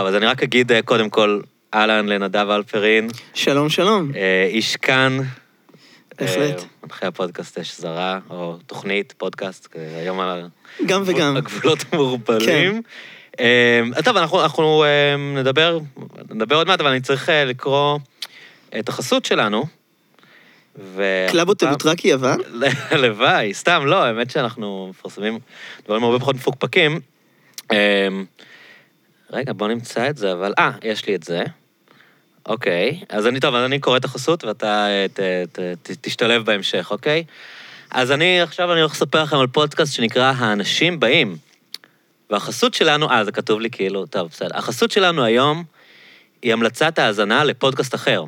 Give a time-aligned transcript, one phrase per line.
[0.00, 1.40] טוב, אז אני רק אגיד אה, קודם כל,
[1.74, 4.12] אהלן לנדב הלפרין, שלום, שלום.
[4.16, 5.18] אה, איש כאן.
[6.20, 6.58] בהחלט.
[6.58, 9.68] אה, מנחה הפודקאסט אש זרה, או תוכנית, פודקאסט,
[10.04, 10.46] היום ה-
[10.86, 11.36] גם וגם.
[11.36, 12.82] הגבולות מעורפלים.
[13.40, 14.84] אה, טוב, אנחנו, אנחנו
[15.36, 15.78] נדבר,
[16.30, 17.98] נדבר עוד מעט, אבל אני צריך לקרוא
[18.78, 19.66] את החסות שלנו.
[20.78, 22.38] ו- קלאב הוטל לוטרקי יוון?
[22.90, 25.38] הלוואי, סתם, לא, האמת שאנחנו מפרסמים
[25.86, 27.00] דברים הרבה פחות מפוקפקים.
[29.32, 30.52] רגע, בוא נמצא את זה, אבל...
[30.58, 31.42] אה, יש לי את זה.
[32.46, 35.20] אוקיי, אז אני, טוב, אז אני קורא את החסות ואתה אה, ת,
[35.52, 37.24] ת, ת, תשתלב בהמשך, אוקיי?
[37.90, 41.36] אז אני, עכשיו אני הולך לספר לכם על פודקאסט שנקרא האנשים באים.
[42.30, 44.56] והחסות שלנו, אה, זה כתוב לי כאילו, טוב, בסדר.
[44.58, 45.64] החסות שלנו היום
[46.42, 48.24] היא המלצת האזנה לפודקאסט אחר,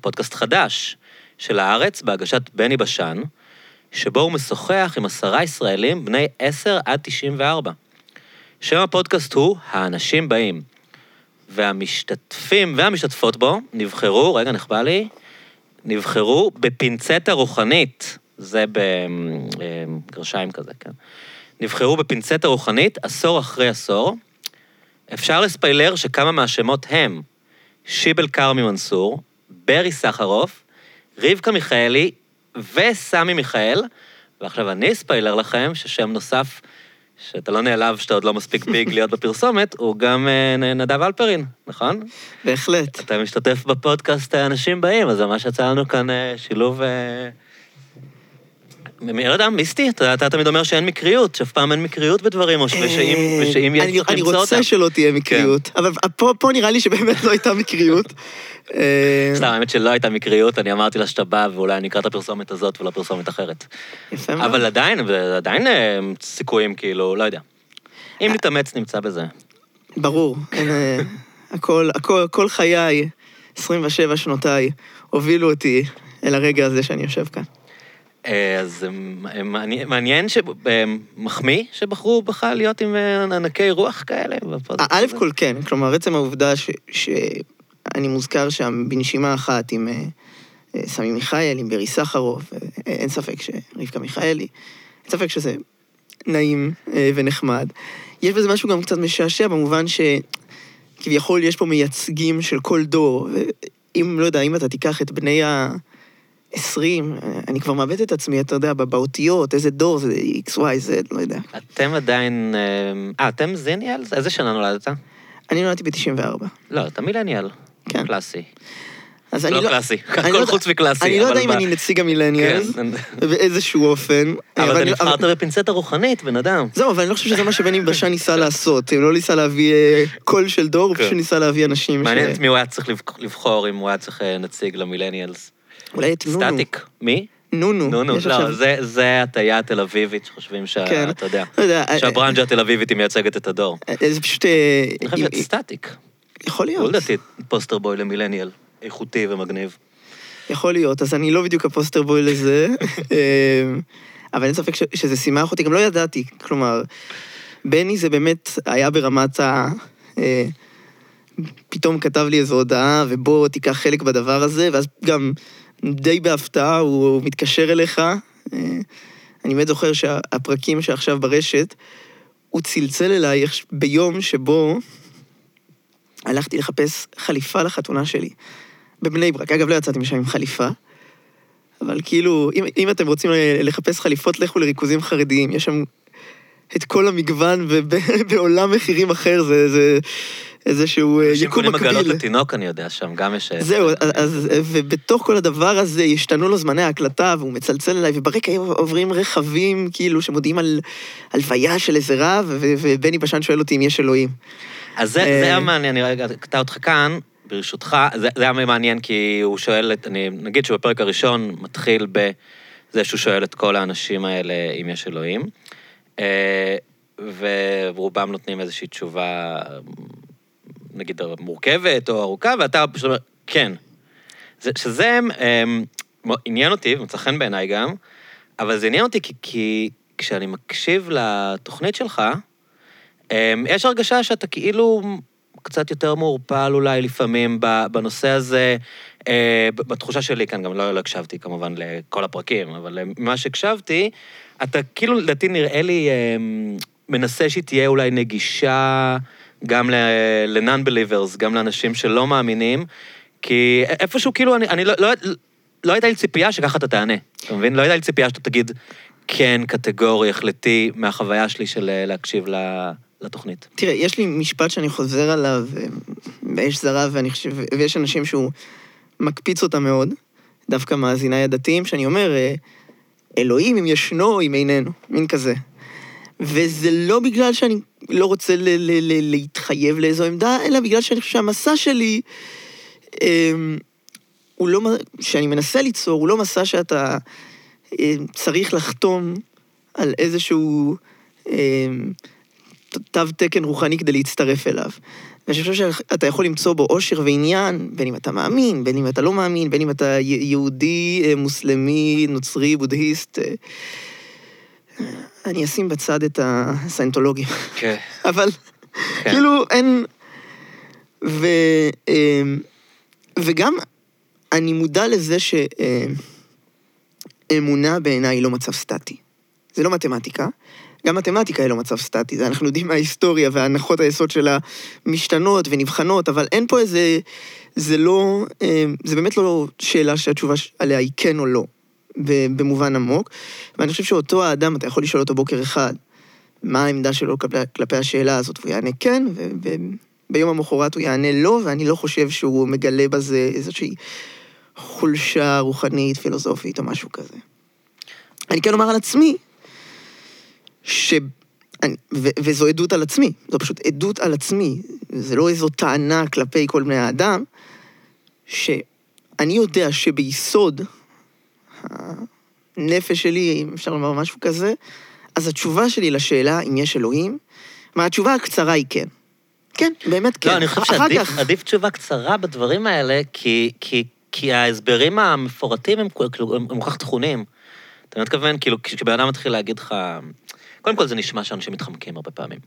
[0.00, 0.96] פודקאסט חדש
[1.38, 3.22] של הארץ בהגשת בני בשן,
[3.92, 7.72] שבו הוא משוחח עם עשרה ישראלים בני 10 עד 94.
[8.60, 10.62] שם הפודקאסט הוא "האנשים באים",
[11.48, 15.08] והמשתתפים והמשתתפות בו נבחרו, רגע, נחבא לי,
[15.84, 18.64] נבחרו בפינצטה רוחנית, זה
[20.08, 20.90] בגרשיים כזה, כן.
[21.60, 24.16] נבחרו בפינצטה רוחנית עשור אחרי עשור.
[25.14, 27.22] אפשר לספיילר שכמה מהשמות הם
[27.84, 30.62] שיבל כרמי מנסור, ברי סחרוף,
[31.18, 32.10] רבקה מיכאלי
[32.74, 33.82] וסמי מיכאל,
[34.40, 36.60] ועכשיו אני אספיילר לכם ששם נוסף,
[37.20, 41.44] שאתה לא נעלב שאתה עוד לא מספיק ביג להיות בפרסומת, הוא גם אה, נדב אלפרין,
[41.66, 42.00] נכון?
[42.44, 43.00] בהחלט.
[43.00, 46.80] אתה משתתף בפודקאסט האנשים באים, אז ממש יצא לנו כאן אה, שילוב...
[49.00, 52.60] מי לא יודע, מיסטי, אתה, אתה תמיד אומר שאין מקריות, שאף פעם אין מקריות בדברים,
[52.60, 54.40] או ש- ושאם, אה, ושאם יש אני- צריך אני למצוא אותם.
[54.40, 58.06] רוצה שלא תהיה מקריות, אבל פה פה נראה לי שבאמת לא הייתה מקריות.
[58.74, 62.06] אה, סתם, האמת שלא הייתה מקריות, אני אמרתי לה שאתה בא, ואולי אני אקרא את
[62.06, 63.64] הפרסומת הזאת ולא פרסומת אחרת.
[64.12, 64.50] יפה מאוד.
[64.50, 64.98] אבל עדיין,
[65.36, 67.40] עדיין אה, סיכויים, כאילו, לא יודע.
[68.20, 69.24] אם נתאמץ, נמצא בזה.
[69.96, 70.36] ברור,
[71.50, 73.08] הכל, הכל, כל חיי,
[73.58, 74.70] 27 שנותיי,
[75.10, 75.84] הובילו אותי
[76.24, 77.42] אל הרגע הזה שאני יושב כאן.
[78.26, 78.86] אה, אז
[79.44, 80.28] מעניין-
[80.66, 80.84] אה,
[81.16, 84.36] מחמיא שבחרו בך להיות עם אה, ענקי רוח כאלה.
[84.90, 85.04] א'.
[85.18, 86.52] כל כן, כלומר, עצם העובדה
[86.90, 89.88] שאני מוזכר שם בנשימה אחת עם
[90.86, 92.42] סמי מיכאל, עם ברי סחרוף,
[92.86, 94.46] אין ספק שרבקה מיכאלי,
[95.04, 95.54] אין ספק שזה
[96.26, 96.72] נעים
[97.14, 97.68] ונחמד.
[98.22, 99.84] יש בזה משהו גם קצת משעשע במובן
[100.98, 105.42] שכביכול יש פה מייצגים של כל דור, ואם, לא יודע, אם אתה תיקח את בני
[105.42, 105.70] ה...
[106.52, 107.16] 20,
[107.48, 110.12] אני כבר מאבד את עצמי, אתה יודע, באותיות, איזה דור זה,
[110.48, 111.38] X, Y, Z, לא יודע.
[111.74, 112.54] אתם עדיין...
[112.54, 114.02] אה, אה, אתם זיניאל?
[114.12, 114.88] איזה שנה נולדת?
[115.50, 116.44] אני נולדתי ב-94.
[116.70, 117.48] לא, אתה מילניאל.
[117.88, 118.06] כן.
[118.06, 118.42] קלאסי.
[119.32, 119.68] אז אני לא לא...
[119.68, 121.04] קלאסי, הכל לא חוץ מקלאסי.
[121.04, 122.86] אני לא יודע אם אני נציג המילניאלס, כן.
[123.20, 124.34] באיזשהו אופן.
[124.56, 126.68] אבל אתה אני- נבחרת בפינצטה רוחנית, בן אדם.
[126.74, 128.92] זהו, אבל אני לא חושב שזה מה שבני בשן ניסה לעשות.
[128.92, 131.02] הוא לא ניסה להביא אה, קול של דור, הוא כן.
[131.04, 132.02] פשוט ניסה להביא אנשים.
[132.02, 134.82] מעניין את מי הוא היה צריך לבח- לבחור, אם הוא היה צריך אה, נציג ל
[134.82, 135.50] millennials.
[135.94, 136.46] אולי את נונו.
[136.50, 136.80] סטטיק.
[137.00, 137.26] מי?
[137.52, 137.88] נונו.
[137.88, 138.52] נו, נו, יש לא,
[138.82, 141.06] זה- הטיה התל אביבית שחושבים כן.
[141.08, 141.44] שאתה יודע.
[141.58, 143.78] לא אה, שהברנג'ה התל אביבית היא מייצגת את הדור.
[143.88, 144.44] אה, זה פשוט...
[144.44, 145.96] אה, אני חושב להיות סטטיק.
[146.46, 146.88] יכול הוא להיות.
[146.88, 147.16] לדעתי
[147.48, 148.50] poster boy ל millennial.
[148.82, 149.76] איכותי ומגניב.
[150.50, 152.68] יכול להיות, אז אני לא בדיוק ה poster boy לזה,
[153.12, 153.18] אה,
[154.34, 156.82] אבל אין ספק שזה שימח אותי, גם לא ידעתי, כלומר,
[157.64, 159.68] בני זה באמת היה ברמת ה...
[160.18, 160.44] אה,
[161.68, 165.32] פתאום כתב לי איזו הודעה, ובוא תיקח חלק בדבר הזה, ואז גם
[165.84, 167.98] די בהפתעה הוא, מתקשר אליך.
[167.98, 168.14] אה,
[169.44, 171.74] אני באמת זוכר שהפרקים שעכשיו ברשת,
[172.50, 174.78] הוא צלצל אליי ביום שבו
[176.24, 178.28] הלכתי לחפש חליפה לחתונה שלי.
[179.02, 179.52] בבני ברק.
[179.52, 180.68] אגב, לא יצאתי משם עם חליפה,
[181.80, 183.30] אבל כאילו, אם, אם אתם רוצים
[183.62, 185.50] לחפש חליפות, לכו לריכוזים חרדיים.
[185.50, 185.84] יש שם
[186.76, 189.98] את כל המגוון, ובעולם מחירים אחר זה, זה
[190.66, 192.12] איזשהו אה, יקום קונים עגלות מקביל.
[192.16, 193.52] לתינוק, אני יודע, שם גם יש...
[193.52, 198.12] אה, זהו, אז, אז, ובתוך כל הדבר הזה השתנו לו זמני ההקלטה, והוא מצלצל אליי,
[198.14, 200.80] וברקע עוברים רכבים, כאילו, שמודיעים על
[201.32, 204.28] הלוויה של איזה רב, ובני בשן שואל אותי אם יש אלוהים.
[204.96, 208.52] אז זה, אה, זה היה מעניין, אני רגע אקטע אותך כאן, ברשותך, זה, זה היה
[208.52, 213.76] מעניין כי הוא שואל, את, אני, נגיד שבפרק הראשון מתחיל בזה שהוא שואל את כל
[213.76, 215.46] האנשים האלה אם יש אלוהים, אה,
[217.38, 219.58] ורובם נותנים איזושהי תשובה,
[220.94, 223.72] נגיד מורכבת או ארוכה, ואתה פשוט אומר, כן.
[224.60, 225.64] זה, שזה אה,
[226.44, 227.94] עניין אותי, ומצא חן בעיניי גם,
[228.58, 232.22] אבל זה עניין אותי כי, כי כשאני מקשיב לתוכנית שלך,
[233.30, 235.02] אמ, יש הרגשה שאתה כאילו
[235.62, 237.60] קצת יותר מעורפל אולי לפעמים
[237.90, 238.76] בנושא הזה,
[239.28, 244.10] אה, בתחושה שלי כאן, גם לא, לא הקשבתי כמובן לכל הפרקים, אבל ממה שהקשבתי,
[244.62, 246.76] אתה כאילו לדעתי נראה לי אמ,
[247.08, 249.16] מנסה שהיא תהיה אולי נגישה
[249.66, 252.84] גם ל-non-believers, גם לאנשים שלא מאמינים,
[253.42, 255.08] כי איפשהו כאילו, אני, אני לא, לא,
[255.84, 257.14] לא הייתה לי ציפייה שככה אתה תענה,
[257.44, 257.74] אתה מבין?
[257.74, 258.70] לא הייתה לי ציפייה שאתה תגיד
[259.28, 262.44] כן, קטגורי, החלטי, מהחוויה שלי של אה, להקשיב
[263.20, 263.68] לתוכנית.
[263.74, 265.86] תראה, יש לי משפט שאני חוזר עליו אה,
[266.42, 268.50] באש זרה, ואני חושב, ויש אנשים שהוא
[269.20, 270.14] מקפיץ אותם מאוד,
[270.70, 272.54] דווקא מאזיניי הדתיים, שאני אומר, אה,
[273.38, 275.54] אלוהים אם ישנו, אם איננו, מין כזה.
[276.40, 281.20] וזה לא בגלל שאני לא רוצה ל- ל- ל- להתחייב לאיזו עמדה, אלא בגלל שאני
[281.20, 282.20] חושב שהמסע שלי,
[283.22, 283.52] אה,
[284.54, 284.80] הוא לא,
[285.20, 287.18] שאני מנסה ליצור, הוא לא מסע שאתה
[288.00, 289.34] אה, צריך לחתום
[289.94, 290.96] על איזשהו
[291.48, 291.86] אה,
[293.10, 294.90] תו תקן רוחני כדי להצטרף אליו.
[295.48, 299.22] ואני חושב שאתה יכול למצוא בו אושר ועניין, בין אם אתה מאמין, בין אם אתה
[299.22, 303.38] לא מאמין, בין אם אתה יהודי, אה, מוסלמי, נוצרי, בודהיסט.
[303.38, 303.54] אה,
[305.46, 307.46] אני אשים בצד את הסיינטולוגים.
[307.76, 307.96] כן.
[308.30, 308.48] אבל
[309.22, 309.30] כן.
[309.30, 310.04] כאילו אין...
[311.28, 311.46] ו...
[312.08, 312.42] אה,
[313.38, 313.74] וגם
[314.52, 315.36] אני מודע לזה
[317.50, 319.16] שאמונה בעיניי היא לא מצב סטטי.
[319.74, 320.48] זה לא מתמטיקה.
[321.06, 324.58] גם מתמטיקה היא לא מצב סטטי, זה אנחנו יודעים מההיסטוריה והנחות היסוד שלה
[325.06, 327.18] משתנות ונבחנות, אבל אין פה איזה...
[327.76, 328.44] זה לא...
[328.62, 331.64] אה, זה באמת לא שאלה שהתשובה עליה היא כן או לא,
[332.56, 333.30] במובן עמוק.
[333.78, 335.94] ואני חושב שאותו האדם, אתה יכול לשאול אותו בוקר אחד,
[336.62, 339.26] מה העמדה שלו כלפי, כלפי השאלה הזאת, והוא יענה כן,
[340.30, 343.94] וביום המחרת הוא יענה לא, ואני לא חושב שהוא מגלה בזה איזושהי
[344.76, 347.36] חולשה רוחנית, פילוסופית או משהו כזה.
[348.50, 349.36] אני כן אומר על עצמי,
[350.82, 351.14] ש...
[351.82, 354.82] אני, ו, וזו עדות על עצמי, זו פשוט עדות על עצמי,
[355.12, 357.44] זה לא איזו טענה כלפי כל בני האדם,
[358.46, 358.84] שאני
[359.40, 360.80] יודע שביסוד
[362.76, 364.74] הנפש שלי, אם אפשר לומר משהו כזה,
[365.36, 367.38] אז התשובה שלי לשאלה אם יש אלוהים,
[367.94, 369.06] מה התשובה הקצרה היא כן.
[369.74, 370.50] כן, באמת כן.
[370.50, 370.94] לא, אני חושב
[371.36, 376.28] שעדיף תשובה קצרה בדברים האלה, כי, כי, כי ההסברים המפורטים הם כל
[376.80, 377.44] כך תכונים.
[378.08, 379.94] אתה מתכוון, כאילו, כשבן אדם מתחיל להגיד לך...
[380.82, 382.58] קודם כל זה נשמע שאנשים מתחמקים הרבה פעמים.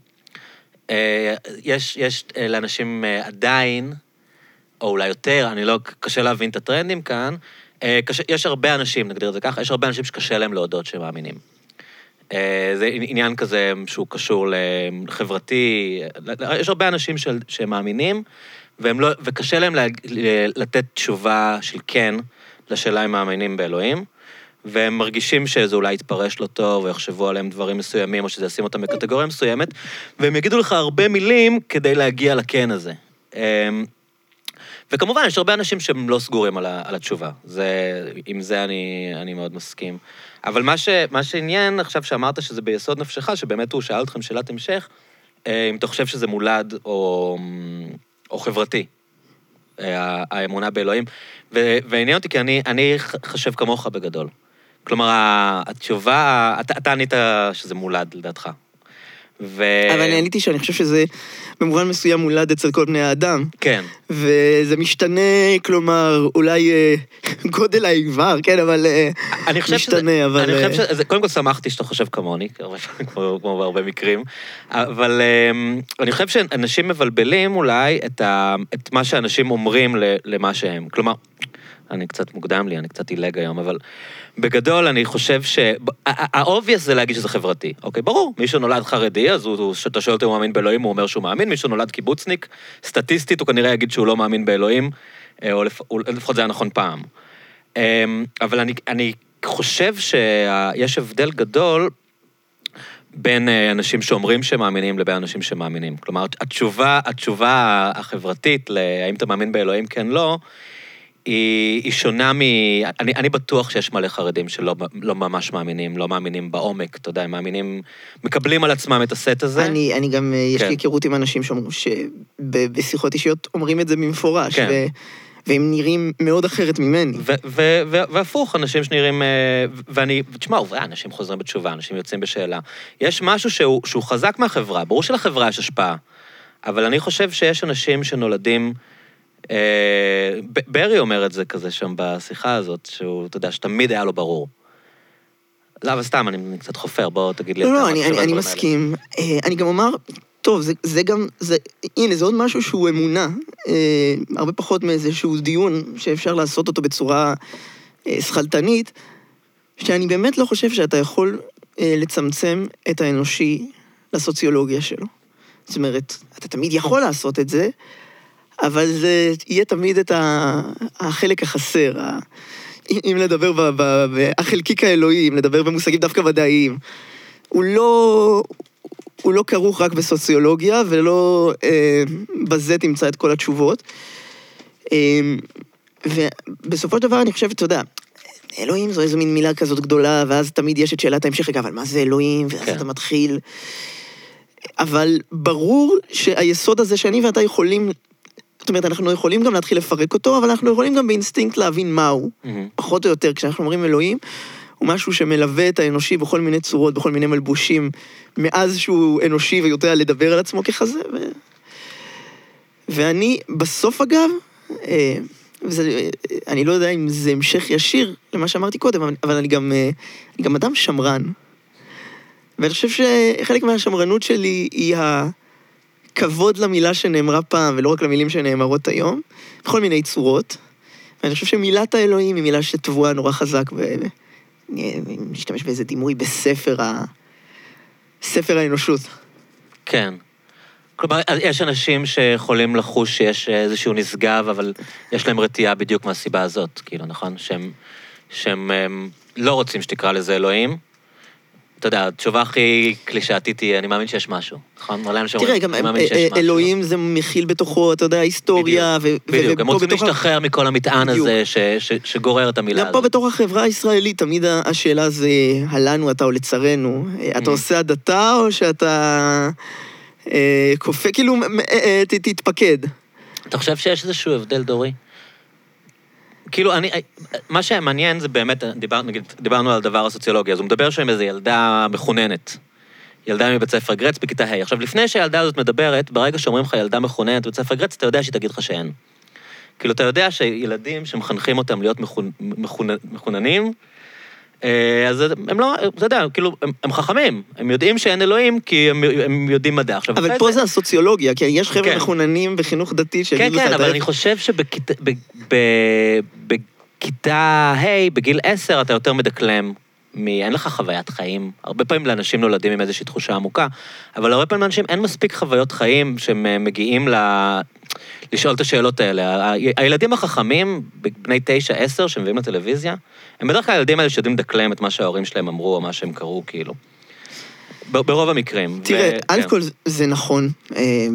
[0.89, 3.93] אה, יש, יש אה, לאנשים אה, עדיין,
[4.81, 7.35] או אולי יותר, אני לא, קשה להבין את הטרנדים כאן,
[8.05, 11.01] קשה, יש הרבה אנשים, נגדיר את זה ככה, יש הרבה אנשים שקשה להם להודות שהם
[11.01, 11.35] מאמינים.
[12.75, 14.47] זה עניין כזה שהוא קשור
[15.07, 16.01] לחברתי,
[16.59, 18.23] יש הרבה אנשים של, שהם מאמינים,
[18.79, 19.85] והם לא, וקשה להם לה,
[20.55, 22.15] לתת תשובה של כן
[22.69, 24.05] לשאלה אם מאמינים באלוהים.
[24.65, 28.63] והם מרגישים שזה אולי יתפרש לא טוב, או יחשבו עליהם דברים מסוימים, או שזה ישים
[28.63, 29.67] אותם בקטגוריה מסוימת,
[30.19, 32.93] והם יגידו לך הרבה מילים כדי להגיע לכן הזה.
[33.35, 33.85] אמ,
[34.91, 37.31] וכמובן, יש הרבה אנשים שהם לא סגורים על, על התשובה.
[37.43, 37.65] זה,
[38.25, 39.97] עם זה אני, אני מאוד מסכים.
[40.45, 44.49] אבל מה, ש, מה שעניין עכשיו שאמרת שזה ביסוד נפשך, שבאמת הוא שאל אתכם שאלת
[44.49, 44.89] המשך,
[45.47, 47.37] אה, אם אתה חושב שזה מולד או,
[48.31, 48.85] או חברתי,
[49.79, 51.03] אה, האמונה באלוהים.
[51.51, 52.95] ועניין אותי כי אני, אני
[53.25, 54.27] חושב כמוך בגדול.
[54.83, 57.13] כלומר, התשובה, אתה, אתה ענית
[57.53, 58.49] שזה מולד, לדעתך.
[59.41, 59.63] ו...
[59.93, 61.05] אבל אני עניתי שאני חושב שזה
[61.59, 63.45] במובן מסוים מולד אצל כל בני האדם.
[63.61, 63.83] כן.
[64.09, 65.21] וזה משתנה,
[65.65, 66.95] כלומר, אולי אה,
[67.57, 69.09] גודל האיבר, כן, אבל אה,
[69.47, 70.41] אני חושב משתנה, שזה, אבל...
[70.41, 74.23] אני חושב אה, שזה, קודם כל שמחתי שאתה חושב כמוני, כמו, כמו בהרבה מקרים,
[74.71, 75.51] אבל אה,
[75.99, 80.89] אני חושב שאנשים מבלבלים אולי את, ה, את מה שאנשים אומרים למה שהם.
[80.89, 81.13] כלומר,
[81.91, 83.77] אני קצת מוקדם לי, אני קצת עילג היום, אבל
[84.37, 85.59] בגדול אני חושב ש...
[86.05, 88.01] ה obvious זה להגיד שזה חברתי, אוקיי?
[88.01, 91.07] ברור, מי שנולד חרדי, אז הוא, כשאתה שואל אותו אם הוא מאמין באלוהים, הוא אומר
[91.07, 92.47] שהוא מאמין, מי שנולד קיבוצניק,
[92.83, 94.89] סטטיסטית הוא כנראה יגיד שהוא לא מאמין באלוהים,
[95.43, 95.81] אה, או לפ...
[96.07, 97.01] לפחות זה היה נכון פעם.
[97.77, 99.13] אמ, אבל אני, אני
[99.45, 101.89] חושב שיש הבדל גדול
[103.13, 105.97] בין אה, אנשים שאומרים שהם מאמינים לבין אנשים שמאמינים.
[105.97, 110.37] כלומר, התשובה, התשובה החברתית להאם אתה מאמין באלוהים כן לא,
[111.25, 112.41] היא, היא שונה מ...
[112.99, 117.21] אני, אני בטוח שיש מלא חרדים שלא לא ממש מאמינים, לא מאמינים בעומק, אתה יודע,
[117.23, 117.81] הם מאמינים,
[118.23, 119.65] מקבלים על עצמם את הסט הזה.
[119.65, 120.55] אני, אני גם, כן.
[120.55, 120.71] יש לי כן.
[120.71, 124.67] היכרות עם אנשים שאומרים, שבשיחות אישיות אומרים את זה במפורש, כן.
[124.71, 124.85] ו...
[125.47, 127.17] והם נראים מאוד אחרת ממני.
[127.87, 129.21] והפוך, אנשים שנראים...
[129.21, 130.23] אה, ואני...
[130.39, 132.59] תשמע, אנשים חוזרים בתשובה, אנשים יוצאים בשאלה.
[133.01, 135.95] יש משהו שהוא, שהוא חזק מהחברה, ברור שלחברה יש השפעה,
[136.65, 138.73] אבל אני חושב שיש אנשים שנולדים...
[139.51, 144.13] אה, ברי אומר את זה כזה שם בשיחה הזאת, שהוא, אתה יודע, שתמיד היה לו
[144.13, 144.47] ברור.
[145.83, 147.63] לא, אבל סתם, אני קצת חופר, בוא תגיד לי.
[147.63, 148.95] לא, לא, אני, אני, אני מסכים.
[149.19, 149.89] אה, אני גם אומר,
[150.43, 151.57] טוב, זה, זה גם, זה,
[151.97, 153.29] הנה, זה עוד משהו שהוא אמונה,
[153.67, 157.33] אה, הרבה פחות מאיזשהו דיון שאפשר לעשות אותו בצורה
[158.07, 158.91] אה, שכלתנית,
[159.77, 161.39] שאני באמת לא חושב שאתה יכול
[161.79, 163.71] אה, לצמצם את האנושי
[164.13, 165.05] לסוציולוגיה שלו.
[165.67, 167.69] זאת אומרת, אתה תמיד יכול לעשות את זה,
[168.61, 170.11] אבל זה יהיה תמיד את
[170.99, 171.93] החלק החסר.
[172.91, 176.77] אם לדבר ב- ב- ב- החלקיק האלוהי, אם לדבר במושגים דווקא ודאיים,
[177.49, 178.43] הוא לא...
[179.21, 182.03] הוא לא כרוך רק בסוציולוגיה, ולא אה,
[182.47, 183.83] בזה תמצא את כל התשובות.
[184.91, 185.19] אה,
[186.05, 187.81] ובסופו של דבר אני חושבת, אתה יודע,
[188.59, 191.71] אלוהים זו איזו מין מילה כזאת גדולה, ואז תמיד יש את שאלת ההמשך, רגע, אבל
[191.71, 192.47] מה זה אלוהים?
[192.49, 192.75] ואז כן.
[192.75, 193.39] אתה מתחיל...
[194.79, 197.91] אבל ברור שהיסוד הזה שאני ואתה יכולים,
[198.63, 202.29] זאת אומרת, אנחנו יכולים גם להתחיל לפרק אותו, אבל אנחנו יכולים גם באינסטינקט להבין מהו,
[202.43, 202.67] מהמם.
[202.75, 204.17] פחות או יותר, כשאנחנו אומרים אלוהים,
[204.77, 207.89] הוא משהו שמלווה את האנושי בכל מיני צורות, בכל מיני מלבושים,
[208.37, 210.99] מאז שהוא אנושי ויודע לדבר על עצמו ככזה.
[211.13, 211.17] ו...
[212.89, 214.29] ואני, בסוף אגב,
[214.87, 215.15] אה,
[215.61, 215.89] וזה,
[216.31, 219.89] אה, אני לא יודע אם זה המשך ישיר למה שאמרתי קודם, אבל- אני גם, אה,
[220.37, 221.23] אני גם אדם שמרן.
[222.59, 224.95] ואני חושב שחלק מהשמרנות שלי היא
[226.13, 229.21] הכבוד למילה שנאמרה פעם, ולא רק למילים שנאמרות היום,
[229.63, 230.57] בכל מיני צורות.
[231.23, 233.63] ואני חושב שמילת האלוהים היא מילה שטבועה נורא חזק,
[234.69, 237.03] ונשתמש באיזה דימוי בספר ה...
[238.21, 239.01] ספר האנושות.
[239.85, 240.13] כן.
[240.95, 244.73] כלומר, יש אנשים שיכולים לחוש שיש איזשהו נשגב, אבל
[245.11, 247.37] יש להם רתיעה בדיוק מהסיבה הזאת, כאילו, נכון?
[247.37, 247.71] שהם,
[248.29, 250.77] שהם הם, לא רוצים שתקרא לזה אלוהים.
[251.83, 255.01] אתה יודע, התשובה הכי קלישאתית היא, אני מאמין שיש משהו, נכון?
[255.01, 256.37] מלא אנשים תראה, אומרים, גם אני מאמין אה, שיש אה, משהו.
[256.37, 258.97] אלוהים זה מכיל בתוכו, אתה יודע, היסטוריה,
[259.27, 261.09] בדיוק, הם רוצים להשתחרר מכל המטען.
[261.09, 261.43] הזה
[262.03, 263.09] שגורר את המילה גם פה הזאת.
[263.09, 265.29] בתוך החברה הישראלית, תמיד השאלה זה,
[265.69, 267.05] הלנו אתה או לצרינו.
[267.21, 267.49] אה, אתה Mhm.
[267.49, 269.49] עושה הדתה או שאתה
[270.31, 272.77] אה, כופה, כאילו, אה, אה, תתפקד.
[273.47, 274.91] אתה חושב שיש איזשהו הבדל דורי?
[276.53, 276.89] כאילו, אני,
[277.49, 281.23] מה שמעניין זה באמת, דיבר, נגיד, דיברנו על הדבר הסוציולוגי, אז הוא מדבר שם איזו
[281.23, 282.57] ילדה מחוננת.
[283.27, 284.61] ילדה מבית ספר גרץ בכיתה ה'.
[284.61, 288.23] עכשיו, לפני שהילדה הזאת מדברת, ברגע שאומרים לך ילדה מחוננת בבית ספר גרץ, אתה יודע
[288.23, 288.91] שהיא תגיד לך שאין.
[289.79, 292.31] כאילו, אתה יודע שילדים שמחנכים אותם להיות מחונ...
[292.39, 292.87] מחונ...
[293.11, 293.71] מחוננים, אה,
[295.09, 299.03] אז הם לא, אתה יודע, כאילו, הם, הם חכמים, הם יודעים שאין אלוהים כי הם,
[299.25, 299.97] הם יודעים מדע.
[299.97, 301.95] עכשיו, אבל פה זה הסוציולוגיה, כי יש חבר'ה כן.
[301.95, 303.89] מחוננים בחינוך דתי כן, שיגידו כן, את אבל.
[303.89, 304.37] אני חושב
[306.97, 309.73] שבכיתה ה', בגיל עשר, אתה יותר מדקלם.
[310.15, 310.27] מ...
[310.27, 311.51] אין לך חוויית חיים.
[311.63, 313.67] הרבה פעמים לאנשים נולדים עם איזושהי תחושה עמוקה,
[314.15, 317.15] אבל הרבה פעמים לאנשים אין מספיק חוויות חיים שהם אה, מגיעים ל...
[318.33, 319.53] לשאול את השאלות האלה.
[319.77, 322.95] הילדים החכמים, בני תשע, עשר, שמביאים לטלוויזיה,
[323.43, 326.13] הם בדרך כלל הילדים האלה שיודעים לדקלם את מה שההורים שלהם אמרו או מה שהם
[326.13, 326.73] קראו, כאילו.
[327.91, 328.79] ברוב המקרים.
[328.83, 329.49] תראה, ו- כן.
[329.49, 331.07] כל זה נכון, אה,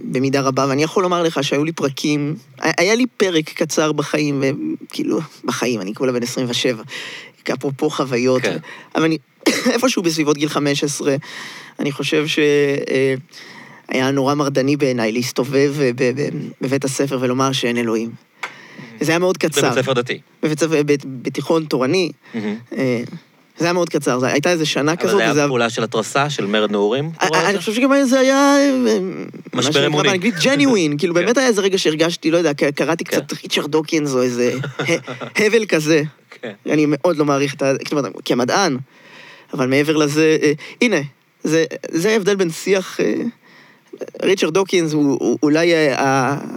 [0.00, 4.42] במידה רבה, ואני יכול לומר לך שהיו לי פרקים, היה לי פרק קצר בחיים,
[4.90, 6.82] כאילו, בחיים, אני כולה בן 27,
[7.54, 8.56] אפרופו חוויות, כן.
[8.94, 9.18] אבל אני,
[9.74, 11.16] איפשהו בסביבות גיל 15,
[11.80, 16.28] אני חושב שהיה נורא מרדני בעיניי להסתובב ב-
[16.60, 18.33] בבית הספר ולומר שאין אלוהים.
[19.00, 19.60] זה היה מאוד קצר.
[19.70, 20.18] בבית ספר דתי.
[20.42, 22.54] בבית ספר, בתיכון תורני, מהמם.
[22.76, 23.02] אה,
[23.58, 26.30] זה היה מאוד קצר, זה- הייתה איזה שנה אבל כזאת, וזה היה פעולה של התרסה,
[26.30, 27.10] של מרד נעורים?
[27.16, 27.58] את אני?
[27.58, 28.56] חושב שגם זה היה...
[29.56, 30.08] אה, שנקרא אמוני.
[30.08, 31.20] באנגלית genuine, כאילו כן.
[31.20, 33.20] באמת היה איזה רגע שהרגשתי, לא יודע, קראתי כן.
[33.20, 34.52] קצת ריצ'רד דוקינס או איזה
[35.36, 36.02] הבל כזה.
[36.42, 36.52] כן.
[36.70, 37.72] אני מאוד לא מעריך את ה...
[38.24, 38.76] כמדען,
[39.54, 40.52] אבל מעבר לזה, אה,
[40.82, 40.96] הנה,
[41.90, 43.00] זה ההבדל בין שיח...
[43.00, 43.14] אה,
[44.22, 45.94] ריצ'רד דוקינס הוא אולי אה,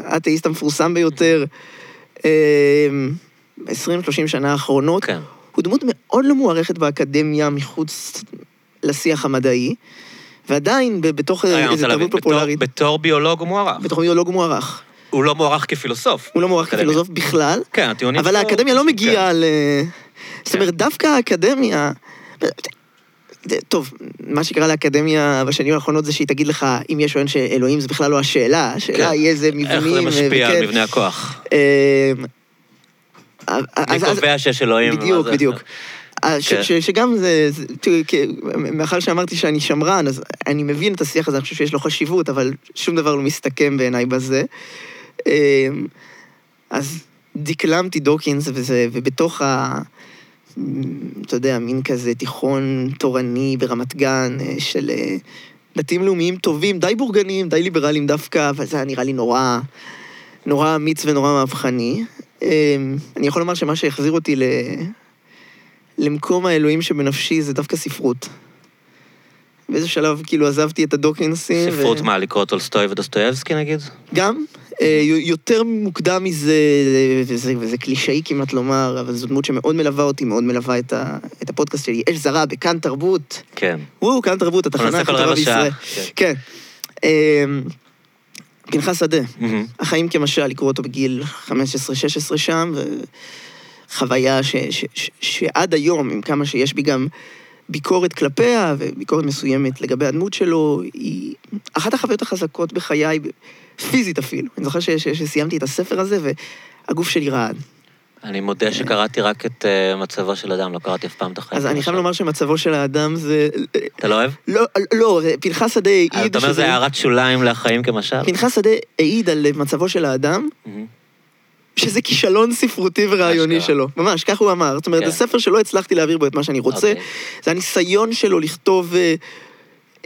[0.05, 1.45] האתאיסט המפורסם ביותר
[2.25, 3.71] ב-20-30
[4.27, 5.05] שנה האחרונות.
[5.05, 5.19] כן.
[5.55, 8.23] הוא דמות מאוד לא מוערכת באקדמיה מחוץ
[8.83, 9.75] לשיח המדעי,
[10.49, 11.57] ועדיין בתוך איזו
[11.87, 13.77] תרבות בתור- פופולרית, בתור ביולוג הוא מוערך.
[13.81, 14.81] בתור ביולוג הוא מוערך.
[15.09, 16.29] הוא לא מוערך כפילוסוף.
[16.33, 16.85] הוא לא מוערך אקדמיה.
[16.85, 18.87] כפילוסוף בכלל, כן, הטיעונים אבל האקדמיה לא כן.
[18.87, 19.43] מגיעה ל...
[20.45, 21.91] זאת אומרת, דווקא האקדמיה...
[23.67, 23.91] טוב,
[24.27, 27.87] מה שקרה לאקדמיה בשנים האחרונות זה שהיא תגיד לך, אם יש או אין שאלוהים זה
[27.87, 29.11] בכלל לא השאלה, השאלה כן.
[29.11, 29.67] היא איזה מבנים...
[29.67, 30.49] איך זה משפיע.
[30.49, 31.41] על מבנה הכוח?
[31.53, 32.11] אה,
[33.89, 34.95] מי קובע שיש אלוהים?
[34.95, 35.27] בדיוק?
[35.27, 35.55] בדיוק.
[36.39, 36.63] ש- כן.
[36.63, 37.65] ש- שגם זה, זה-
[38.55, 42.29] מאחר שאמרתי שאני שמרן, אז אני מבין את השיח הזה, אני חושב שיש לו חשיבות,
[42.29, 44.43] אבל שום דבר לא מסתכם בעיניי בזה.
[45.27, 45.67] אה,
[46.69, 46.99] אז
[47.35, 49.79] דקלמתי דוקינס, וזה, ובתוך ה...
[51.25, 55.15] אתה יודע, מין כזה תיכון תורני ברמת גן, אה, של אה,
[55.77, 59.59] דתיים לאומיים טובים, די בורגניים, די ליברליים דווקא, אבל זה היה נראה לי נורא,
[60.45, 62.03] נורא אמיץ ונורא מהפכני.
[62.43, 62.75] אה,
[63.17, 64.43] אני יכול לומר שמה שהחזיר אותי ל...
[65.97, 68.29] למקום האלוהים שבנפשי זה דווקא ספרות.
[69.69, 71.71] באיזה שלב כאילו עזבתי את הדוקינסים.
[71.71, 73.79] ספרות מה, לקרוא טולסטוי ודוסטויבסקי נגיד?
[74.13, 74.45] גם.
[74.81, 76.53] אה, יותר מוקדם מזה,
[77.25, 81.17] וזה, וזה קלישאי כמעט לומר, אבל זו דמות שמאוד מלווה אותי, מאוד מלווה את, ה,
[81.43, 82.03] את הפודקאסט שלי.
[82.09, 83.41] אש זרה בכאן תרבות.
[83.55, 83.79] כן.
[84.01, 85.35] וואו, כאן תרבות, התחנה הכי טובה.
[85.35, 85.71] בישראל.
[86.15, 86.33] כן.
[87.03, 87.45] אה,
[88.71, 89.65] פנחס שדה, מהמם.
[89.79, 91.51] החיים כמשל, לקרוא אותו בגיל 15-16
[92.35, 92.73] שם,
[93.89, 97.07] וחוויה ש, ש, ש, שעד היום, עם כמה שיש בי גם
[97.69, 101.35] ביקורת כלפיה, וביקורת מסוימת לגבי הדמות שלו, היא
[101.73, 103.19] אחת החוויות החזקות בחיי,
[103.91, 104.49] פיזית אפילו.
[104.57, 106.19] אני זוכר ש, ש, שסיימתי את הספר הזה,
[106.87, 107.57] והגוף שלי רעד.
[108.23, 111.61] אני מודה שקראתי רק את אה, מצבו של אדם, לא קראתי אף פעם את החיים.
[111.61, 111.83] אז אני.
[111.83, 113.49] חייב לומר שמצבו של האדם זה...
[113.95, 114.31] אתה לא אוהב?
[114.47, 114.61] לא,
[114.93, 118.23] לא, פנחס שדה העיד אתה אומר זה הערת שוליים לחיים כמשל?
[118.23, 118.69] פנחס שדה
[118.99, 120.49] העיד על מצבו של האדם.
[121.75, 123.61] שזה כישלון ספרותי ורעיוני.
[123.61, 123.87] שלו.
[123.97, 124.73] ממש, כך הוא אמר.
[124.75, 125.09] זאת אומרת, כן.
[125.09, 126.89] זה ספר שלא הצלחתי להעביר בו את מה שאני רוצה.
[126.89, 127.03] אוקיי.
[127.43, 128.93] זה הניסיון שלו לכתוב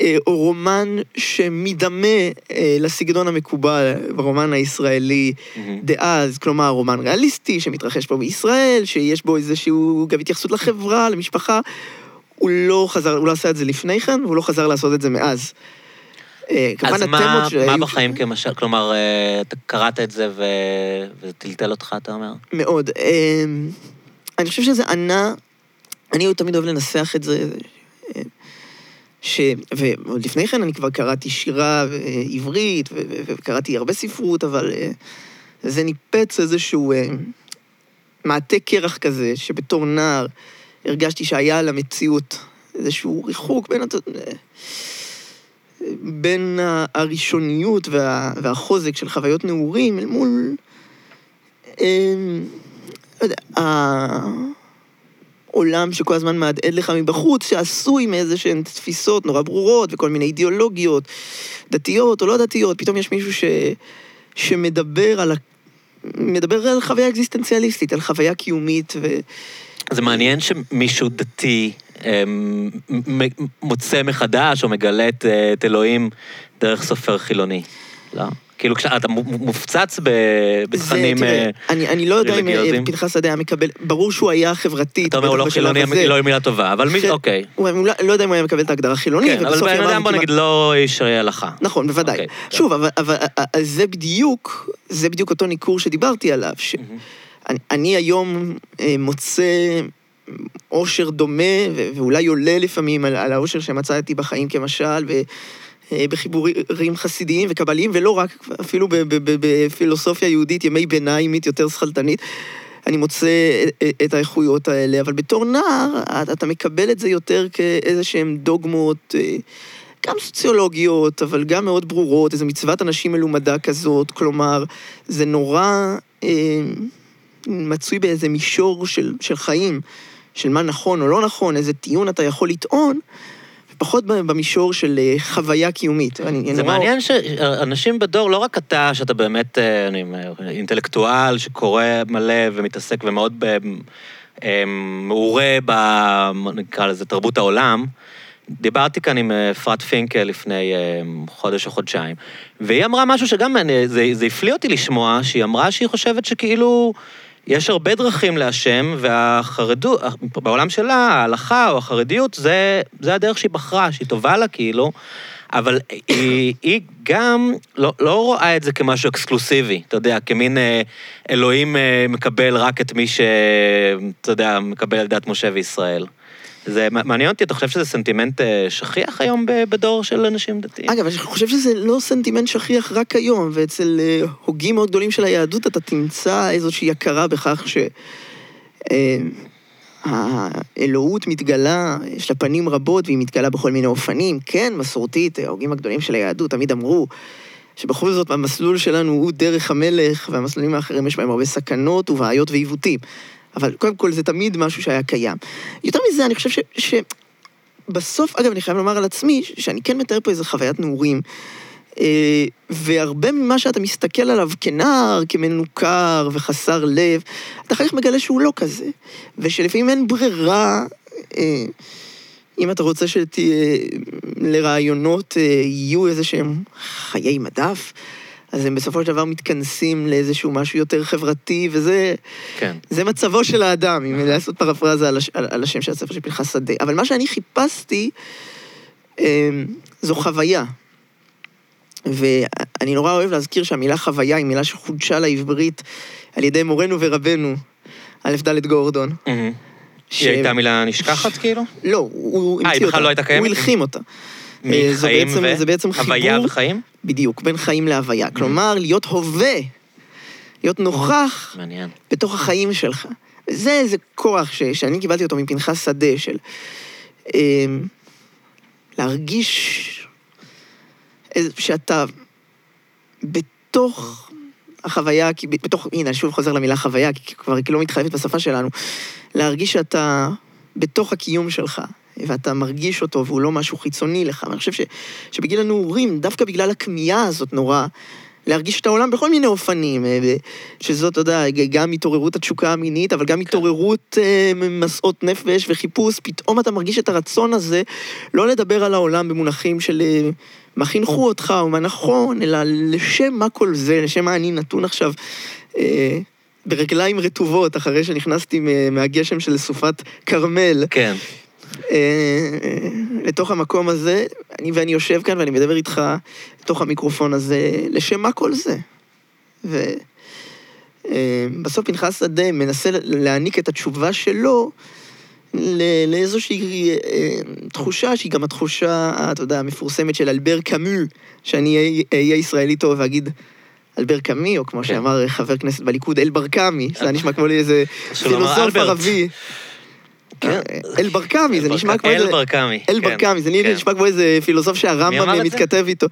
[0.01, 2.07] אה, אה, רומן שמדמה
[2.51, 5.79] אה, לסגנון המקובל ברומן הישראלי מהמם.
[5.83, 11.59] דאז, כלומר, רומן ריאליסטי שמתרחש פה בישראל, שיש בו איזשהו גם התייחסות לחברה, למשפחה.
[12.35, 15.01] הוא לא חזר, הוא לא עשה את זה לפני כן, והוא לא חזר לעשות את
[15.01, 15.53] זה מאז.
[16.51, 18.53] אה, אז מה, מה בחיים כמשל?
[18.53, 18.93] כלומר,
[19.41, 20.29] אתה קראת את זה.
[20.31, 22.33] וזה טלטל אותך, אתה אומר?
[22.53, 22.89] מאוד.
[24.39, 25.33] אני חושב שזה ענה,
[26.13, 27.47] אני תמיד אוהב לנסח את זה,
[29.21, 29.41] ש...
[29.71, 32.89] ועוד לפני כן אני כבר קראתי שירה אה, עברית,
[33.25, 34.91] וקראתי הרבה ספרות, אבל אה,
[35.63, 37.05] זה ניפץ איזשהו אה,
[38.25, 40.25] מעטה קרח כזה, שבתור נער
[40.85, 42.39] הרגשתי שהיה על המציאות
[42.75, 43.81] איזשהו ריחוק בין...
[43.81, 44.07] הת-
[46.01, 46.59] בין
[46.95, 50.55] הראשוניות וה, והחוזק של חוויות נעורים אל מול...
[53.21, 53.35] לא יודע,
[55.53, 61.03] העולם שכל הזמן מהדהד לך מבחוץ, שעשוי מאיזה שהן תפיסות נורא ברורות וכל מיני אידיאולוגיות,
[61.71, 63.43] דתיות או לא דתיות, פתאום יש מישהו ש...
[64.35, 65.31] שמדבר על.
[66.17, 69.07] מדבר על חוויה אקזיסטנציאליסטית, על חוויה קיומית, ו...
[69.91, 71.71] זה מעניין שמישהו דתי
[72.05, 72.69] אמ,
[73.61, 75.09] מוצא מחדש או מגלה
[75.53, 76.09] את אלוהים
[76.61, 77.61] דרך סופר חילוני.
[78.13, 78.23] לא?
[78.61, 79.99] כאילו כשאתה מופצץ
[80.69, 81.23] בתכנים...
[81.23, 82.79] אה, אני, לא יודע אם אה.
[82.85, 85.07] פנחס שדה היה מקבל, ברור שהוא היה חברתית.
[85.07, 86.07] אתה אומר, הוא לא חילוני.
[86.07, 87.09] לא היא מילה טובה, אבל מי...
[87.09, 87.43] אוקיי.
[87.57, 90.11] לא, לא יודע אם הוא היה מקבל את ההגדרה חילוני, כן, אבל בן אדם, בוא
[90.11, 91.49] נגיד, לא איש הלכה.
[91.61, 92.13] נכון, בוודאי.
[92.13, 93.17] אוקיי, שוב, אבל, אבל
[93.61, 96.83] זה בדיוק, זה בדיוק אותו ניכור שדיברתי עליו, שאני.
[97.71, 99.43] אני היום אה, מוצא
[100.71, 101.43] אושר דומה,
[101.95, 105.13] ואולי עולה לפעמים על, על האושר שמצאתי בחיים כמשל, ו...
[105.91, 106.55] אה, בחיבורים
[106.95, 108.87] חסידיים וקבליים, ולא רק, אפילו
[109.23, 112.21] בפילוסופיה יהודית, ימי ביניימית יותר שכלתנית.
[112.87, 113.27] אני מוצא
[113.67, 119.15] את- את האיכויות האלה, אבל בתור נער, אתה מקבל את זה יותר כאיזה שהן דוגמות,
[119.15, 119.35] אה,
[120.07, 124.63] גם סוציולוגיות, אבל גם מאוד ברורות, איזו מצוות אנשים מלומדה כזאת, כלומר,
[125.07, 126.29] זה נורא אה,
[127.47, 129.81] מצוי באיזה מישור של, של חיים,
[130.33, 132.99] של מה נכון או לא נכון, איזה טיעון אתה יכול לטעון,
[133.81, 136.19] ופחות במישור של אה, חוויה קיומית.
[136.21, 140.03] אני, זה נורא- מעניין שאנשים בדור, לא רק אתה, שאתה באמת אה, אני,
[140.49, 143.43] אינטלקטואל שקורא מלא ומתעסק ומאוד
[144.43, 144.63] אה,
[145.07, 145.71] מעורה ב...
[146.55, 147.85] נקרא לזה תרבות העולם,
[148.49, 150.73] דיברתי כאן עם אפרת פינקל לפני
[151.29, 152.15] חודש או חודשיים,
[152.61, 156.93] והיא אמרה משהו שגם אני- זה, זה הפליא אותי לשמוע, שהיא אמרה שהיא חושבת שכאילו...
[157.47, 160.01] יש הרבה דרכים להשם, והחרדות,
[160.35, 164.91] בעולם שלה, ההלכה או החרדיות, זה, זה הדרך שהיא בחרה, שהיא טובה לה, כאילו,
[165.53, 170.81] אבל היא, היא גם לא, לא רואה את זה כמשהו אקסקלוסיבי, אתה יודע, כמין אה,
[171.29, 173.21] אלוהים אה, מקבל רק את מי ש...
[174.21, 176.05] אתה יודע, מקבל על דת משה וישראל.
[176.65, 180.89] זה מעניין אותי, אתה חושב שזה סנטימנט אה, שכיח היום בדור של אנשים דתיים?
[180.89, 185.23] אגב, אני חושב שזה לא סנטימנט שכיח רק היום, ואצל אה, הוגים מאוד גדולים של
[185.23, 187.77] היהדות אתה תמצא איזושהי הכרה בכך ש...
[188.91, 189.17] אה,
[191.27, 194.39] מתגלה, יש לה פנים רבות והיא מתגלה בכל מיני אופנים.
[194.45, 197.07] כן, מסורתית, ההוגים הגדולים של היהדות תמיד אמרו
[197.75, 202.99] שבכל זאת המסלול שלנו הוא דרך המלך, והמסלולים האחרים יש בהם הרבה סכנות ובעיות ועיוותים.
[203.55, 205.37] אבל קודם כל זה תמיד משהו שהיה קיים.
[205.83, 206.59] יותר מזה, אני חושב ש...
[206.77, 206.93] ש...
[207.89, 211.21] בסוף, אגב, אני חייב לומר על עצמי, שאני כן מתאר פה איזו חוויית נעורים,
[211.99, 217.21] אה, והרבה ממה שאתה מסתכל עליו כנער, כמנוכר וחסר לב,
[217.65, 218.85] אתה אחר כך מגלה שהוא לא כזה,
[219.37, 220.85] ושלפעמים אין ברירה,
[221.37, 221.65] אה,
[222.59, 223.05] אם אתה רוצה
[224.37, 227.93] שלרעיונות אה, יהיו איזה שהם חיי מדף,
[228.51, 232.15] אז הם בסופו של דבר מתכנסים לאיזשהו משהו יותר חברתי, וזה...
[232.59, 232.75] כן.
[232.89, 236.19] זה מצבו של האדם, אם לעשות פרפרזה על, הש, על, על השם של הספר של
[236.21, 236.73] פנחס שדה.
[236.81, 238.09] אבל מה שאני חיפשתי,
[239.19, 239.25] אמ,
[240.01, 240.63] זו חוויה.
[242.05, 245.81] ואני נורא אוהב להזכיר שהמילה חוויה היא מילה שחודשה לעברית
[246.35, 247.55] על ידי מורנו ורבנו,
[248.23, 249.15] א' ד' גורדון.
[249.27, 249.51] מהמם.
[250.09, 251.61] ש- היא הייתה מילה נשכחת, כאילו?
[251.83, 252.87] לא, הוא אה, היא המציא אותה.
[252.87, 253.39] בכלל לא הייתה קיימת?
[253.39, 253.99] הוא הלחים אותה.
[254.65, 255.57] אה, מחיים בעצם- ו...
[255.57, 256.81] זה בעצם הוויה חיבור- וחיים?
[257.05, 258.31] בדיוק, בין חיים להוויה.
[258.31, 259.53] כלומר, להיות הווה,
[260.63, 261.89] להיות נוכח מעניין.
[262.11, 263.07] בתוך החיים שלך.
[263.49, 266.37] זה איזה כוח ש, שאני קיבלתי אותו מפנחס שדה, של
[267.35, 267.39] אה,
[268.97, 270.07] להרגיש
[271.57, 272.05] שאתה
[273.23, 274.29] בתוך
[274.83, 278.39] החוויה, כי בתוך, הנה, אני שוב חוזר למילה חוויה, כי כבר היא לא מתחייבת בשפה
[278.39, 278.69] שלנו,
[279.35, 280.29] להרגיש שאתה
[280.75, 281.81] בתוך הקיום שלך,
[282.17, 284.43] ואתה מרגיש אותו, והוא לא משהו חיצוני לך.
[284.47, 284.81] ואני חושב ש,
[285.31, 287.87] שבגיל הנעורים, דווקא בגלל הכמיהה הזאת נורא,
[288.47, 290.35] להרגיש את העולם בכל מיני אופנים, אה,
[290.79, 296.59] שזאת, אתה יודע, גם התעוררות התשוקה המינית, אבל גם התעוררות אה, משאות נפש וחיפוש, פתאום
[296.59, 297.81] אתה מרגיש את הרצון הזה
[298.33, 300.29] לא לדבר על העולם במונחים של אה,
[300.75, 304.85] מה חינכו אותך או מה נכון, אלא לשם מה כל זה, לשם מה אני נתון
[304.85, 305.13] עכשיו
[306.65, 308.59] ברגליים רטובות, אחרי שנכנסתי
[308.91, 310.83] מהגשם של סופת כרמל.
[310.89, 311.15] כן.
[311.91, 312.57] אה,
[313.23, 314.25] לתוך המקום הזה,
[314.59, 316.01] אני ואני יושב כאן ואני מדבר איתך
[316.63, 318.77] לתוך המיקרופון הזה, לשם מה כל זה?
[321.05, 324.71] ובסוף פנחס שדה מנסה להעניק את התשובה שלו
[326.07, 327.39] לאיזושהי אה,
[327.73, 330.99] תחושה שהיא גם התחושה, אתה יודע, המפורסמת של אלבר קאמו,
[331.43, 333.29] שאני אהיה- ישראלי טוב ואגיד
[333.99, 334.87] אלבר קאמי, או כמו כן.
[334.87, 338.75] שאמר חבר כנסת בליכוד, אל ברקמי, זה נשמע כמו לי איזה חשוב לומר פילוסוף.
[338.75, 339.27] ערבי.
[340.41, 340.59] כן.
[340.99, 342.31] אל ברקמי, זה נשמע כמו אל איזה...
[342.31, 342.79] ברקמי.
[342.89, 343.49] אל ברקמי, זה.
[343.49, 345.43] נשמע כמו איזה פילוסוף שהרמב"ם?
[345.43, 346.07] מתכתב איתו.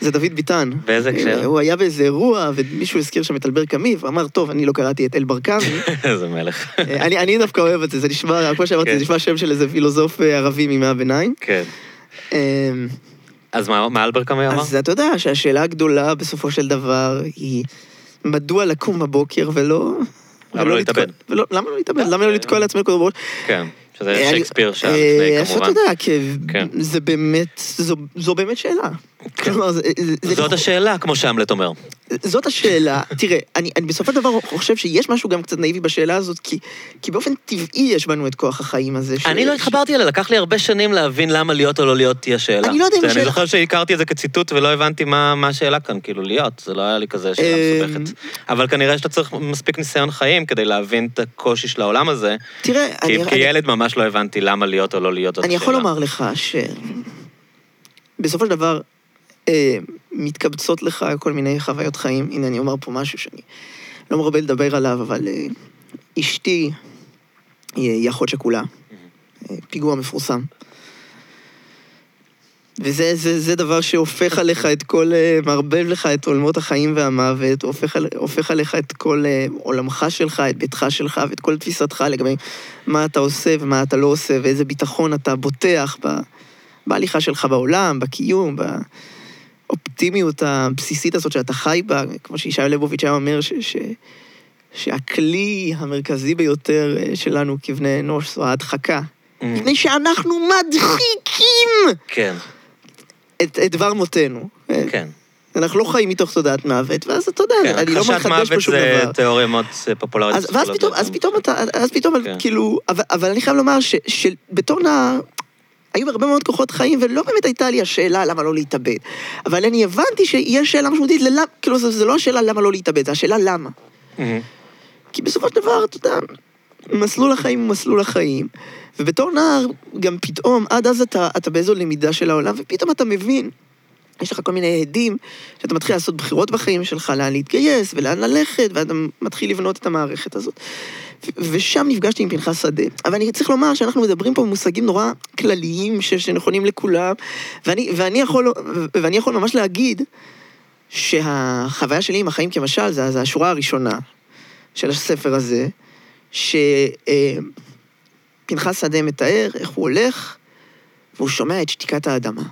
[0.00, 0.70] זה דוד ביטן.
[0.84, 1.44] באיזה הקשר?
[1.44, 5.06] הוא היה באיזה אירוע, ומישהו הזכיר שם את אלבר קאמי, ואמר, טוב, אני לא קראתי
[5.06, 5.80] את אל ברקמי.
[6.04, 6.78] איזה מלך.
[6.78, 8.96] אני אני דווקא אוהב את זה, זה נשמע, כמו שאמרתי, כן.
[8.96, 11.34] זה נשמע שם של איזה פילוסוף אה, ערבי מימי הביניים.
[11.40, 11.62] כן.
[12.32, 12.88] אמ,
[13.52, 14.60] אז מה מה אלברקאמי אמר?
[14.60, 17.64] אז אתה יודע שהשאלה הגדולה בסופו של דבר היא,
[18.24, 19.94] מדוע לקום בבוקר ולא...
[20.54, 21.06] למה לא להתאבד?
[21.28, 22.06] למה לא להתאבד?
[22.06, 23.12] למה לא לתקוע לעצמנו כדור בראש?
[23.46, 23.66] כן.
[23.98, 25.66] שזה שייקספיר שם אה, לפני כמובן.
[25.66, 26.68] שאתה יודע, כי כן.
[26.72, 27.62] זה באמת,
[28.16, 28.90] זו באמת שאלה.
[29.38, 29.80] כלומר, זה-
[30.22, 31.72] זאת השאלה, כמו שהמלט אומר.
[32.22, 33.02] זאת השאלה.
[33.20, 36.58] תראה, אני, אני בסופו של דבר חושב שיש משהו גם קצת נאיבי בשאלה הזאת, כי,
[37.02, 39.20] כי באופן טבעי יש בנו את כוח החיים הזה.
[39.20, 42.16] ש- אני לא התחברתי אליה, לקח לי הרבה שנים להבין למה להיות או לא להיות
[42.20, 42.68] תהיה שאלה.
[42.68, 45.34] אני לא יודע אם זה- אני השאלה- זוכר שהכרתי את זה כציטוט ולא הבנתי מה
[45.34, 48.18] מה השאלה כאן, כאילו להיות, זה לא היה לי כזה שאלה אמ, מסובכת.
[48.48, 52.86] אבל כנראה שאתה צריך מספיק ניסיון חיים כדי להבין את הקושי של העולם הזה, תראה,
[53.06, 55.88] כי אני, כילד ממש לא הבנתי למה להיות או לא להיות זאת אני יכול השאלה.
[55.88, 56.24] לומר לך
[58.18, 58.80] שבסופו של דבר
[59.48, 59.78] אה,
[60.12, 62.28] מתקבצות לך כל מיני חוויות חיים.
[62.32, 63.40] הנה, אני אומר פה משהו שאני
[64.10, 65.46] לא מרבה לדבר עליו, אבל אה,
[66.20, 66.70] אשתי
[67.76, 68.62] היא אחות שכולה.
[69.50, 70.40] אה, פיגוע מפורסם.
[72.80, 77.62] וזה זה, זה דבר שהופך עליך את כל, אה, מערבב לך את עולמות החיים והמוות,
[77.62, 82.04] הופך, על- הופך עליך את כל אה, עולמך שלך, את ביתך שלך ואת כל תפיסתך
[82.10, 82.36] לגבי
[82.86, 86.08] מה אתה עושה ומה אתה לא עושה, ואיזה ביטחון אתה בוטח ב,
[86.86, 88.56] בהליכה שלך בעולם, בקיום,
[89.68, 93.76] באופטימיות הבסיסית הזאת שאתה חי בה, כמו שישי ליבוביץ' היה אומר, ש, ש,
[94.72, 99.00] שהכלי המרכזי ביותר אה, שלנו כבני אנוש זו ההדחקה.
[99.42, 102.34] אמ, מפני שאנחנו מדחיקים כן,
[103.42, 104.48] את, את דבר מותנו.
[104.70, 105.08] אה, כן.
[105.56, 108.54] אנחנו לא חיים מתוך תודעת מוות, ואז אתה יודע, כן, אני לא הכחשת מחדש פה
[108.54, 109.12] מוות שום זה דבר.
[109.12, 110.36] תיאוריה מאוד אה, פופולרית.
[110.36, 112.36] אז, ואז פתאום, אז פתאום אתה, אז פתאום, כן.
[112.38, 115.20] כאילו, אבל, אבל אני חייב לומר ש, שבתור נער,
[115.98, 118.96] היו הרבה מאוד כוחות חיים, ולא באמת הייתה לי השאלה למה לא להתאבד.
[119.46, 123.06] אבל אני הבנתי שיש שאלה משמעותית ללמה, כאילו, זה, זה לא השאלה למה לא להתאבד,
[123.06, 123.70] זה השאלה למה.
[124.18, 124.40] אמ,
[125.12, 126.18] כי בסופו של דבר, אתה יודע,
[126.92, 128.48] מסלול החיים הוא מסלול החיים.
[128.98, 129.66] ובתור נער,
[130.00, 133.50] גם פתאום, עד אז אתה, אתה באיזו למידה של העולם, ופתאום אתה מבין,
[134.22, 135.16] יש לך כל מיני עדים,
[135.62, 140.36] שאתה מתחיל לעשות בחירות בחיים שלך, לאן להתגייס ולאן ללכת, ואתה מתחיל לבנות את המערכת
[140.36, 140.60] הזאת.
[141.36, 142.82] ושם נפגשתי עם פנחס שדה.
[143.04, 147.14] אבל אני צריך לומר שאנחנו מדברים פה במושגים נורא כלליים, שנכונים לכולם,
[147.66, 148.52] ואני, ואני, יכול,
[148.94, 150.02] ואני יכול ממש להגיד
[150.88, 153.98] שהחוויה שלי עם החיים כמשל, זה, זה השורה הראשונה
[154.74, 155.68] של הספר הזה,
[156.30, 157.00] שפנחס
[158.80, 160.36] שדה מתאר איך הוא הולך,
[161.16, 162.42] והוא שומע את שתיקת האדמה.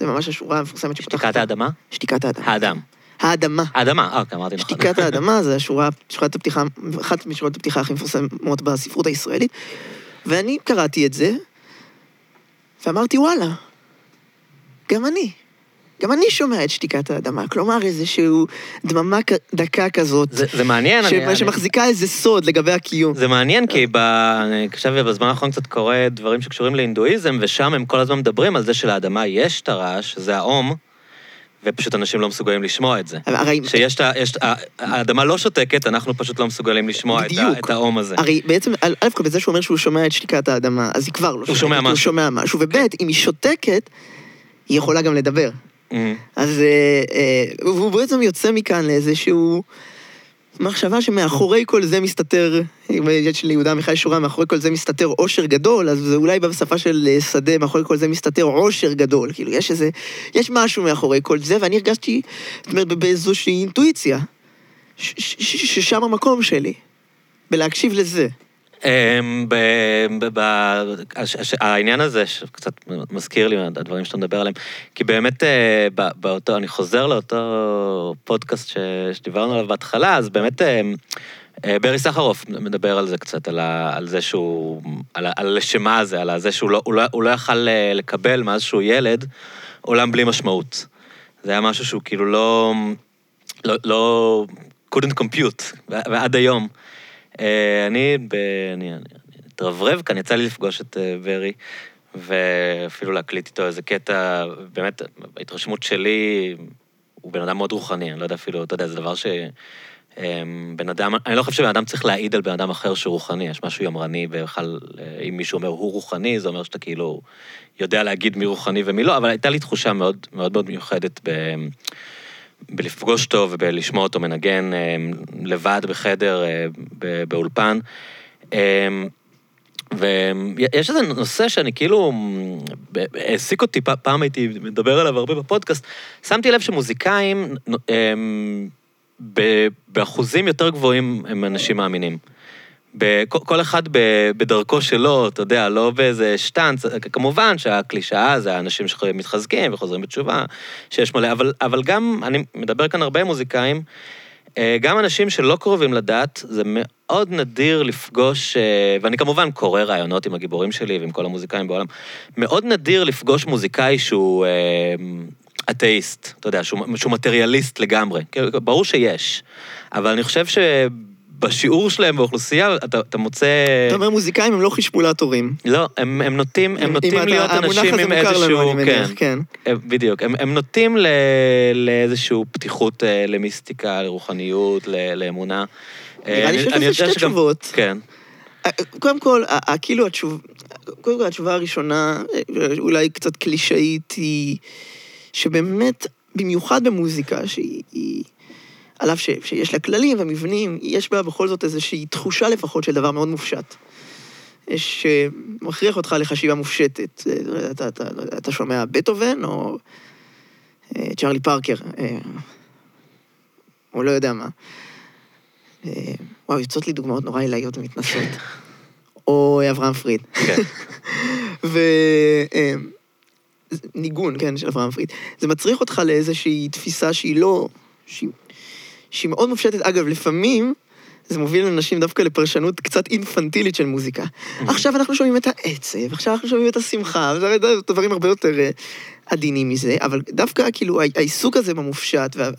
[0.00, 1.20] זה ממש השורה המפורסמת שפותחת.
[1.20, 1.68] שתיקת האדמה?
[1.90, 2.46] שתיקת האדמה.
[2.46, 2.78] האדם.
[3.20, 3.64] האדמה.
[3.74, 4.68] האדמה, אה, אוקיי, אמרתי נכון.
[4.68, 6.62] שתיקת האדמה זה השורה, שורת הפתיחה,
[7.00, 9.52] אחת משורות הפתיחה הכי מפורסמות בספרות הישראלית.
[10.26, 11.36] ואני קראתי את זה,
[12.86, 13.54] ואמרתי, וואלה,
[14.92, 15.32] גם אני.
[16.02, 17.48] גם אני שומע את שתיקת האדמה.
[17.48, 18.46] כלומר, איזשהו
[18.84, 19.18] דממה
[19.54, 21.26] דקה כזאת, זה זה מעניין, ש- אני...
[21.26, 23.14] אני- שמחזיקה איזה סוד לגבי הקיום.
[23.14, 23.96] זה מעניין, כי ב...
[23.96, 28.62] אני עכשיו בזמן האחרון קצת קורא דברים שקשורים להינדואיזם, ושם הם כל הזמן מדברים על
[28.64, 30.74] זה שלאדמה יש את הרעש, שזה האום,
[31.64, 33.18] ופשוט אנשים לא מסוגלים לשמוע את זה.
[33.26, 34.12] הרי, שיש את ה...
[34.16, 34.36] יש את
[34.78, 37.58] האדמה לא שותקת, אנחנו פשוט לא מסוגלים לשמוע את בדיוק.
[37.64, 38.14] את האום הזה.
[38.18, 41.36] הרי בעצם, א' כל בזה שהוא אומר שהוא שומע את שתיקת האדמה, אז היא כבר
[41.36, 41.94] לא שותקת, שומע הוא.
[41.94, 43.90] שומע משהו, וב' אם היא שותקת,
[44.68, 45.50] היא יכולה גם לדבר.
[45.92, 46.14] מהמם.
[46.36, 49.62] אז אה, אה, והוא בעצם יוצא מכאן לאיזשהו
[50.60, 55.88] מחשבה שמאחורי כל זה מסתתר, יש ליהודה עמיחי שורה, מאחורי כל זה מסתתר עושר גדול,
[55.88, 59.32] אז זה אולי בשפה של אה, שדה, מאחורי כל זה מסתתר עושר גדול.
[59.32, 59.90] כאילו, יש איזה,
[60.34, 62.20] יש משהו מאחורי כל זה, ואני הרגשתי,
[62.56, 64.18] זאת אומרת, באיזושהי אינטואיציה,
[64.96, 66.72] ששם המקום שלי,
[67.50, 68.28] בלהקשיב לזה.
[68.84, 69.48] אמ,
[71.60, 72.72] העניין הזה שקצת
[73.10, 74.54] מזכיר לי הדברים שאתה מדבר עליהם,
[74.94, 78.78] כי באמת אה, באותו, אני חוזר לאותו פודקאסט
[79.12, 80.80] שדיברנו עליו בהתחלה, אז באמת אה,
[81.64, 84.82] אה, ברי סחרוף מדבר על זה קצת, על, זה שהוא,
[85.14, 88.82] על, ה- על הלשמה הזה, על זה שהוא לא, לא, לא יכל לקבל מאז שהוא
[88.82, 89.24] ילד
[89.80, 90.86] עולם בלי משמעות.
[91.42, 92.74] זה היה משהו שהוא כאילו לא,
[93.64, 94.46] לא, לא
[94.94, 96.68] couldn't compute, ועד היום.
[97.40, 98.34] אה, אני, ב...
[98.74, 99.02] אני, אני
[99.46, 101.52] מתרברב כאן, יצא לי לפגוש את אה, ברי,
[102.14, 105.02] ואפילו להקליט איתו איזה קטע, באמת,
[105.36, 106.56] ההתרשמות שלי,
[107.14, 109.26] הוא בן אדם מאוד רוחני, אני לא יודע אפילו, אתה יודע, זה דבר ש...
[110.18, 110.42] אה,
[110.76, 113.48] בן אדם, אני לא חושב שבן אדם צריך להעיד על בן אדם אחר שהוא רוחני,
[113.48, 117.20] יש משהו יומרני בכלל, אה, אם מישהו אומר הוא רוחני, זה אומר שאתה כאילו
[117.80, 121.30] יודע להגיד מי רוחני ומי לא, אבל הייתה לי תחושה מאוד מאוד, מאוד מיוחדת ב...
[122.70, 124.96] בלפגוש אותו ובלשמוע אותו מנגן אה,
[125.44, 126.66] לבד בחדר אה,
[127.28, 127.78] באולפן.
[128.52, 128.88] אה,
[129.98, 132.12] ויש איזה נושא שאני כאילו,
[133.14, 135.86] העסיק אותי, פעם הייתי מדבר עליו הרבה בפודקאסט,
[136.26, 137.54] שמתי לב שמוזיקאים
[139.88, 142.18] באחוזים יותר גבוהים הם אנשים מאמינים.
[143.28, 143.82] כל אחד
[144.36, 150.44] בדרכו שלו, אתה יודע, לא באיזה שטאנץ, כמובן שהקלישאה זה האנשים שמתחזקים וחוזרים בתשובה,
[150.90, 153.82] שיש מלא, אבל, אבל גם, אני מדבר כאן הרבה מוזיקאים,
[154.58, 160.26] אה, גם אנשים שלא קרובים לדת, זה מאוד נדיר לפגוש, אה, ואני כמובן קורא רעיונות
[160.26, 161.86] עם הגיבורים שלי ועם כל המוזיקאים בעולם,
[162.36, 164.94] מאוד נדיר לפגוש מוזיקאי שהוא אה,
[165.70, 168.24] אתאיסט, אתה יודע, שהוא, שהוא מטריאליסט לגמרי.
[168.32, 169.42] כאילו, ברור שיש,
[169.92, 170.46] אבל אני חושב
[171.42, 173.46] שבשיעור שלהם באוכלוסייה, אתה, אתה מוצא...
[173.86, 175.54] אתה אומר מוזיקאים הם לא חשבולטורים.
[175.64, 178.38] לא, הם, הם נוטים, הם אם נוטים אתה- להיות המונח אנשים הזה עם מוכר לנו,
[178.42, 178.60] איזשהו...
[178.72, 179.38] אני מניח, כן.
[179.66, 180.22] אה, בדיוק.
[180.22, 181.06] הם, הם נוטים ל,
[181.74, 185.64] לאיזשהו פתיחות אה, למיסטיקה, לרוחניות, ל, לאמונה.
[186.26, 187.70] אה, נראה לי שיש לזה שתי שגם- תשובות.
[187.72, 187.98] כן.
[188.98, 189.42] קודם כל,
[189.82, 190.36] כאילו התשובה,
[191.00, 192.22] קודם כל התשובה הראשונה,
[192.78, 194.56] אולי קצת קלישאית, היא
[195.32, 198.24] שבאמת, במיוחד במוזיקה, שהיא...
[198.98, 203.10] על אף שיש לה כללים ומבנים, יש בה בכל זאת איזושהי תחושה לפחות של דבר
[203.10, 203.74] מאוד מופשט.
[204.76, 207.22] שמכריח אותך לחשיבה מופשטת.
[207.26, 208.04] אה, אתה, אתה,
[208.38, 209.78] אתה שומע בטהובן או
[210.96, 212.18] אה, צ'רלי פארקר, אה,
[213.94, 214.48] או לא יודע מה.
[215.86, 215.92] אה,
[216.48, 218.28] וואו, יוצאות לי דוגמאות נורא עילאיות ומתנסות.
[219.26, 220.20] או אברהם פריד.
[220.34, 220.62] כן.
[221.64, 221.78] ו...
[222.54, 222.74] אה,
[223.94, 225.12] ניגון, כן, של אברהם פריד.
[225.38, 227.68] זה מצריך אותך לאיזושהי תפיסה שהיא לא...
[228.06, 228.30] שהיא,
[229.10, 229.80] שהיא מאוד מופשטת.
[229.82, 230.74] אגב, לפעמים
[231.28, 234.24] זה מוביל אנשים דווקא לפרשנות קצת אינפנטילית של מוזיקה.
[234.66, 238.70] עכשיו אנחנו שומעים את העצב, עכשיו אנחנו שומעים את השמחה, וזה דברים הרבה יותר אה,
[239.26, 242.50] עדינים מזה, אבל דווקא כאילו העיסוק הזה במופשט, וה...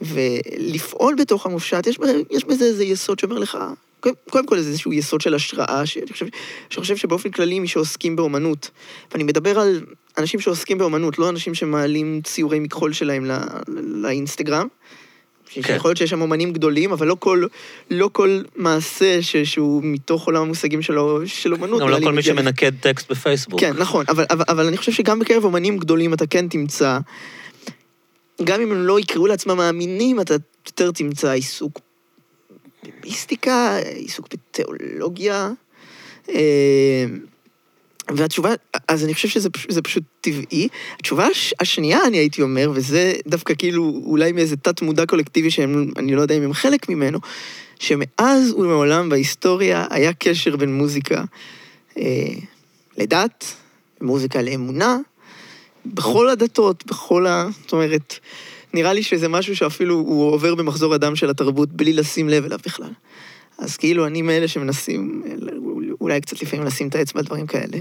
[0.00, 1.98] ולפעול בתוך המופשט, יש,
[2.30, 3.58] יש בזה איזה יסוד שאומר לך,
[4.00, 6.26] קודם- קודם כל איזשהו יסוד של השראה, שאני חושב,
[6.70, 8.70] שאני חושב שבאופן כללי מי שעוסקים באומנות,
[9.12, 9.80] ואני מדבר על
[10.18, 13.34] אנשים שעוסקים באומנות, לא אנשים שמעלים ציורי מכחול שלהם לא,
[13.84, 14.66] לאינסטגרם,
[15.54, 15.62] כן.
[15.62, 17.44] שיכול להיות שיש שם אומנים גדולים, אבל לא כל,
[17.90, 21.80] לא כל מעשה ש, שהוא מתוך עולם המושגים שלו, של אומנות.
[21.80, 23.60] גם לא כל מי מגיע שמנקד טקסט בפייסבוק.
[23.60, 26.98] כן, נכון, אבל, אבל, אבל אני חושב שגם בקרב אומנים גדולים אתה כן תמצא,
[28.44, 30.34] גם אם הם לא יקראו לעצמם מאמינים, אתה
[30.66, 31.80] יותר תמצא עיסוק
[33.02, 35.50] במיסטיקה, עיסוק בתיאולוגיה.
[36.28, 37.04] אה,
[38.10, 38.54] והתשובה,
[38.88, 40.68] אז אני חושב שזה פש- זה פשוט טבעי.
[41.00, 46.22] התשובה הש, השנייה, אני הייתי אומר, וזה דווקא כאילו אולי מאיזה תת-מודע קולקטיבי שאני לא
[46.22, 47.18] יודע אם הם חלק ממנו,
[47.78, 51.24] שמאז ומעולם בהיסטוריה היה קשר בין מוזיקה
[51.98, 52.04] אה,
[52.98, 53.54] לדת,
[54.00, 54.96] מוזיקה לאמונה,
[55.86, 57.48] בכל הדתות, בכל ה...
[57.62, 58.14] זאת אומרת,
[58.74, 62.58] נראה לי שזה משהו שאפילו הוא עובר במחזור הדם של התרבות בלי לשים לב אליו
[62.66, 62.90] בכלל.
[63.58, 65.22] אז כאילו אני מאלה שמנסים,
[66.04, 67.78] אולי קצת לפעמים לשים את האצבע דברים כאלה.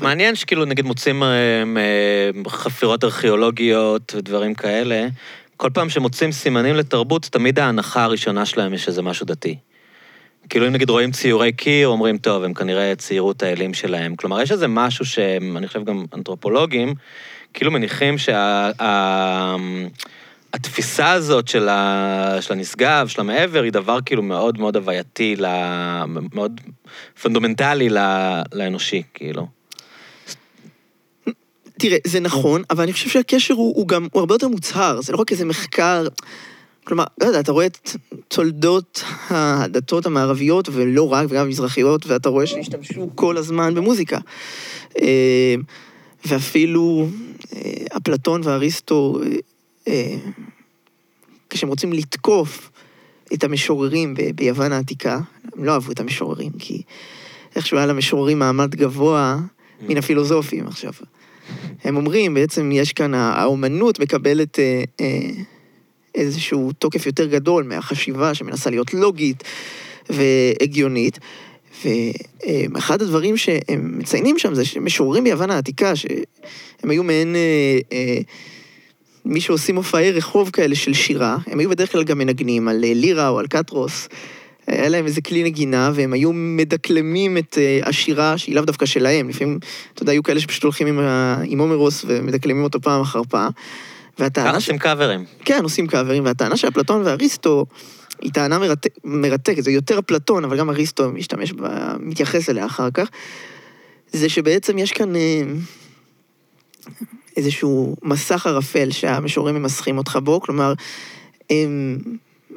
[0.00, 5.08] מעניין שכאילו נגיד מוצאים אה, אה, חפירות ארכיאולוגיות ודברים כאלה,
[5.56, 9.56] כל פעם שמוצאים סימנים לתרבות, תמיד ההנחה הראשונה שלהם יש איזה משהו דתי.
[10.48, 14.16] כאילו אם נגיד רואים ציורי קיר, אומרים, טוב, הם כנראה ציירו את האלים שלהם.
[14.16, 16.94] כלומר, יש איזה משהו שהם, אני חושב גם אנתרופולוגים,
[17.54, 18.70] כאילו מניחים שה...
[20.56, 25.46] התפיסה הזאת של, ה, של הנשגב, של המעבר, היא דבר כאילו מאוד מאוד הווייתי, ל,
[26.32, 26.60] מאוד
[27.22, 27.98] פונדומנטלי ל,
[28.52, 29.46] לאנושי, כאילו.
[31.78, 35.12] תראה, זה נכון, אבל אני חושב שהקשר הוא, הוא גם, הוא הרבה יותר מוצהר, זה
[35.12, 36.06] לא רק איזה מחקר.
[36.84, 37.90] כלומר, לא יודע, אתה רואה את
[38.28, 44.18] תולדות הדתות המערביות, ולא רק, וגם המזרחיות, ואתה רואה שהשתמשו כל הזמן במוזיקה.
[45.02, 45.54] אה,
[46.26, 47.08] ואפילו
[47.56, 49.28] אה, אפלטון ואריסטו, אה,
[51.50, 52.70] כשהם רוצים לתקוף
[53.34, 55.20] את המשוררים ב- ביוון העתיקה,
[55.56, 56.82] הם לא אהבו את המשוררים, כי
[57.56, 59.38] איכשהו היה למשוררים מעמד גבוה
[59.82, 60.92] מן הפילוסופים עכשיו.
[61.84, 65.28] הם אומרים, בעצם יש כאן, האומנות מקבלת אה, אה,
[66.14, 69.44] איזשהו תוקף יותר גדול מהחשיבה שמנסה להיות לוגית
[70.10, 71.18] והגיונית.
[71.84, 78.18] ואחד הדברים שהם מציינים שם זה שמשוררים ביוון העתיקה, שהם היו מעין אה, אה,
[79.26, 82.92] מי שעושים מופעי רחוב כאלה של שירה, הם היו בדרך כלל גם מנגנים על אה,
[82.94, 84.08] לירה או על קטרוס.
[84.66, 89.28] היה להם איזה כלי נגינה, והם היו מדקלמים את אה, השירה, שהיא לאו דווקא שלהם.
[89.28, 89.58] לפעמים,
[89.94, 93.52] אתה יודע, היו כאלה שפשוט הולכים עם, ה- עם הומרוס ומדקלמים אותו פעם אחר פעם.
[94.18, 95.24] והטענה ככה עושים קאברים.
[95.44, 97.66] כן, עושים קאברים, והטענה של אפלטון ואריסטו
[98.20, 102.90] היא טענה מרתק, מרתקת, זה יותר אפלטון, אבל גם אריסטו משתמש בה, מתייחס אליה אחר
[102.90, 103.08] כך,
[104.12, 105.42] זה שבעצם יש כאן אה,
[107.36, 110.72] איזשהו מסך ערפל שהמשוררים ממסכים אותך בו, כלומר,
[111.50, 111.98] הם,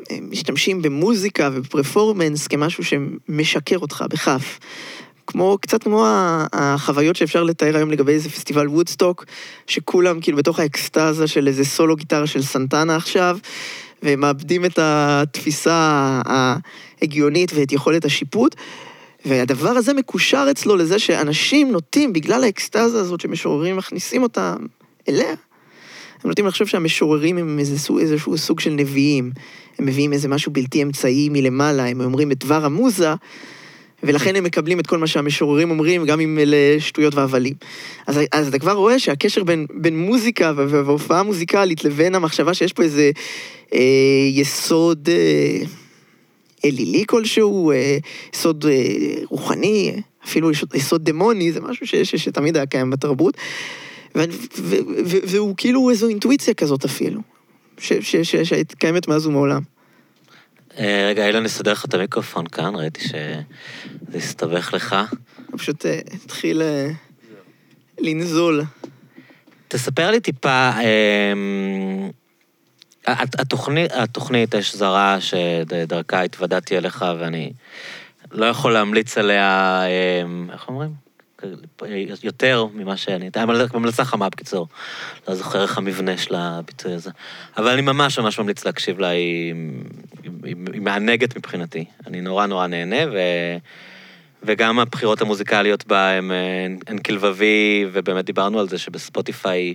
[0.09, 4.59] הם משתמשים במוזיקה ובפרפורמנס כמשהו שמשקר אותך, בכף.
[5.27, 6.05] כמו, קצת כמו
[6.53, 9.25] החוויות שאפשר לתאר היום לגבי איזה פסטיבל וודסטוק,
[9.67, 13.37] שכולם כאילו בתוך האקסטזה של איזה סולו גיטרה של סנטנה עכשיו,
[14.03, 18.55] והם מאבדים את התפיסה ההגיונית ואת יכולת השיפוט.
[19.25, 24.55] והדבר הזה מקושר אצלו לזה שאנשים נוטים, בגלל האקסטזה הזאת שמשוררים מכניסים אותם
[25.09, 25.29] אליה,
[26.23, 29.31] הם נוטים לחשוב שהמשוררים הם איזה סוג, איזשהו סוג של נביאים.
[29.79, 33.13] הם מביאים איזה משהו בלתי אמצעי מלמעלה, הם אומרים את דבר המוזה,
[34.03, 37.53] ולכן הם מקבלים את כל מה שהמשוררים אומרים, גם אם אלה שטויות והבלים.
[38.07, 42.83] אז, אז אתה כבר רואה שהקשר בין, בין מוזיקה והופעה מוזיקלית לבין המחשבה שיש פה
[42.83, 43.11] איזה
[43.73, 43.79] אה,
[44.33, 45.65] יסוד אה,
[46.65, 47.97] אלילי כלשהו, אה,
[48.33, 53.37] יסוד אה, רוחני, אפילו יסוד, דמוני, זה משהו ש, ש, שתמיד היה קיים בתרבות.
[54.15, 54.23] ו-
[54.57, 57.21] ו- ו- והוא כאילו איזו אינטואיציה כזאת אפילו,
[57.77, 59.61] שקיימת מאז ומעולם.
[60.77, 64.95] אה, רגע, אילן, נסדר לך את המיקרופון כאן, ראיתי שזה הסתבך לך.
[65.51, 65.85] הוא פשוט
[66.25, 66.61] התחיל
[67.99, 68.61] לנזול.
[69.67, 70.71] תספר לי טיפה,
[73.17, 77.51] התוכנית, התוכנית אש זרה, שדרכה התוודעתי אליך, ואני
[78.31, 79.81] לא יכול להמליץ עליה,
[80.23, 81.09] אמ, איך אומרים?
[82.23, 83.29] יותר ממה שאני...
[83.73, 84.67] המלצה חמה, בקיצור.
[85.27, 87.11] לא זוכר איך המבנה של הביטוי הזה.
[87.57, 89.53] אבל אני ממש ממש ממליץ להקשיב לה, היא,
[90.23, 91.85] היא, היא מענגת מבחינתי.
[92.07, 93.17] אני נורא נורא נהנה, ו...
[94.43, 96.09] וגם הבחירות המוזיקליות בה
[96.87, 99.73] הן, כלבבי, ובאמת דיברנו על זה שבספוטיפיי,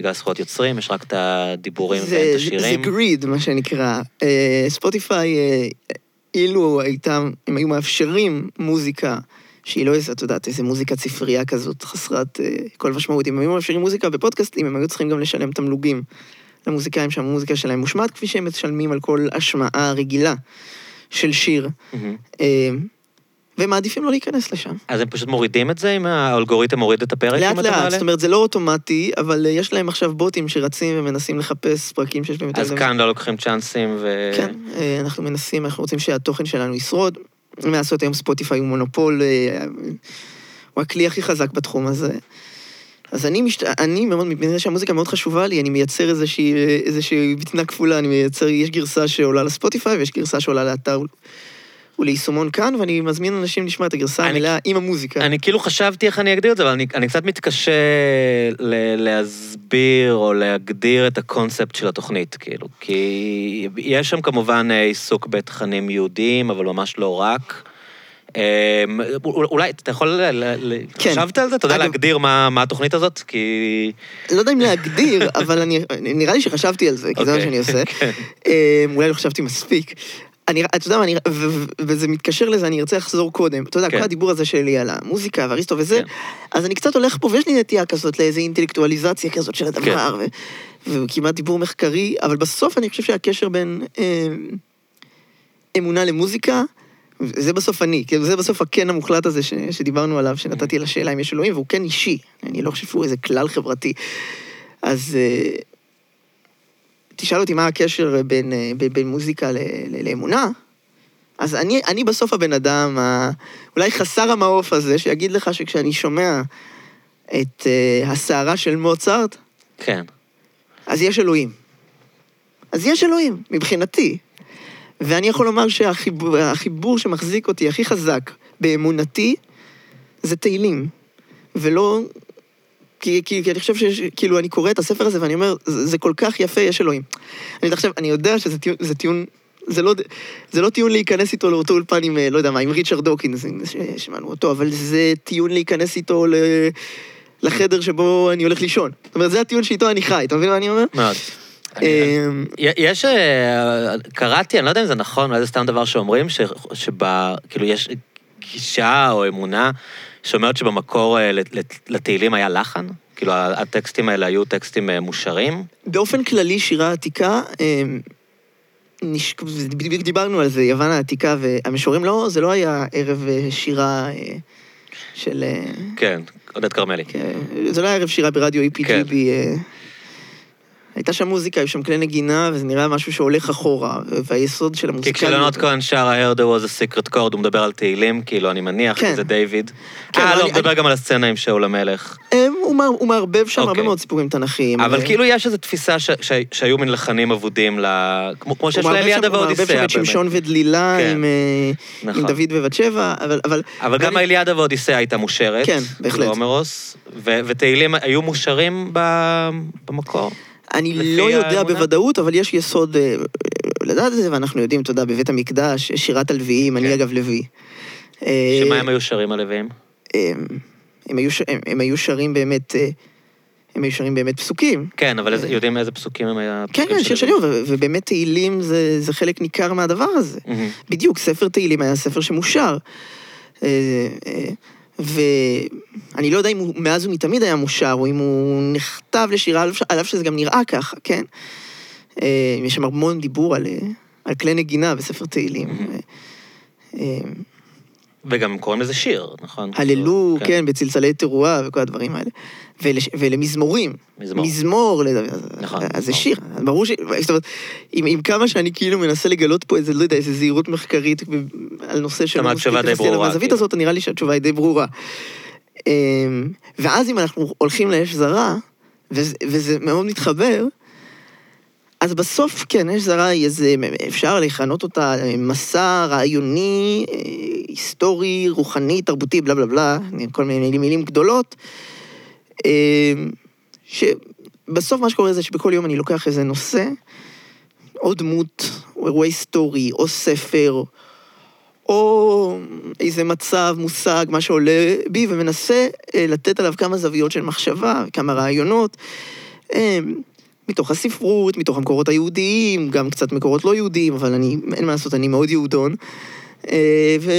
[0.00, 2.60] בגלל זכויות יוצרים, יש רק את הדיבורים זה, ואין את השירים.
[2.60, 4.00] זה גריד, מה שנקרא.
[4.22, 5.66] אה, ספוטיפיי, אה,
[6.34, 9.18] אילו הייתה, הם היו מאפשרים מוזיקה
[9.64, 13.28] שהיא לא איזה, את יודעת, איזה מוזיקת ספרייה כזאת, חסרת אה, כל משמעות.
[13.28, 16.02] אם היו מאפשרים מוזיקה בפודקאסטים, הם היו צריכים גם לשלם תמלוגים
[16.66, 20.34] למוזיקאים שהמוזיקה שלהם מושמעת, כפי שהם משלמים על כל השמעה רגילה
[21.10, 21.68] של שיר.
[21.92, 22.16] מהמם.
[23.60, 24.72] והם מעדיפים לא להיכנס לשם.
[24.88, 27.40] אז הם פשוט מורידים את זה, אם האלגוריתם מוריד את הפרק?
[27.40, 27.92] לאט לאט?
[27.92, 32.24] זאת אומרת, זה לא אוטומטי, אבל אה, יש להם עכשיו בוטים שרצים ומנסים לחפש פרקים
[32.24, 32.60] שיש בהם יותר...
[32.60, 34.30] אז כאן לא לוקחים צ'אנסים ו...
[34.36, 37.18] כן, אה, אנחנו מנסים, אנחנו רוצים שהתוכן שלנו ישרוד.
[37.64, 39.64] מה לעשות, היום ספוטיפיי הוא מונופול, אה,
[40.74, 42.12] הוא הכלי הכי חזק בתחום הזה.
[43.12, 43.62] אז אני, משת...
[43.80, 48.48] אני מאוד, מפני שהמוזיקה מאוד חשובה לי, אני מייצר איזושהי, איזושהי בטנה כפולה, אני מייצר,
[48.48, 51.00] יש גרסה שעולה לספוטיפיי ויש גרסה שעולה לאתר
[52.00, 55.20] וליישומון כאן, ואני מזמין אנשים לשמוע את הגרסה המלאה עם המוזיקה.
[55.20, 57.72] אני כאילו חשבתי איך אני אגדיר את זה, אבל אני, אני קצת מתקשה
[58.58, 62.66] ל- להסביר או להגדיר את הקונספט של התוכנית, כאילו.
[62.80, 67.62] כי יש שם כמובן אה, עיסוק בתכנים יהודיים, אבל ממש לא רק.
[68.36, 68.84] אה,
[69.24, 70.20] אולי, אתה יכול,
[70.98, 71.10] כן.
[71.10, 71.56] חשבת על זה?
[71.56, 73.18] אתה יודע אגב- להגדיר מה, מה התוכנית הזאת?
[73.18, 73.92] כי...
[74.32, 77.44] לא יודע אם להגדיר, אבל אני, נראה לי שחשבתי על זה, כי זה מה אוקיי,
[77.44, 77.84] שאני עושה.
[78.00, 78.10] כן.
[78.46, 79.94] אה, אולי לא חשבתי מספיק.
[80.50, 83.64] אני, אתה יודע מה, אני, ו, ו, וזה מתקשר לזה, אני ארצה לחזור קודם.
[83.64, 83.98] אתה יודע, כן.
[83.98, 86.04] כל הדיבור הזה שלי על המוזיקה ואריסטו וזה, כן.
[86.52, 90.24] אז אני קצת הולך פה, ויש לי נטייה כזאת לאיזו אינטלקטואליזציה כזאת של הדבר, ו,
[90.86, 94.28] וכמעט דיבור מחקרי, אבל בסוף אני חושב שהקשר בין אה,
[95.78, 96.62] אמונה למוזיקה,
[97.20, 101.20] זה בסוף אני, כאילו זה בסוף הכן המוחלט הזה ש, שדיברנו עליו, שנתתי לשאלה אם
[101.20, 103.92] יש אלוהים, והוא כן אישי, אני לא חושב שהוא איזה כלל חברתי.
[104.82, 105.50] אז אה,
[107.20, 109.56] תשאל אותי מה הקשר בין, אה, בין, בין מוזיקה ל,
[109.88, 110.48] ל, לאמונה,
[111.38, 113.30] אז אני, אני בסוף הבן אדם, ה,
[113.76, 116.42] אולי חסר המעוף הזה, שיגיד לך שכשאני שומע
[117.24, 119.36] את אה, הסערה של מוצרט,
[119.78, 120.04] כן.
[120.86, 121.52] אז יש אלוהים.
[122.72, 124.18] אז יש אלוהים, מבחינתי.
[125.00, 129.34] ואני יכול לומר שהחיבור החיבור שמחזיק אותי הכי חזק באמונתי
[130.22, 130.88] זה תהילים.
[131.56, 132.00] ולא...
[133.00, 135.98] כי, כי, כי אני חושב שכאילו אני קורא את הספר הזה ואני אומר, זה, זה
[135.98, 137.02] כל כך יפה, יש אלוהים.
[137.62, 139.24] אני עכשיו, אני יודע שזה טיעון, זה טיעון,
[139.66, 139.94] זה לא,
[140.52, 143.44] זה לא טיעון להיכנס איתו לאותו אולפן עם, אה, לא יודע מה, עם ריצ'רד דוקינס,
[143.96, 146.34] שמענו אותו, אבל זה טיעון להיכנס איתו ל...
[147.42, 148.90] לחדר שבו אני הולך לישון.
[149.04, 150.84] זאת אומרת, זה הטיעון שאיתו אני חי, אתה מבין מה אני אומר?
[150.94, 151.16] מאוד.
[151.82, 156.28] אמ, יש, אה, קראתי, אני לא יודע אם זה נכון, אולי זה סתם דבר שאומרים,
[156.28, 156.40] ש-
[156.72, 157.04] שב...
[157.48, 157.88] כאילו, יש
[158.52, 159.70] גישה או אמונה
[160.22, 162.86] שאומרת שבמקור אה, לת- לת- לתהילים היה לחן?
[163.16, 165.62] כאילו, הטקסטים האלה היו טקסטים אה, מושרים?
[165.86, 168.00] באופן כללי, שירה עתיקה, אמ,
[169.02, 169.34] נש...
[169.76, 174.08] בדיוק דיברנו על זה, יוון העתיקה והמשוררים, לא, זה לא היה ערב אה, שירה
[175.14, 175.44] של...
[175.96, 176.20] כן,
[176.54, 177.04] עודד כרמלי.
[177.04, 177.32] כן,
[177.70, 178.86] זה לא היה ערב שירה ברדיו EPGB.
[178.86, 179.02] כן.
[180.96, 184.92] הייתה שם מוזיקה, היו שם כלי נגינה, וזה נראה משהו שהולך אחורה, והיסוד של כי
[184.92, 185.18] המוזיקה...
[185.18, 188.60] כשלונות כהן שר ה-Air there was a secret chord, הוא מדבר על תהילים, כאילו, אני
[188.60, 189.06] מניח, כן.
[189.10, 189.70] כי זה דיוויד.
[190.12, 192.16] כן, אה, לא, הוא מדבר גם על הסצנה עם שאול המלך.
[192.32, 193.84] הם- הוא מע- הוא מערבב שם הרבה אוקיי.
[193.84, 194.80] מאוד סיפורים תנכיים.
[194.80, 197.78] אבל אה, כאילו יש איזו תפיסה ש- ש- שהיו מין לחנים אבודים,
[198.40, 199.90] כמו שיש לאליעדה שם- הוא מערבב ואודיסאה, שם את.
[199.90, 201.10] שמשון ודלילה כן.
[201.16, 201.70] עם, אה,
[202.10, 202.26] נכון.
[202.26, 203.14] דוד ובת שבע,
[203.44, 203.62] אבל...
[203.80, 205.66] אבל גם האליעדה ואודיסאה הייתה מושרת.
[205.66, 206.28] כן, בהחלט.
[207.24, 208.90] ו- ותהילים היו מושרים
[209.88, 210.30] במקור.
[210.74, 211.64] אני לא יודע האמונה?
[211.74, 213.14] בוודאות, אבל יש יסוד אה,
[213.82, 216.92] לדעת את זה, ואנחנו יודעים, אתה יודע, בבית המקדש, שירת הלוויים, אני כן.
[216.92, 217.42] אגב לוי.
[218.26, 219.68] אה, שמה הם היו שרים הלווים?
[220.14, 220.46] הם,
[221.08, 222.88] הם, היו, הם, הם היו שרים באמת, אה,
[223.74, 224.86] הם היו שרים באמת פסוקים.
[224.96, 226.64] כן, אבל איזה- יודעים איזה פסוקים הם היה...
[226.72, 230.40] כן, כן, שיר שלי, ו- ובאמת תהילים זה, זה חלק ניכר מהדבר הזה.
[230.46, 230.68] מהמם.
[230.90, 232.76] בדיוק, ספר תהילים היה ספר שמושר.
[235.02, 240.00] ואני לא יודע אם הוא מאז ומתמיד היה מושר, או אם הוא נכתב לשירה, על
[240.00, 241.22] אף שזה גם נראה ככה, כן?
[242.22, 243.78] אה, יש שם המון דיבור על, אה,
[244.24, 245.68] על כלי נגינה בספר תהילים.
[245.68, 245.98] אה,
[246.98, 247.20] אה,
[248.24, 249.70] וגם קוראים לזה שיר, נכון?
[249.74, 252.30] הללו, כן, בצלצלי תרועה וכל הדברים האלה.
[252.82, 253.92] ולש, ולמזמורים.
[254.18, 254.46] מזמור.
[254.46, 255.02] מזמור,
[255.60, 256.12] נכון, אז זה.
[256.12, 256.36] שיר.
[256.64, 256.90] ברור ש...
[257.20, 257.42] זאת אומרת,
[257.92, 261.22] עם, עם כמה שאני כאילו מנסה לגלות פה איזה, לא יודע, איזה זהירות מחקרית
[261.88, 263.56] על נושא שלא כמה התשובה די ברורה, מהזווית כאילו.
[263.56, 264.86] הזאת, נראה לי שהתשובה היא די ברורה.
[265.86, 266.48] אמ,
[266.78, 268.56] ואז אם אנחנו הולכים לאש זרה,
[269.10, 270.64] וזה, וזה מאוד מתחבר,
[272.00, 273.74] אז בסוף, כן, אש זרה היא איזה,
[274.08, 277.16] אפשר לכנות אותה מסע רעיוני, אה,
[277.70, 279.98] היסטורי, רוחני, תרבותי, בלה בלה בלה,
[280.32, 281.56] כל מיני מילים, מילים גדולות.
[282.66, 283.12] אה,
[283.86, 286.88] שבסוף מה שקורה זה שבכל יום אני לוקח איזה נושא,
[288.02, 290.82] או דמות, או אירוע היסטורי, או ספר,
[291.88, 292.58] או
[293.00, 298.32] איזה מצב, מושג, מה שעולה בי, ומנסה אה, לתת עליו כמה זוויות של מחשבה, כמה
[298.32, 298.96] רעיונות.
[299.74, 299.98] אה,
[300.68, 305.14] מתוך הספרות, מתוך המקורות היהודיים, גם קצת מקורות לא יהודיים, אבל אני, אין מה לעשות,
[305.14, 305.94] אני מאוד יהודון.
[306.68, 307.30] אה, ו,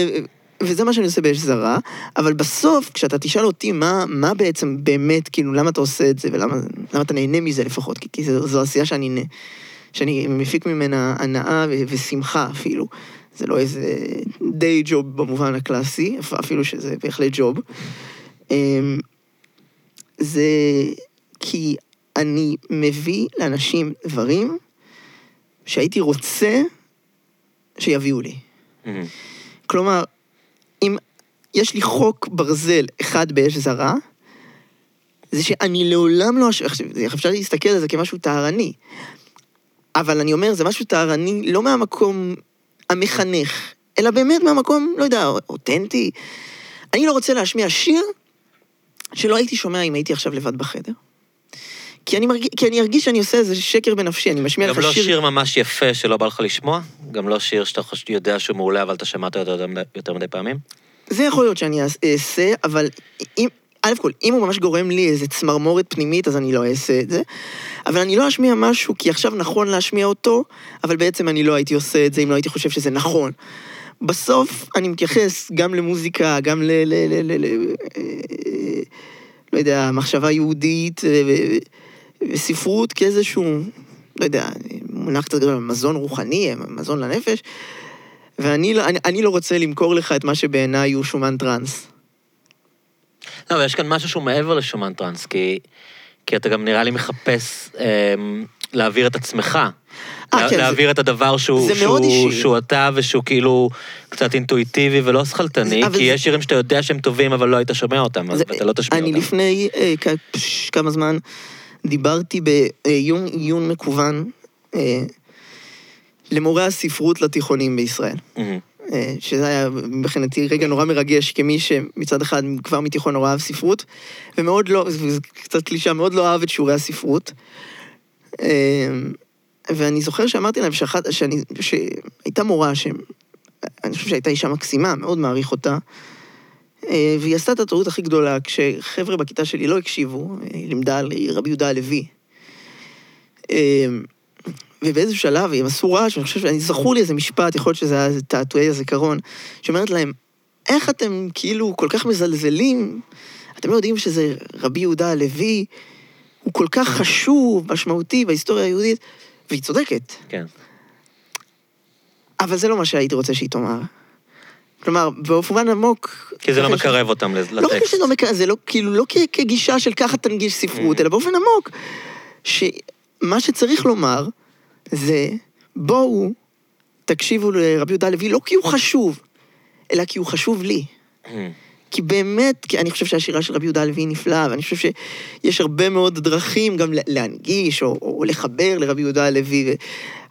[0.64, 1.78] וזה מה שאני עושה באש זרה,
[2.18, 6.30] אבל בסוף, כשאתה תשאל אותי מה, מה בעצם באמת, כאילו, למה אתה עושה את זה,
[6.32, 6.56] ולמה
[6.94, 9.26] למה אתה נהנה מזה לפחות, כי, כי זו, זו עשייה שאני,
[9.94, 12.88] שאני מפיק ממנה הנאה ו, ושמחה אפילו.
[13.38, 13.98] זה לא איזה
[14.54, 17.60] דיי ג'וב במובן הקלאסי, אפ- אפילו שזה בהחלט ג'וב.
[18.52, 19.00] אמ,
[20.18, 20.44] זה
[21.40, 21.76] כי
[22.16, 24.58] אני מביא לאנשים דברים
[25.66, 26.62] שהייתי רוצה
[27.80, 28.36] שיביאו לי.
[28.86, 29.06] מהמם.
[29.68, 30.04] כלומר,
[30.84, 30.98] אם
[31.54, 33.94] יש לי חוק ברזל אחד באש זרה,
[35.32, 36.50] זה שאני לעולם לא...
[36.66, 38.74] עכשיו, אפשר להסתכל על זה כמשהו טהרני,
[39.96, 42.36] אבל אני אומר, זה משהו טהרני לא מהמקום
[42.90, 46.12] המחנך, אלא באמת מהמקום, לא יודע, אותנטי.
[46.94, 48.04] אני לא רוצה להשמיע שיר
[49.14, 50.94] שלא הייתי שומע אם הייתי עכשיו לבד בחדר.
[52.06, 54.84] כי אני, מרגיש, כי אני ארגיש שאני עושה איזה שקר בנפשי, אני משמיע לך גם
[54.84, 55.04] לא שיר...
[55.04, 56.82] שיר ממש יפה שלא בא לך לשמוע?
[57.12, 60.28] גם לא שיר שאתה יודע שהוא מעולה, אבל אתה שמעת אותו יותר מדי- יותר מדי
[60.28, 60.58] פעמים?
[61.10, 62.90] זה יכול להיות שאני אעש- אעשה, אבל
[63.38, 63.48] אם,
[63.84, 67.10] א' כל, אם הוא ממש גורם לי איזה צמרמורת פנימית, אז אני לא אעשה את
[67.10, 67.22] זה.
[67.86, 70.44] אבל אני לא אשמיע משהו, כי עכשיו נכון להשמיע אותו,
[70.84, 73.32] אבל בעצם אני לא הייתי עושה את זה אם לא הייתי חושב שזה נכון.
[74.02, 76.72] בסוף אני מתייחס גם למוזיקה, גם ל...
[76.72, 77.46] ל, ל, ל, ל
[77.98, 78.82] אה,
[79.54, 81.58] לא יודע, מחשבה יהודית אה, ו-
[82.30, 83.44] וספרות כאיזשהו,
[84.20, 84.50] לא יודע,
[84.90, 87.40] מונח קצת גדול, מזון רוחני, מזון לנפש.
[88.40, 91.88] ואני לא, אני, אני לא רוצה למכור לך את מה שבעיניי הוא שומן טראנס.
[93.52, 95.60] לא, אבל יש כאן משהו שהוא מעבר לשומן טראנס, כי,
[96.26, 99.56] כי אתה גם נראה לי מחפש אמ, להעביר את עצמך.
[99.56, 99.70] אה,
[100.42, 102.40] לה- כן, זה- להעביר את הדבר שהוא, זה מאוד שהוא, אישי.
[102.42, 103.70] שהוא אתה ושהוא כאילו
[104.10, 107.70] קצת אינטואיטיבי ולא שכלתני, כי זה- יש שירים שאתה יודע שהם טובים אבל לא היית
[107.74, 109.20] שומע אותם, אז זה- אתה לא תשמיע אני אותם.
[109.20, 111.18] לפני אה, כ- פש- כמה זמן
[111.86, 114.30] דיברתי בעיון עיון מקוון
[114.76, 115.04] אה,
[116.32, 118.18] למורי הספרות לתיכונים בישראל.
[118.94, 123.86] אה, שזה היה מבחינתי רגע נורא מרגש כמי שמצד אחד כבר מתיכון נורא אהב ספרות,
[124.38, 127.32] ומאוד לא, זה קצת קלישה, מאוד לא אהב את שיעורי הספרות.
[128.42, 128.90] אה,
[129.70, 135.52] ואני זוכר שאמרתי להם שאחת, שאני, שהייתה מורה, שאני חושב שהייתה אישה מקסימה, מאוד מעריך
[135.52, 135.78] אותה,
[136.90, 141.50] והיא עשתה את הטעות הכי גדולה, כשחבר'ה בכיתה שלי לא הקשיבו, היא לימדה על רבי
[141.50, 142.06] יהודה הלוי.
[143.52, 143.86] אה,
[144.84, 147.96] ובאיזשהו שלב הם עשו רעש, ואני חושב, שאני זכור לי איזה משפט, יכול להיות שזה
[147.96, 149.20] היה איזה תעתועי הזיכרון,
[149.62, 150.12] שאומרת להם,
[150.70, 153.02] איך אתם כאילו כל כך מזלזלים?
[153.60, 155.66] אתם לא יודעים שזה רבי יהודה הלוי,
[156.44, 159.00] הוא כל כך חשוב, משמעותי בהיסטוריה היהודית,
[159.50, 160.14] והיא צודקת.
[160.30, 160.46] כן.
[162.40, 163.80] אבל זה לא מה שהייתי רוצה שהיא תאמר.
[164.84, 166.34] כלומר, באופן עמוק...
[166.40, 167.52] כי זה לא מקרב אותם לטקסט.
[167.52, 170.98] לא רק שזה לא מקרב, זה לא, כאילו, לא כ- כגישה של ככה תנגיש ספרות,
[170.98, 171.02] Mm.
[171.02, 171.70] אלא באופן עמוק,
[172.44, 174.28] שמה שצריך לומר
[174.92, 175.30] זה,
[175.76, 176.32] בואו
[177.06, 179.20] תקשיבו לרבי יהודה הלוי, לא כי הוא חשוב,
[179.94, 180.86] אלא כי הוא חשוב לי.
[181.32, 181.50] מהמם.
[181.92, 185.90] כי באמת, כי אני חושב שהשירה של רבי יהודה הלוי נפלאה, ואני חושב שיש הרבה
[185.90, 189.74] מאוד דרכים גם לה- להנגיש או, או לחבר לרבי יהודה הלוי, ו...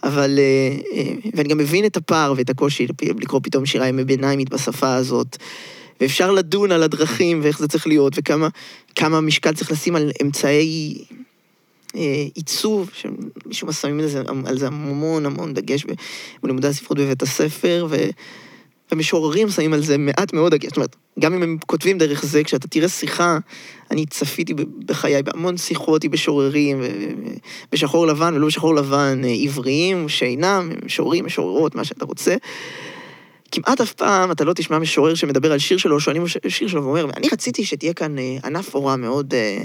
[0.03, 0.39] אבל...
[0.39, 2.87] אה, אה, ואני גם מבין את הפער ואת הקושי
[3.21, 5.37] לקרוא פתאום שירה ימי ביניים בשפה הזאת.
[6.01, 8.49] ואפשר לדון על הדרכים ואיך זה צריך להיות, וכמה
[8.97, 11.05] כמה משקל צריך לשים על אמצעי
[11.97, 15.87] אה, עיצוב, שמשום מה שמים על זה, על זה המון המון דגש
[16.43, 17.97] בלימודי הספרות בבית הספר, ו...
[18.93, 20.69] ומשוררים שמים על זה מעט מאוד דגש.
[20.69, 23.39] זאת אומרת, גם אם הם כותבים דרך זה, כשאתה תראה שיחה,
[23.91, 24.55] אני צפיתי
[24.87, 26.83] בחיי בהמון שיחות עם משוררים,
[27.73, 32.37] בשחור לבן ולא בשחור לבן, אה, עבריים, שאינם, משוררים, משוררות, מה שאתה רוצה.
[33.53, 37.07] כמעט אף פעם אתה לא תשמע משורר שמדבר על שיר שלו, שואלים שיר שלו ואומר,
[37.17, 39.35] אני רציתי שתהיה כאן אה, ענף אורה מאוד...
[39.35, 39.65] אה,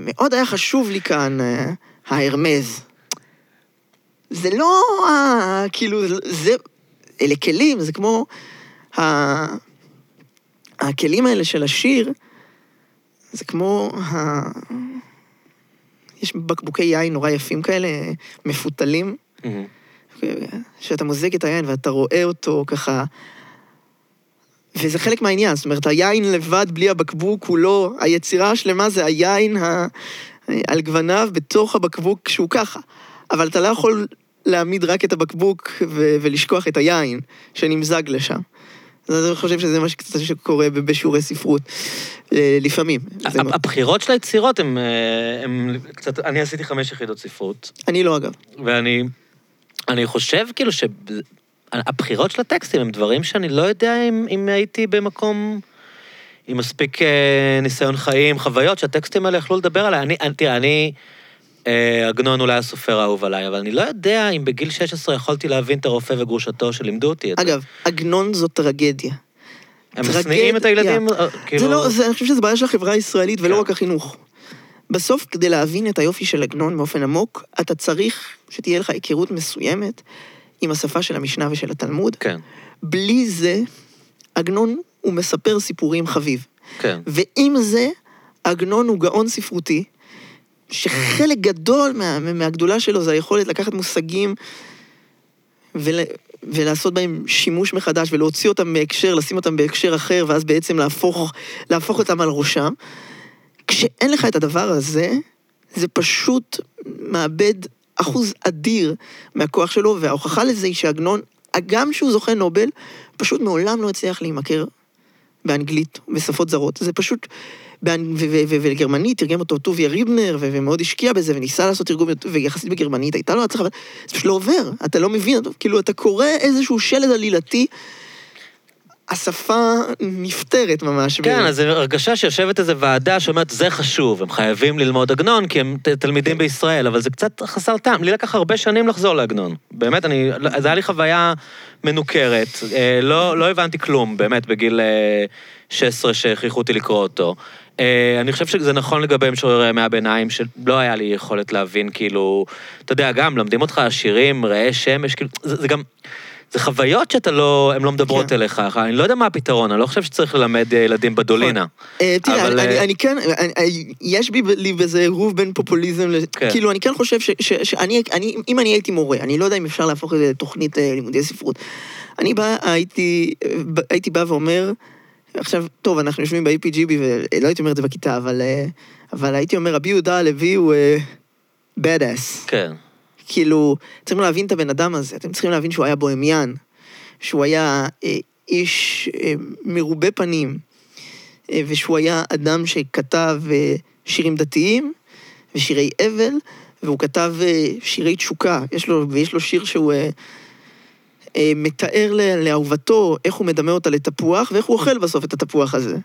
[0.06, 1.38] מאוד היה חשוב לי כאן
[2.06, 2.80] ההרמז.
[4.30, 4.82] זה לא,
[5.72, 6.54] כאילו, זה,
[7.20, 8.26] אלה כלים, זה כמו
[8.98, 9.02] ה...
[10.80, 12.12] הכלים האלה של השיר,
[13.32, 14.40] זה כמו ה...
[16.22, 17.88] יש בקבוקי יין נורא יפים כאלה,
[18.44, 19.16] מפותלים.
[20.80, 23.04] שאתה מוזג את היין ואתה רואה אותו ככה...
[24.76, 27.92] וזה חלק מהעניין, זאת אומרת, היין לבד בלי הבקבוק הוא לא...
[28.00, 29.86] היצירה השלמה זה היין ה...
[30.66, 32.80] על גווניו בתוך הבקבוק שהוא ככה.
[33.30, 34.06] אבל אתה לא יכול
[34.46, 36.16] להעמיד רק את הבקבוק ו...
[36.20, 37.20] ולשכוח את היין
[37.54, 38.40] שנמזג לשם.
[39.08, 41.62] אז אני חושב שזה מה שקצת שקורה בשיעורי ספרות,
[42.32, 43.00] לפעמים.
[43.24, 46.18] הבחירות של היצירות הם, אה, קצת...
[46.18, 48.32] אני עשיתי חמש יחידות ספרות, אני לא, אגב.
[48.64, 49.02] ואני
[49.88, 55.60] אני חושב כאילו שהבחירות של הטקסטים הם דברים שאני לא יודע אם, אם הייתי במקום
[56.46, 60.00] עם מספיק אה, ניסיון חיים, חוויות, שהטקסטים האלה יכלו לדבר עליי.
[60.00, 61.00] אני, אני, תראה, אני, אה,
[62.08, 65.84] עגנון אולי הסופר האהוב עליי, אבל אני לא יודע אם בגיל 16 יכולתי להבין את
[65.84, 67.42] הרופא וגרושתו שלימדו אותי את זה.
[67.42, 69.14] אגב, עגנון זו טרגדיה.
[69.96, 70.04] הם.
[70.08, 71.62] משניאים את הילדים, אה, כאילו...
[71.62, 73.60] זה לא, זה, אני חושב שזו בעיה של החברה הישראלית ולא כן.
[73.60, 74.16] רק החינוך.
[74.90, 80.02] בסוף, כדי להבין את היופי של עגנון באופן עמוק, אתה צריך שתהיה לך היכרות מסוימת
[80.60, 82.16] עם השפה של המשנה ושל התלמוד.
[82.16, 82.40] כן,
[82.82, 83.60] בלי זה,
[84.34, 86.46] עגנון הוא מספר סיפורים חביב.
[86.78, 87.00] כן.
[87.06, 87.88] ועם זה,
[88.44, 89.84] עגנון הוא גאון ספרותי,
[90.70, 94.34] שחלק גדול מה, מהגדולה שלו זה היכולת לקחת מושגים
[95.74, 96.00] ול,
[96.42, 101.32] ולעשות בהם שימוש מחדש ולהוציא אותם מהקשר, לשים אותם בהקשר אחר, ואז בעצם להפוך,
[101.70, 102.72] להפוך אותם על ראשם.
[103.66, 105.12] כשאין לך את הדבר הזה,
[105.74, 106.60] זה פשוט
[107.00, 107.54] מאבד
[107.96, 108.94] אחוז אדיר
[109.34, 111.20] מהכוח שלו, וההוכחה לזה היא שעגנון,
[111.54, 112.68] הגם שהוא זוכה נובל,
[113.16, 114.64] פשוט מעולם לא הצליח להימכר
[115.44, 116.78] באנגלית, בשפות זרות.
[116.82, 117.26] זה פשוט...
[118.48, 123.44] ולגרמנית תרגם אותו טוביה ריבנר, ומאוד השקיע בזה, וניסה לעשות תרגום, ויחסית בגרמנית הייתה לו
[123.44, 127.66] הצלחה, זה פשוט לא עובר, אתה לא מבין, כאילו, אתה קורא איזשהו שלד עלילתי,
[129.08, 131.20] השפה נפתרת ממש.
[131.20, 135.60] כן, אז זו הרגשה שיושבת איזו ועדה שאומרת, זה חשוב, הם חייבים ללמוד עגנון, כי
[135.60, 138.04] הם תלמידים בישראל, אבל זה קצת חסר טעם.
[138.04, 139.54] לי לקח הרבה שנים לחזור לעגנון.
[139.70, 141.32] באמת, אני, זו היה לי חוויה
[141.84, 142.48] מנוכרת.
[142.72, 145.24] אה, לא, לא הבנתי כלום, באמת, בגיל אה,
[145.70, 147.34] 16 שהכריחו אותי לקרוא אותו.
[147.80, 152.44] אה, אני חושב שזה נכון לגבי משוררי ימי הביניים, שלא היה לי יכולת להבין, כאילו,
[152.84, 155.82] אתה יודע, גם מלמדים אותך שירים, ראה שמש, כאילו, זה, זה גם...
[156.52, 158.34] זה חוויות שאתה לא, הן לא מדברות כן.
[158.34, 158.62] אליך.
[158.76, 161.64] אני לא יודע מה הפתרון, אני לא חושב שצריך ללמד אה, ילדים בדולינה.
[162.00, 165.36] אה, תראה, אבל, אני- אני- אה, אני כן, אני- אני- יש בי- לי בזה עירוב
[165.36, 166.50] בין פופוליזם, כן.
[166.50, 169.56] כאילו, אני כן חושב ש- ש- שאני, אני- אם אני הייתי מורה, אני לא יודע
[169.56, 171.58] אם אפשר להפוך את זה לתוכנית לימודי ספרות.
[172.18, 173.34] אני בא, הייתי,
[173.90, 174.72] הייתי בא ואומר,
[175.36, 178.66] עכשיו, טוב, אנחנו יושבים ב-APGB, ולא הייתי אומר את זה בכיתה, אבל אה,
[179.12, 180.74] אבל הייתי אומר, רבי יהודה הלוי הוא
[181.80, 182.46] bad ass.
[182.46, 182.72] כן.
[183.28, 186.54] כאילו, צריכים להבין את הבן אדם הזה, אתם צריכים להבין שהוא היה בוהמיין,
[187.20, 188.16] שהוא היה אה,
[188.48, 189.34] איש אה,
[189.64, 190.58] מרובה פנים,
[191.52, 193.74] אה, ושהוא היה אדם שכתב אה,
[194.04, 194.92] שירים דתיים
[195.54, 196.32] ושירי אבל,
[196.82, 198.64] והוא כתב אה, שירי תשוקה.
[198.72, 200.08] יש לו, ויש לו שיר שהוא אה, אה,
[201.56, 205.96] מתאר ל- לאהובתו איך הוא מדמה אותה לתפוח, ואיך הוא אוכל בסוף את התפוח הזה.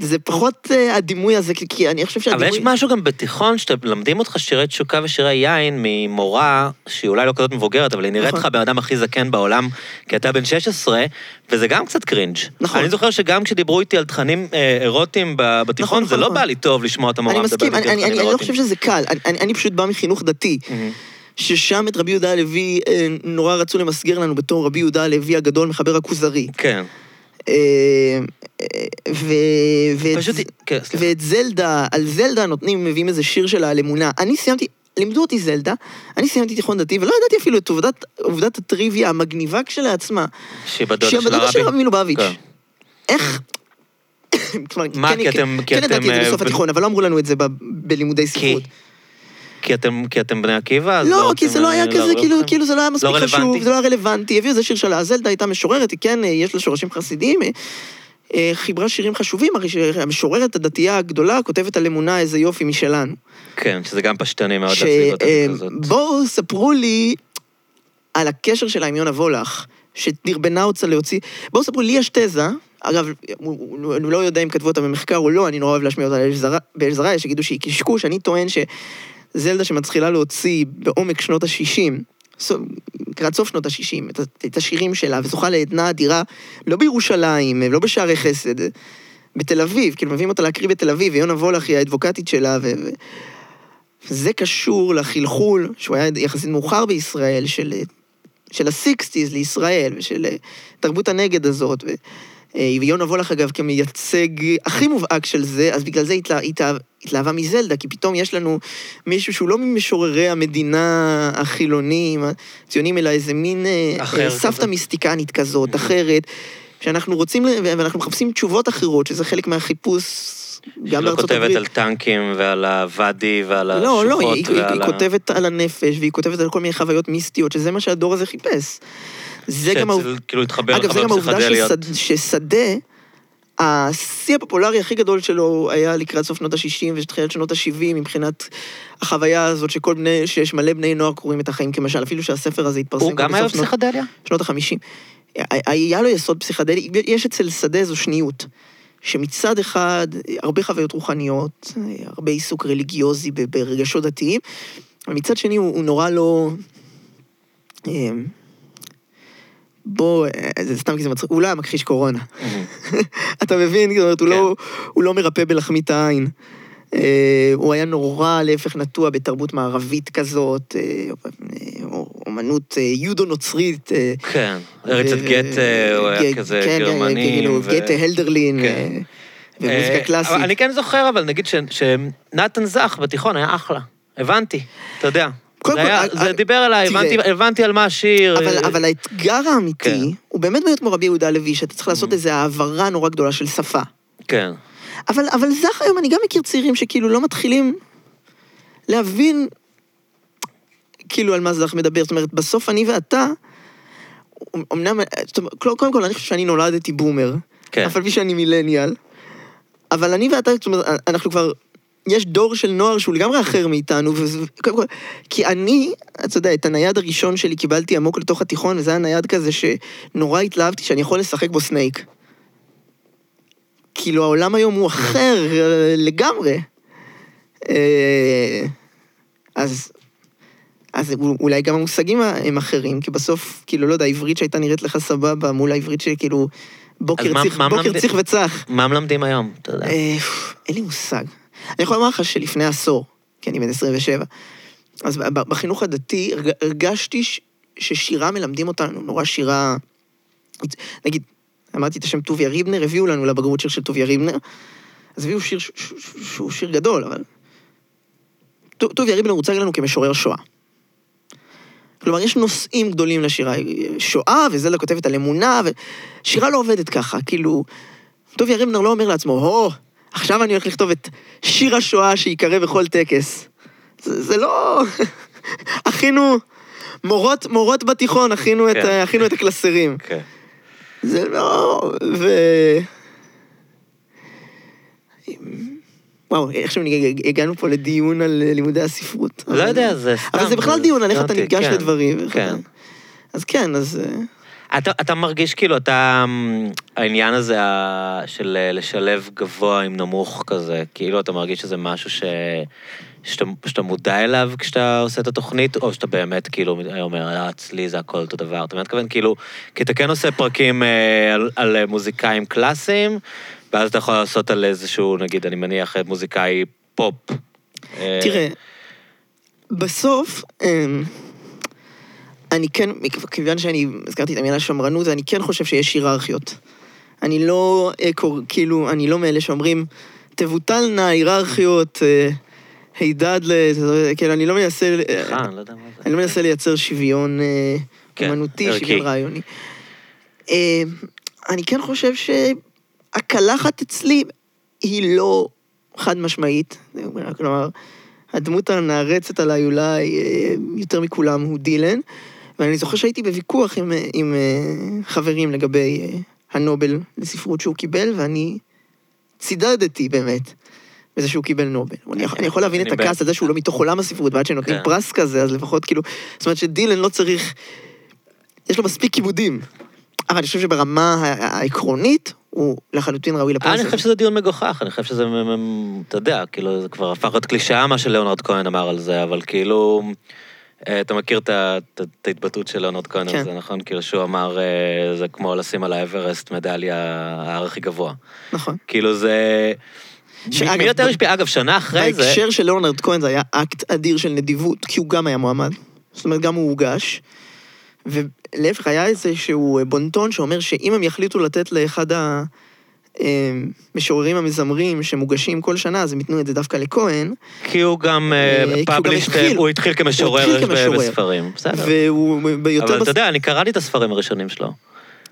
[0.00, 2.58] זה פחות אה, הדימוי הזה, כי- אני חושב אבל שהדימוי...
[2.58, 7.52] יש משהו גם בתיכון, שמלמדים אותך שירי תשוקה ושירי יין ממורה, שהיא אולי לא כזאת
[7.52, 8.40] מבוגרת, אבל היא נראית נכון.
[8.40, 9.68] לך בן אדם הכי זקן בעולם,
[10.08, 11.04] כי אתה בן 16,
[11.50, 12.36] וזה גם קצת קרינג'.
[12.60, 12.80] נכון.
[12.80, 16.34] אני זוכר שגם כשדיברו איתי על תכנים אה, אירוטיים בתיכון, נכון, זה לא נכון.
[16.34, 18.28] בא לי טוב לשמוע את המורה מדברת מסכים, איתי אני, על אני, תכנים אני, לא
[18.28, 18.50] אירוטיים.
[18.52, 19.02] חושב שזה קל,
[19.40, 20.58] אני, פשוט בא מחינוך דתי.
[21.38, 25.68] ששם את רבי יהודה הלוי אה, נורא רצו למסגר לנו בתור רבי יהודה הלוי הגדול,
[25.68, 26.46] מחבר הכוזרי.
[26.58, 26.84] כן.
[27.48, 27.54] אה,
[28.62, 28.66] אה,
[29.12, 29.26] ו,
[29.98, 30.36] ואת, פשוט,
[30.66, 31.04] כן, סליחה.
[31.06, 34.10] ואת זלדה, על זלדה נותנים, מביאים איזה שיר שלה על אמונה.
[34.18, 34.66] אני סיימתי,
[34.98, 35.74] לימדו אותי זלדה,
[36.16, 40.26] אני סיימתי תיכון דתי, ולא ידעתי אפילו את עובדת, עובדת הטריוויה המגניבה כשלעצמה,
[40.66, 41.60] שהיא בדודה של הבדודה של הרבי.
[41.60, 42.18] הרבי מלובביץ'.
[42.18, 42.32] כן.
[43.08, 43.40] איך...
[44.70, 47.00] כלומר, מה, כן- כי אתם- כי כן ידעתי את זה בסוף התיכון, אבל לא אמרו
[47.00, 48.62] לנו את זה בלימודי ספרות.
[49.62, 50.98] כי אתם, כי אתם בני עקיבא?
[51.00, 52.36] אז לא, כי רוצים, זה לא היה כזה, כאילו?
[52.46, 53.26] כאילו זה לא היה מספיק רלוונטי?
[53.36, 54.38] חשוב, זה לא היה רלוונטי.
[54.38, 57.48] הביאו איזה שיר שלה, זלדה הייתה משוררת, היא כן, אה, יש לה שורשים חסידיים, אה,
[58.34, 63.14] אה, חיברה שירים חשובים, הרי שהמשוררת הדתייה הגדולה כותבת על אמונה איזה יופי משלנו.
[63.56, 65.72] כן, שזה גם פשטני מאוד ש- להציג אותה כזאת.
[65.86, 67.14] בואו ספרו לי
[68.14, 71.20] על הקשר שלה עם יונה וולך, שדרבנה אותה להוציא...
[71.52, 72.46] בואו ספרו, לי יש תזה,
[72.80, 73.06] אגב,
[73.96, 76.58] אני לא יודע אם כתבו אותה במחקר או לא, אני נורא אוהב להשמיע אותה באלזרע-
[76.74, 78.46] באלזרעי, יש שיגידו שהיא קשקוש, אני טוען
[79.36, 82.54] שזלדה שמתחילה להוציא בעומק שנות ה-60,
[83.08, 86.22] לקראת סוף שנות ה-60, את, את השירים שלה, וזוכה לעדנה אדירה,
[86.66, 88.54] לא בירושלים, לא בשערי חסד,
[89.36, 92.72] בתל אביב, כאילו מביאים אותה להקריא בתל אביב, ויונה וולך היא האדבוקטית שלה, ו...
[92.78, 92.88] ו-
[94.08, 97.74] זה קשור לחלחול, שהוא היה יחסית מאוחר בישראל, של,
[98.50, 100.36] של הסיקסטיז לישראל, ושל אה,
[100.80, 101.84] תרבות הנגד הזאת.
[101.86, 101.90] ו,
[102.56, 104.28] אה, ויונה וולך, אגב, כמייצג
[104.66, 108.58] הכי מובהק של זה, אז בגלל זה התלה, התאהב, התלהבה מזלדה, כי פתאום יש לנו
[109.06, 112.24] מישהו שהוא לא ממשוררי המדינה החילונים,
[112.66, 114.66] הציונים, אלא איזה מין אה, אה, סבתא כזה.
[114.66, 116.22] מיסטיקנית כזאת, אחרת,
[116.80, 120.04] שאנחנו רוצים, ואנחנו מחפשים תשובות אחרות, שזה חלק מהחיפוש
[120.84, 121.56] גם לא בארצות כותבת הברית.
[121.56, 124.92] על טנקים ועל הוואדי ועל לא, לא, השוחות היא, היא, ועל היא.
[124.92, 128.78] כותבת על הנפש, והיא כותבת על כל מיני חוויות מיסטיות, שזה מה שהדור הזה חיפש.
[129.46, 129.88] זה גם...
[130.28, 131.66] כאילו התחבר אגב, זה לחוויות גם העובדה.
[131.68, 132.74] ששד- ששדה,
[133.58, 138.48] השיא הפופולרי הכי גדול שלו היה לקראת סוף שנות ה-60 ותחילת שנות ה-70, מבחינת
[139.02, 142.80] החוויה הזאת שכל בני, שיש מלא בני נוער קוראים את החיים כמשל, אפילו שהספר הזה
[142.80, 144.02] התפרסם הוא גם היה בסוף שנות- בפסיכדליה?
[144.28, 144.78] שנות החמישים.
[145.66, 148.46] היה לו יסוד פסיכדלי, יש אצל שדה איזו שניות,
[149.00, 150.08] שמצד אחד,
[150.42, 151.72] הרבה חוויות רוחניות,
[152.06, 154.40] הרבה עיסוק רליגיוזי ברגשות דתיים,
[155.08, 156.50] ומצד שני הוא, הוא נורא לא...
[157.86, 158.26] אמ,
[159.86, 162.18] בוא, אה, זה סתם כי זה מצחיק, הוא לא היה מכחיש קורונה.
[163.42, 163.90] אתה מבין?
[163.90, 164.34] זאת אומרת, הוא, כן.
[164.34, 164.54] לא,
[164.92, 166.26] הוא לא מרפא בלחמית העין.
[166.94, 170.76] אה, הוא היה נורא להפך נטוע בתרבות מערבית כזאת,
[172.38, 173.92] אה, אה, יודו-נוצרית.
[173.92, 175.60] אה, כן, ו- גתה,
[175.98, 177.14] הוא היה כזה כן, גרמני.
[177.14, 178.64] כאילו, ו- גתה הלדרלין, כן.
[178.66, 178.98] אה,
[179.60, 180.32] ומוזיקה קלאסית.
[180.32, 183.80] אני כן זוכר, אבל נגיד שנתן זך בתיכון היה אחלה.
[184.18, 184.60] הבנתי,
[184.98, 185.28] אתה יודע.
[185.66, 187.00] זה היה- זה דיבר אליי, תראה.
[187.00, 188.38] הבנתי- הבנתי על מה השיר.
[188.38, 190.00] אבל, אבל האתגר האמיתי, כן.
[190.28, 193.46] הוא באמת באמת כמו רבי יהודה הלוי, שאתה צריך לעשות איזו העברה נורא גדולה של
[193.46, 193.80] שפה.
[194.28, 194.50] כן.
[195.08, 197.74] אבל, אבל זך היום, אני גם מכיר צעירים שכאילו לא מתחילים
[198.88, 199.48] להבין
[201.08, 202.02] כאילו על מה זך מדבר.
[202.02, 203.26] זאת אומרת, בסוף אני ואתה,
[204.72, 205.00] אמנם,
[205.58, 207.34] קודם כל אני חושב שאני נולדתי boomer,
[207.72, 207.84] כן.
[207.86, 208.94] אף על פי שאני מילניאל,
[209.90, 211.52] אבל אני ואתה, זאת אומרת, אנחנו כבר,
[212.08, 214.84] יש דור של נוער שהוא לגמרי אחר מאיתנו, וזה, קודם כל,
[215.30, 215.92] כי אני,
[216.24, 220.40] אתה יודע, את הנייד הראשון שלי קיבלתי עמוק לתוך התיכון, וזה היה נייד כזה שנורא
[220.40, 222.04] התלהבתי שאני יכול לשחק בו Snake.
[223.94, 226.60] כאילו, העולם היום הוא אחר אה, לגמרי.
[227.68, 228.66] אה,
[229.54, 229.92] אז
[230.98, 234.98] אז אולי גם המושגים הם אחרים, כי בסוף, כאילו, לא יודע, העברית שהייתה נראית לך
[234.98, 236.48] סבבה מול העברית שכאילו,
[237.00, 238.00] בוקר צריך, מה בוקר מלמדים?
[238.00, 238.64] צריך וצח.
[238.68, 239.86] מה מלמדים היום, אתה יודע?
[239.86, 240.16] אה,
[240.68, 241.24] אין לי מושג.
[241.68, 243.04] אני יכול לומר לך שלפני עשור,
[243.40, 244.24] כי אני בן 27,
[245.04, 247.40] אז בחינוך הדתי הרג- הרגשתי ש-
[247.78, 249.76] ששירה מלמדים אותנו, נורא שירה...
[251.06, 251.22] נגיד,
[251.76, 254.36] אמרתי את השם טוביה ריבנר, הביאו לנו לבגרות שיר של טוביה ריבנר,
[255.16, 255.58] אז הביאו שיר
[256.22, 257.22] שהוא שיר גדול, אבל...
[258.78, 260.36] טו- טוביה ריבנר הוצג לנו כמשורר שואה.
[262.00, 263.54] כלומר, יש נושאים גדולים לשירה,
[263.98, 267.64] שואה, וזלדה כותבת על אמונה, ושירה לא עובדת ככה, כאילו...
[268.38, 269.70] טוביה ריבנר לא אומר לעצמו, הו,
[270.12, 271.08] עכשיו אני הולך לכתוב את
[271.42, 273.48] שיר השואה שיקרא בכל טקס.
[274.02, 274.82] זה, זה לא...
[275.86, 276.38] הכינו...
[277.04, 278.38] מורות, מורות בתיכון, את,
[278.74, 278.86] כן.
[278.86, 279.98] ה- הכינו את הקלסרים.
[279.98, 280.18] כן.
[281.02, 281.92] זה לא...
[282.18, 282.28] ו...
[286.30, 286.82] וואו, איכשהו
[287.24, 289.44] הגענו פה לדיון על אה, לימודי הספרות.
[289.48, 290.38] לא יודע, זה סתם.
[290.38, 292.28] אבל זה בכלל דיון על איך אתה ניגש כן, לדברים.
[292.30, 292.46] כן.
[292.48, 292.56] אתה-
[293.32, 294.00] אז כן, אז...
[294.04, 297.56] אה, אתה, אתה מרגיש כאילו אתה, אמ, העניין הזה
[298.26, 302.22] של אה, לשלב גבוה עם נמוך כזה, כאילו אתה מרגיש שזה משהו ש...
[303.22, 307.98] שאתה, שאתה מודע אליו כשאתה עושה את התוכנית, או שאתה באמת כאילו אומר, אצלי זה
[307.98, 308.64] הכל אותו דבר.
[308.64, 309.34] אתה מתכוון כאילו,
[309.74, 313.18] כי אתה כן עושה פרקים אה, על, על מוזיקאים קלאסיים,
[313.72, 316.64] ואז אתה יכול לעשות על איזשהו, נגיד, אני מניח, אה, מוזיקאי
[316.94, 317.14] פופ.
[317.98, 318.48] אה, תראה,
[319.70, 321.04] בסוף, אמ,
[322.52, 322.90] אני כן,
[323.30, 326.54] כיוון שאני הזכרתי את המילה שמרנות, אני כן חושב שיש היררכיות.
[327.22, 328.10] אני לא, אה,
[328.48, 329.84] כאילו, אני לא מאלה שאומרים,
[330.34, 332.30] תבוטלנה היררכיות, אה,
[332.98, 333.52] הידד ל...
[334.16, 334.86] כאילו, אני לא מנסה...
[335.08, 335.62] אה, אני לא.
[336.06, 337.76] אני לא מנסה לייצר שוויון אה,
[338.16, 338.78] כן, אומנותי.
[338.78, 339.40] שוויון רעיוני.
[340.50, 340.82] אה,
[341.48, 342.14] אני כן חושב
[343.18, 344.24] שהקלחת אצלי
[344.82, 345.48] היא לא
[345.96, 346.78] חד משמעית.
[347.36, 347.68] כלומר,
[348.32, 351.98] הדמות הנערצת עליי אולי אה, יותר מכולם הוא דילן,
[352.58, 358.58] ואני זוכר שהייתי בוויכוח עם, אה, עם אה, חברים לגבי הנובל לספרות שהוא קיבל, ואני
[359.38, 360.52] צידדתי באמת.
[361.16, 361.96] בזה שהוא קיבל נובל.
[362.12, 363.16] אני יכול- אני יכול להבין את הכעס בעד.
[363.20, 364.84] על זה שהוא לא מתוך עולם הספרות, ועד שנותנים כן.
[364.84, 366.02] פרס כזה, אז לפחות כאילו...
[366.38, 367.54] זאת אומרת שדילן לא צריך...
[368.70, 369.60] יש לו מספיק כיבודים.
[370.30, 373.84] אבל אני חושב שברמה העקרונית, הוא לחלוטין ראוי לפרס אני.
[373.84, 375.24] חושב שזה דיון מגוחך, אני חושב שזה,
[376.08, 379.40] אתה יודע, כאילו, זה כבר הפך להיות קלישאה מה שליאונרד כהן אמר על זה, אבל
[379.42, 380.02] כאילו,
[380.88, 383.38] אה, אתה מכיר את ההתבטאות של ליאונרד כהן כן.
[383.38, 383.80] על זה, נכון?
[383.80, 386.96] כאילו שהוא אמר, אה, זה כמו לשים על האברסט מדליה
[387.40, 388.12] ההר הכי גבוה.
[388.52, 388.76] נכון.
[388.86, 389.72] כאילו זה...
[390.50, 391.34] שאגב, מי יותר השפיע?
[391.34, 392.22] אגב, שנה אחרי זה...
[392.22, 395.70] בהקשר של ליאונרד כהן זה היה אקט אדיר של נדיבות, כי הוא גם היה מועמד.
[396.12, 397.22] זאת אומרת, גם הוא הוגש.
[398.08, 402.06] ולהפך, היה איזשהו בונטון שאומר שאם הם יחליטו לתת לאחד
[403.94, 407.34] המשוררים המזמרים שמוגשים כל שנה, אז הם ייתנו את זה דווקא לכהן,
[407.64, 409.56] כי הוא גם אה, פאבלישט, התחיל.
[409.56, 410.60] הוא התחיל כמשורר.
[410.98, 411.50] בספרים.
[411.54, 411.84] בסדר.
[411.86, 412.94] והוא ביותר...
[412.94, 414.72] אבל אתה יודע, אני קראתי את הספרים הראשונים שלו.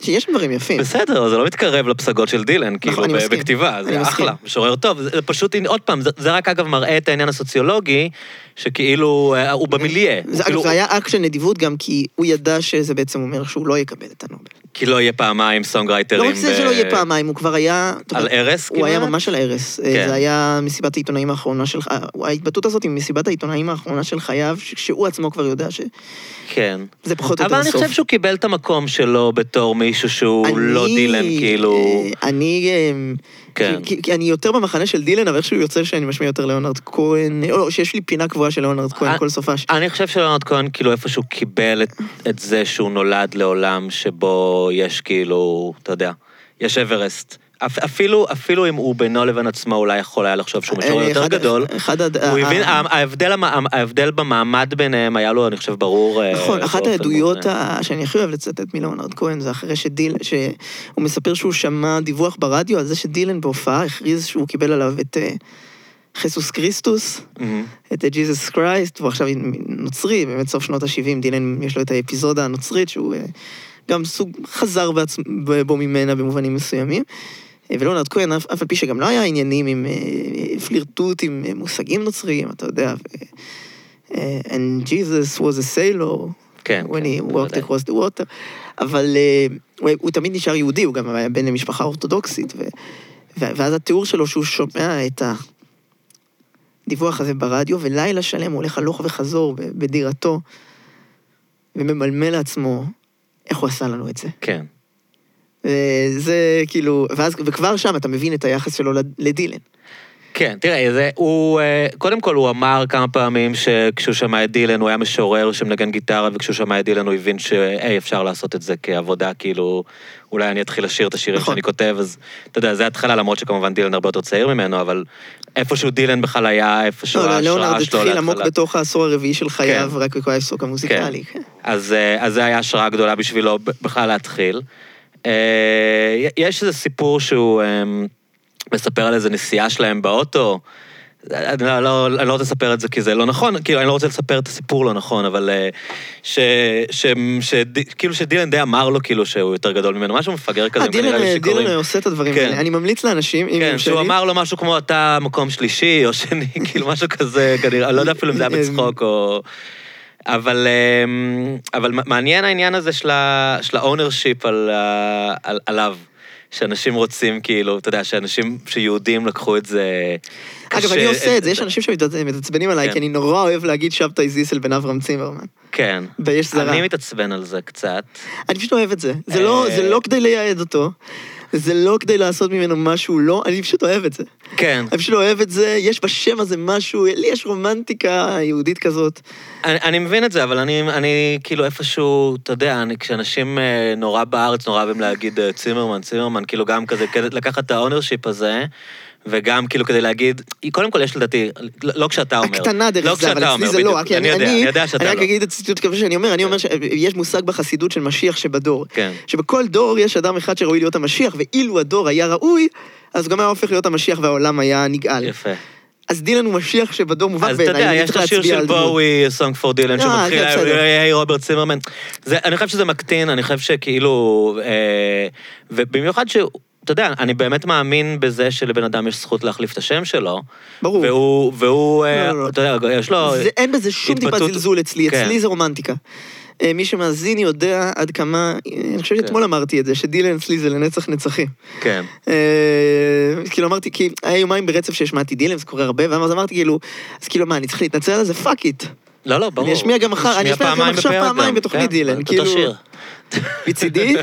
[0.01, 0.79] שיש דברים יפים.
[0.79, 3.05] בסדר, זה לא מתקרב לפסגות של דילן, כאילו.
[3.05, 3.39] אני ב- מסכים.
[3.39, 4.03] בכתיבה, אני זה.
[4.03, 5.03] אחלה, משורר טוב.
[5.03, 8.11] זה פשוט, עוד פעם, זה- זה רק אגב מראה את העניין הסוציולוגי,
[8.57, 10.21] שכאילו, אה, הוא במיליה.
[10.29, 13.45] זה, כאילו, אגב, זה היה אקט של נדיבות גם כי הוא ידע שזה בעצם אומר
[13.45, 14.45] שהוא לא יקבל את הנובל.
[14.75, 16.23] כי לא יהיה פעמיים סונגרייטרים.
[16.23, 17.95] לא רק זה ב- שלא יהיה פעמיים, הוא כבר היה...
[18.15, 19.09] על ערש, הוא היה כמעט?
[19.11, 19.81] ממש על ערש.
[19.81, 19.83] כן.
[20.09, 21.79] זה היה מסיבת העיתונאים האחרונה של...
[21.91, 25.87] אה, ההתבטאות הזאת היא מסיבת העיתונאים האחרונה של חייו, ש- שהוא עצמו כבר יודע שזה
[26.55, 26.81] כן.
[27.17, 27.83] פחות או אבל יותר אני הסוף.
[27.83, 31.77] חושב שהוא קיבל את המקום שלו בתור מישהו שהוא לא אני- דילן, כאילו...
[31.77, 32.69] אה, אני...
[32.71, 32.93] אה,
[33.55, 33.81] כן.
[33.85, 37.45] כי, כי אני יותר במחנה של דילן, אבל איכשהו יוצא שאני משמיע יותר ליאונרד כהן,
[37.51, 39.67] או לא, שיש לי פינה קבועה של ליאונרד כהן אה, כל סופש.
[39.71, 41.93] אני חושב שלאונרד כהן, כאילו, איפשהו קיבל את,
[42.29, 46.13] את זה שהוא נולד לעולם שבו יש כאילו, אתה יודע,
[46.61, 47.39] יש אברסט.
[47.59, 51.09] אפ, אפילו, אפילו אם הוא בינו לבין עצמו אולי יכול היה לחשוב שהוא משורר אה,
[51.09, 53.33] יותר אחד- גדול, אחד הוא ה- הבין, ה- ההבדל,
[53.73, 56.23] ההבדל במעמד ביניהם היה לו, אני חושב, ברור.
[56.23, 57.47] אה, נכון, אחת העדויות.
[57.47, 60.15] ה- שאני הכי אוהב לצטט מלאונרד כהן, זה אחרי שדיל...
[60.23, 60.49] שהוא
[60.99, 65.29] מספר שהוא שמע דיווח ברדיו על זה שדילן בהופעה הכריז שהוא קיבל עליו את אה,
[66.17, 67.65] חיסוס קריסטוס, מהמם.
[67.93, 69.27] את ג'יזוס קרייסט, והוא עכשיו
[69.69, 73.21] נוצרי, באמת סוף שנות ה-70, דילן יש לו את האפיזודה הנוצרית, שהוא אה,
[73.91, 75.17] גם סוג חזר בעצ...
[75.67, 77.03] בו ממנה במובנים מסוימים.
[77.71, 81.55] אה, ולאונרד כהן, אף על פי שגם לא היה עניינים עם אה, פלירטוט עם אה,
[81.55, 83.25] מושגים נוצריים, אתה יודע, ו...
[84.15, 86.29] אה, and Jesus was a sailor,
[86.65, 88.25] כן, when כן, he walked across the water,
[88.79, 89.47] אבל אה,
[89.81, 92.63] הוא, הוא תמיד נשאר יהודי, הוא גם היה בן למשפחה אורתודוקסית, ו,
[93.39, 95.23] ואז התיאור שלו שהוא שומע את
[96.87, 100.41] הדיווח הזה ברדיו, ולילה שלם הוא הולך הלוך וחזור בדירתו,
[101.77, 102.85] וממלמל לעצמו
[103.51, 104.29] איך הוא עשה לנו את זה.
[104.41, 104.65] כן.
[105.67, 106.35] וזה
[106.69, 109.59] כאילו, ואז, וכבר שם אתה מבין את היחס שלו לד- לדילן.
[110.39, 114.81] כן, תראה, זה, הוא, אה, קודם כל הוא אמר כמה פעמים שכשהוא שמע את דילן
[114.81, 118.63] הוא היה משורר שמנגן גיטרה, וכשהוא שמע את דילן הוא הבין שאי, אפשר לעשות את
[118.63, 119.85] זה כעבודה, כאילו,
[120.33, 121.55] אולי אני אתחיל לשיר את השירים נכון.
[121.55, 122.17] שאני כותב, אז
[122.51, 125.05] אתה יודע, זה התחלה, למרות שכמובן דילן הרבה יותר צעיר ממנו, אבל
[125.57, 128.51] איפשהו דילן בכלל היה, איפשהו לא, ההשראה ליאונרד שלו התחיל עמוק להתחלה.
[128.51, 129.97] בתוך העשור הרביעי של חייו, כן.
[129.97, 131.25] רק בכל העיסוק המוזיקלי.
[131.25, 131.41] כן.
[131.63, 134.61] אז, אה, אז זה היה השראה גדולה בשבילו בכלל להתחיל.
[135.27, 137.83] אה, יש איזה סיפור שהוא אה,
[138.75, 140.61] מספר על איזה נסיעה שלהם באוטו.
[141.31, 143.87] אני לא, לא, אני לא רוצה לספר את זה כי זה לא נכון, כאילו, אני
[143.87, 145.69] לא רוצה לספר את הסיפור לא נכון, אבל אה,
[146.23, 146.39] ש,
[146.91, 147.07] ש,
[147.41, 147.55] ש,
[147.99, 151.39] כאילו שדילן די אמר לו כאילו שהוא יותר גדול ממנו, משהו מפגר כזה, דילן.
[151.39, 152.45] דילן עושה את הדברים כן.
[152.45, 152.61] האלה.
[152.61, 154.07] אני ממליץ לאנשים, אם כן, שהוא לי.
[154.07, 158.01] אמר לו משהו כמו אתה מקום שלישי או שני, כאילו משהו כזה, כנראה, אני לא
[158.01, 159.43] יודע אפילו אם זה היה בצחוק או...
[160.27, 160.67] אבל,
[161.05, 164.71] אמ, אבל מעניין העניין הזה של ה- של ownership על,
[165.43, 165.97] על, עליו.
[166.51, 169.85] שאנשים רוצים, כאילו, אתה יודע, שאנשים, שיהודים לקחו את זה
[170.69, 172.93] אגב, קשה, אני עושה את זה, יש אנשים שמתעצבנים עליי, כן.
[172.93, 175.45] כי אני נורא אוהב להגיד שבתאי זיסל בן אברהם צימרמן.
[175.73, 176.05] כן.
[176.19, 176.73] ויש זרה.
[176.73, 178.05] אני מתעצבן על זה קצת.
[178.49, 179.13] אני פשוט אוהב את זה.
[179.27, 179.77] זה לא- אה.
[179.77, 180.91] זה לא כדי לייהד אותו,
[181.53, 184.25] זה לא כדי לעשות ממנו משהו לא, אני פשוט אוהב את זה.
[184.57, 184.85] כן.
[184.93, 189.21] אני פשוט אוהב את זה, יש בשם הזה משהו, לי יש רומנטיקה יהודית כזאת.
[189.65, 193.95] אני, אני מבין את זה, אבל אני, אני כאילו איפשהו, אתה יודע, אני, כשאנשים אה,
[193.97, 198.27] נורא בארץ, נורא אוהבים להגיד אה, צימרמן, צימרמן, כאילו גם כזה, לקחת את ה ownership
[198.27, 198.65] הזה,
[199.27, 200.41] וגם כאילו כדי להגיד,
[200.73, 201.51] קודם כל יש לדעתי,
[201.83, 202.49] לא, לא כשאתה אומר.
[202.49, 205.11] הקטנה דרך לא זה, אבל אצלי זה לא, אני אני, יודע, אני, יודע שאתה אני
[205.11, 205.23] רק לא.
[205.23, 208.87] אגיד את הציטוט כזה שאני אומר, אני אומר שיש מושג בחסידות של משיח שבדור.
[208.89, 209.13] כן.
[209.27, 212.69] שבכל דור יש אדם אחד שראוי להיות המשיח, ואילו הדור היה ראוי,
[213.15, 215.25] אז גם היה הופך להיות המשיח והעולם היה נגאל.
[215.25, 215.51] יפה.
[216.09, 218.67] אז דילן הוא משיח שבדור מובהק אז אתה יודע, אני יש את השיר של על
[218.67, 218.79] דמות.
[218.79, 220.79] בואי, Song for Dylan, שהוא אה, מתחיל, כן, בסדר.
[220.81, 221.79] היי רוברט צימרמן.
[222.27, 224.59] אני חושב שזה מקטין, אני חושב שכאילו...
[224.65, 225.29] אה,
[225.71, 226.37] ובמיוחד ש...
[226.87, 230.43] אתה יודע, אני באמת מאמין בזה שלבן אדם יש זכות להחליף את השם שלו.
[230.83, 231.01] ברור.
[231.03, 232.49] והוא, והוא, אה, לא, לא.
[232.49, 233.37] אתה יודע, יש לו...
[233.37, 235.23] זה, אין בזה שום טיפת התבטאות- זלזול אצלי, כן.
[235.23, 235.95] אצלי זה רומנטיקה.
[236.63, 238.55] אה, מי שמאזין יודע עד כמה,
[238.93, 239.21] אני חושב כן.
[239.21, 241.47] שאתמול אמרתי את זה, שדילן אצלי זה לנצח נצחים.
[241.81, 242.05] כן.
[242.29, 242.35] אה,
[243.51, 246.79] כאילו אמרתי, כי היה יומיים ברצף שהשמעתי דילן, זה קורה הרבה, ואז אמרתי כאילו,
[247.23, 248.35] אז כאילו מה, אני צריך להתנצל על זה?
[248.35, 248.85] fuck it.
[249.27, 249.67] לא, לא, ברור.
[249.69, 252.75] אני אשמיע גם מחר, אני אשמיע גם עכשיו פעמיים בתוכנית כן, דילן, אותו כאילו- שיר.
[253.69, 254.15] מצידי,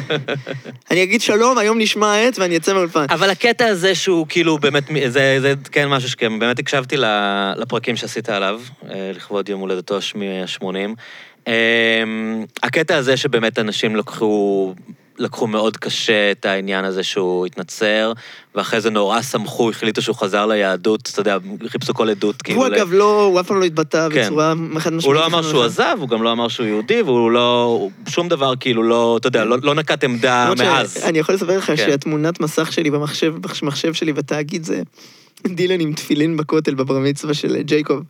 [0.92, 3.06] אני אגיד שלום, היום נשמע עט ואני אצא מהאולפן.
[3.10, 6.96] אבל הקטע הזה שהוא כאילו באמת, זה, זה כן משהו שכן, באמת הקשבתי
[7.56, 11.50] לפרקים שעשית עליו, אה, לכבוד יום הולדתו ה-80.
[12.64, 14.74] הקטע הזה שבאמת אנשים לקחו,
[15.18, 18.14] לקחו מאוד קשה את העניין הזה שהוא התנצר,
[18.56, 21.38] ואחרי זה נורא שמחו, החליטו שהוא חזר ליהדות, אתה יודע,
[21.68, 22.60] חיפשו כל עדות, כאילו.
[22.60, 24.26] הוא אגב לא, הוא אף פעם לא התבטא כן.
[24.26, 25.04] בצורה חד משמעית.
[25.04, 27.88] הוא לא אמר שהוא עזב, הוא גם לא אמר שהוא יהודי, והוא לא...
[28.08, 30.94] שום דבר כאילו לא, אתה יודע, לא, לא נקט עמדה מאז.
[31.02, 31.78] שאני יכול לספר לך כן.
[31.78, 34.82] שהתמונת מסך שלי במחשב, במחשב שלי בתאגיד זה
[35.48, 38.04] דילן עם תפילין בכותל בבר מצווה של ג'ייקוב.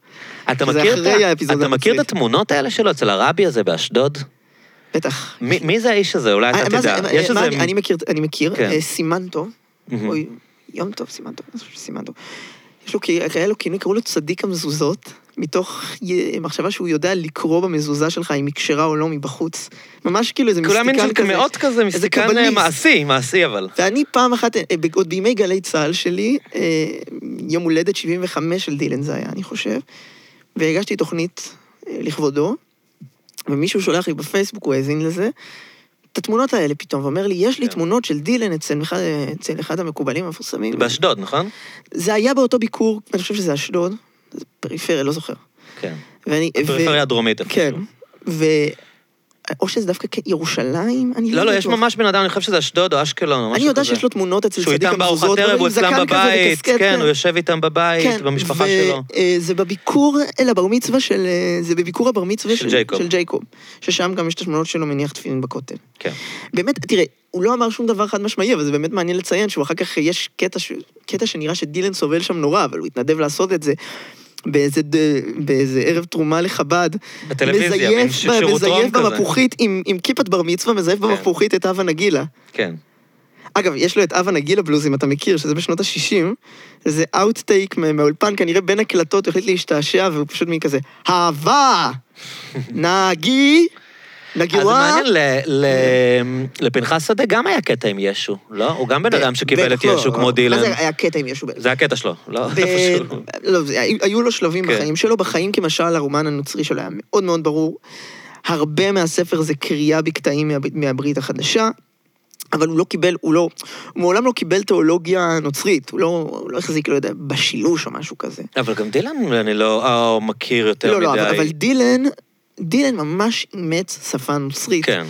[0.51, 0.93] אתה מכיר,
[1.31, 1.99] את, אתה מכיר את.
[1.99, 4.17] התמונות האלה שלו אצל הרבי הזה באשדוד?
[4.93, 5.37] בטח.
[5.41, 6.33] מי, זה האיש הזה?
[6.33, 6.95] אולי אה, אתה תדע.
[6.95, 7.63] אה, יש מה איזה...
[7.63, 7.73] אני-
[8.21, 8.69] מכיר, כן.
[8.71, 9.47] אה, סימנטו.
[10.05, 10.25] אוי,
[10.73, 12.13] יום טוב סימנטו, שסימנטו.
[12.87, 12.99] יש לו,
[13.35, 15.83] היה לו כינוי, קראו לו צדיק המזוזות, מתוך
[16.41, 19.69] מחשבה שהוא יודע לקרוא במזוזה שלך אם היא כשרה או לא מבחוץ.
[20.05, 21.37] ממש כאילו איזה כולם מין מיסטיקן של כזה.
[21.37, 22.53] מאוד כזה, מיסטיקן אה, קבליסט.
[22.53, 23.67] מעשי, מעשי אבל.
[23.77, 24.61] ואני פעם אחת, אה,
[24.95, 26.85] עוד בימי גלי צה"ל שלי, אה,
[27.49, 29.79] יום הולדת 75 של דילן זה היה, אני חושב,
[30.55, 31.55] והגשתי תוכנית
[31.89, 32.55] אה, לכבודו,
[33.47, 35.29] ומישהו שולח לי בפייסבוק, הוא האזין לזה,
[36.11, 37.73] את התמונות האלה פתאום, ואומר לי, יש לי כן.
[37.73, 38.97] תמונות של דילן אצל אחד,
[39.39, 40.79] אצל אחד המקובלים המפורסמים.
[40.79, 41.49] באשדוד, נכון?
[41.93, 43.95] זה היה באותו ביקור, אני חושב שזה אשדוד,
[44.59, 45.33] פריפריה, לא זוכר.
[45.81, 45.93] כן.
[46.27, 46.51] ואני...
[46.63, 47.73] ו- פריפריה הדרומית כן.
[48.27, 48.45] ו...
[49.61, 51.79] או שזה דווקא כ- ירושלים, אני לא, לא, יש בטוח.
[51.79, 53.61] ממש בן אדם, אני חושב שזה אשדוד או אשקלון או משהו כזה.
[53.61, 56.59] אני יודע שיש לו תמונות אצל שהוא צדיק איתם בארוחת המזוזות, ערב, הוא אצלם בבית,
[56.59, 59.03] וקסקט, כן, הוא יושב איתם בבית, במשפחה שלו.
[59.37, 61.25] וזה בביקור אל הבר מצווה של...
[61.25, 62.67] אה, זה בביקור הבר מצווה של
[63.07, 63.41] ג'ייקוב.
[63.81, 65.75] ששם גם יש את התמונות שלו מניח תפילין בכותל.
[65.99, 66.11] כן.
[66.53, 69.63] באמת, תראה, הוא לא אמר שום דבר חד משמעי, אבל זה באמת מעניין לציין שהוא
[69.63, 70.29] אחר כך, יש.
[71.05, 73.73] קטע שנראה שדילן סובל שם נורא, אבל הוא התנדב לעשות את זה.
[74.45, 74.95] באיזה, ד...
[75.35, 76.89] באיזה ערב תרומה לחב"ד.
[77.27, 78.91] בטלוויזיה, ש- ב- מזייף.
[78.91, 81.07] במפוחית עם, עם כיפת בר מצווה, מזייף כן.
[81.07, 82.23] במפוחית את הווה נגילה.
[82.53, 82.75] כן.
[83.53, 86.25] אגב, יש לו את הווה נגילה בלוז, אם אתה מכיר, שזה בשנות ה-60.
[86.85, 90.79] זה אאוטטייק מהאולפן, כנראה בין הקלטות, הוא החליט להשתעשע, והוא פשוט מין כזה,
[91.09, 91.91] אהבה!
[92.71, 93.67] נגי!
[94.35, 94.95] אז זה נגירה!
[95.03, 98.71] מעניין, לפנחס שדה גם היה קטע עם ישו, לא?
[98.71, 100.59] הוא גם בן אדם שקיבל את לא, ישו כמו מה דילן.
[100.59, 101.47] זה היה קטע עם ישו?
[101.57, 102.47] זה הקטע שלו, לא?
[103.43, 103.59] לא,
[104.01, 104.75] היו- לו שלבים כן.
[104.75, 107.77] בחיים שלו, בחיים כמשל הרומן הנוצרי שלו היה מאוד מאוד ברור.
[108.45, 111.69] הרבה מהספר זה קריאה בקטעים מה- מהברית החדשה.
[112.53, 113.49] אבל הוא לא קיבל, הוא לא, הוא
[114.01, 118.17] מעולם לא קיבל תיאולוגיה נוצרית, הוא לא, הוא לא החזיק, לא יודע, בשילוש או משהו
[118.17, 118.43] כזה.
[118.57, 121.05] אבל גם דילן אני לא אה, מכיר יותר לא, מדי.
[121.05, 122.03] לא, אבל, אבל דילן,
[122.59, 124.85] דילן ממש אימץ שפה נוצרית.
[124.85, 125.05] כן.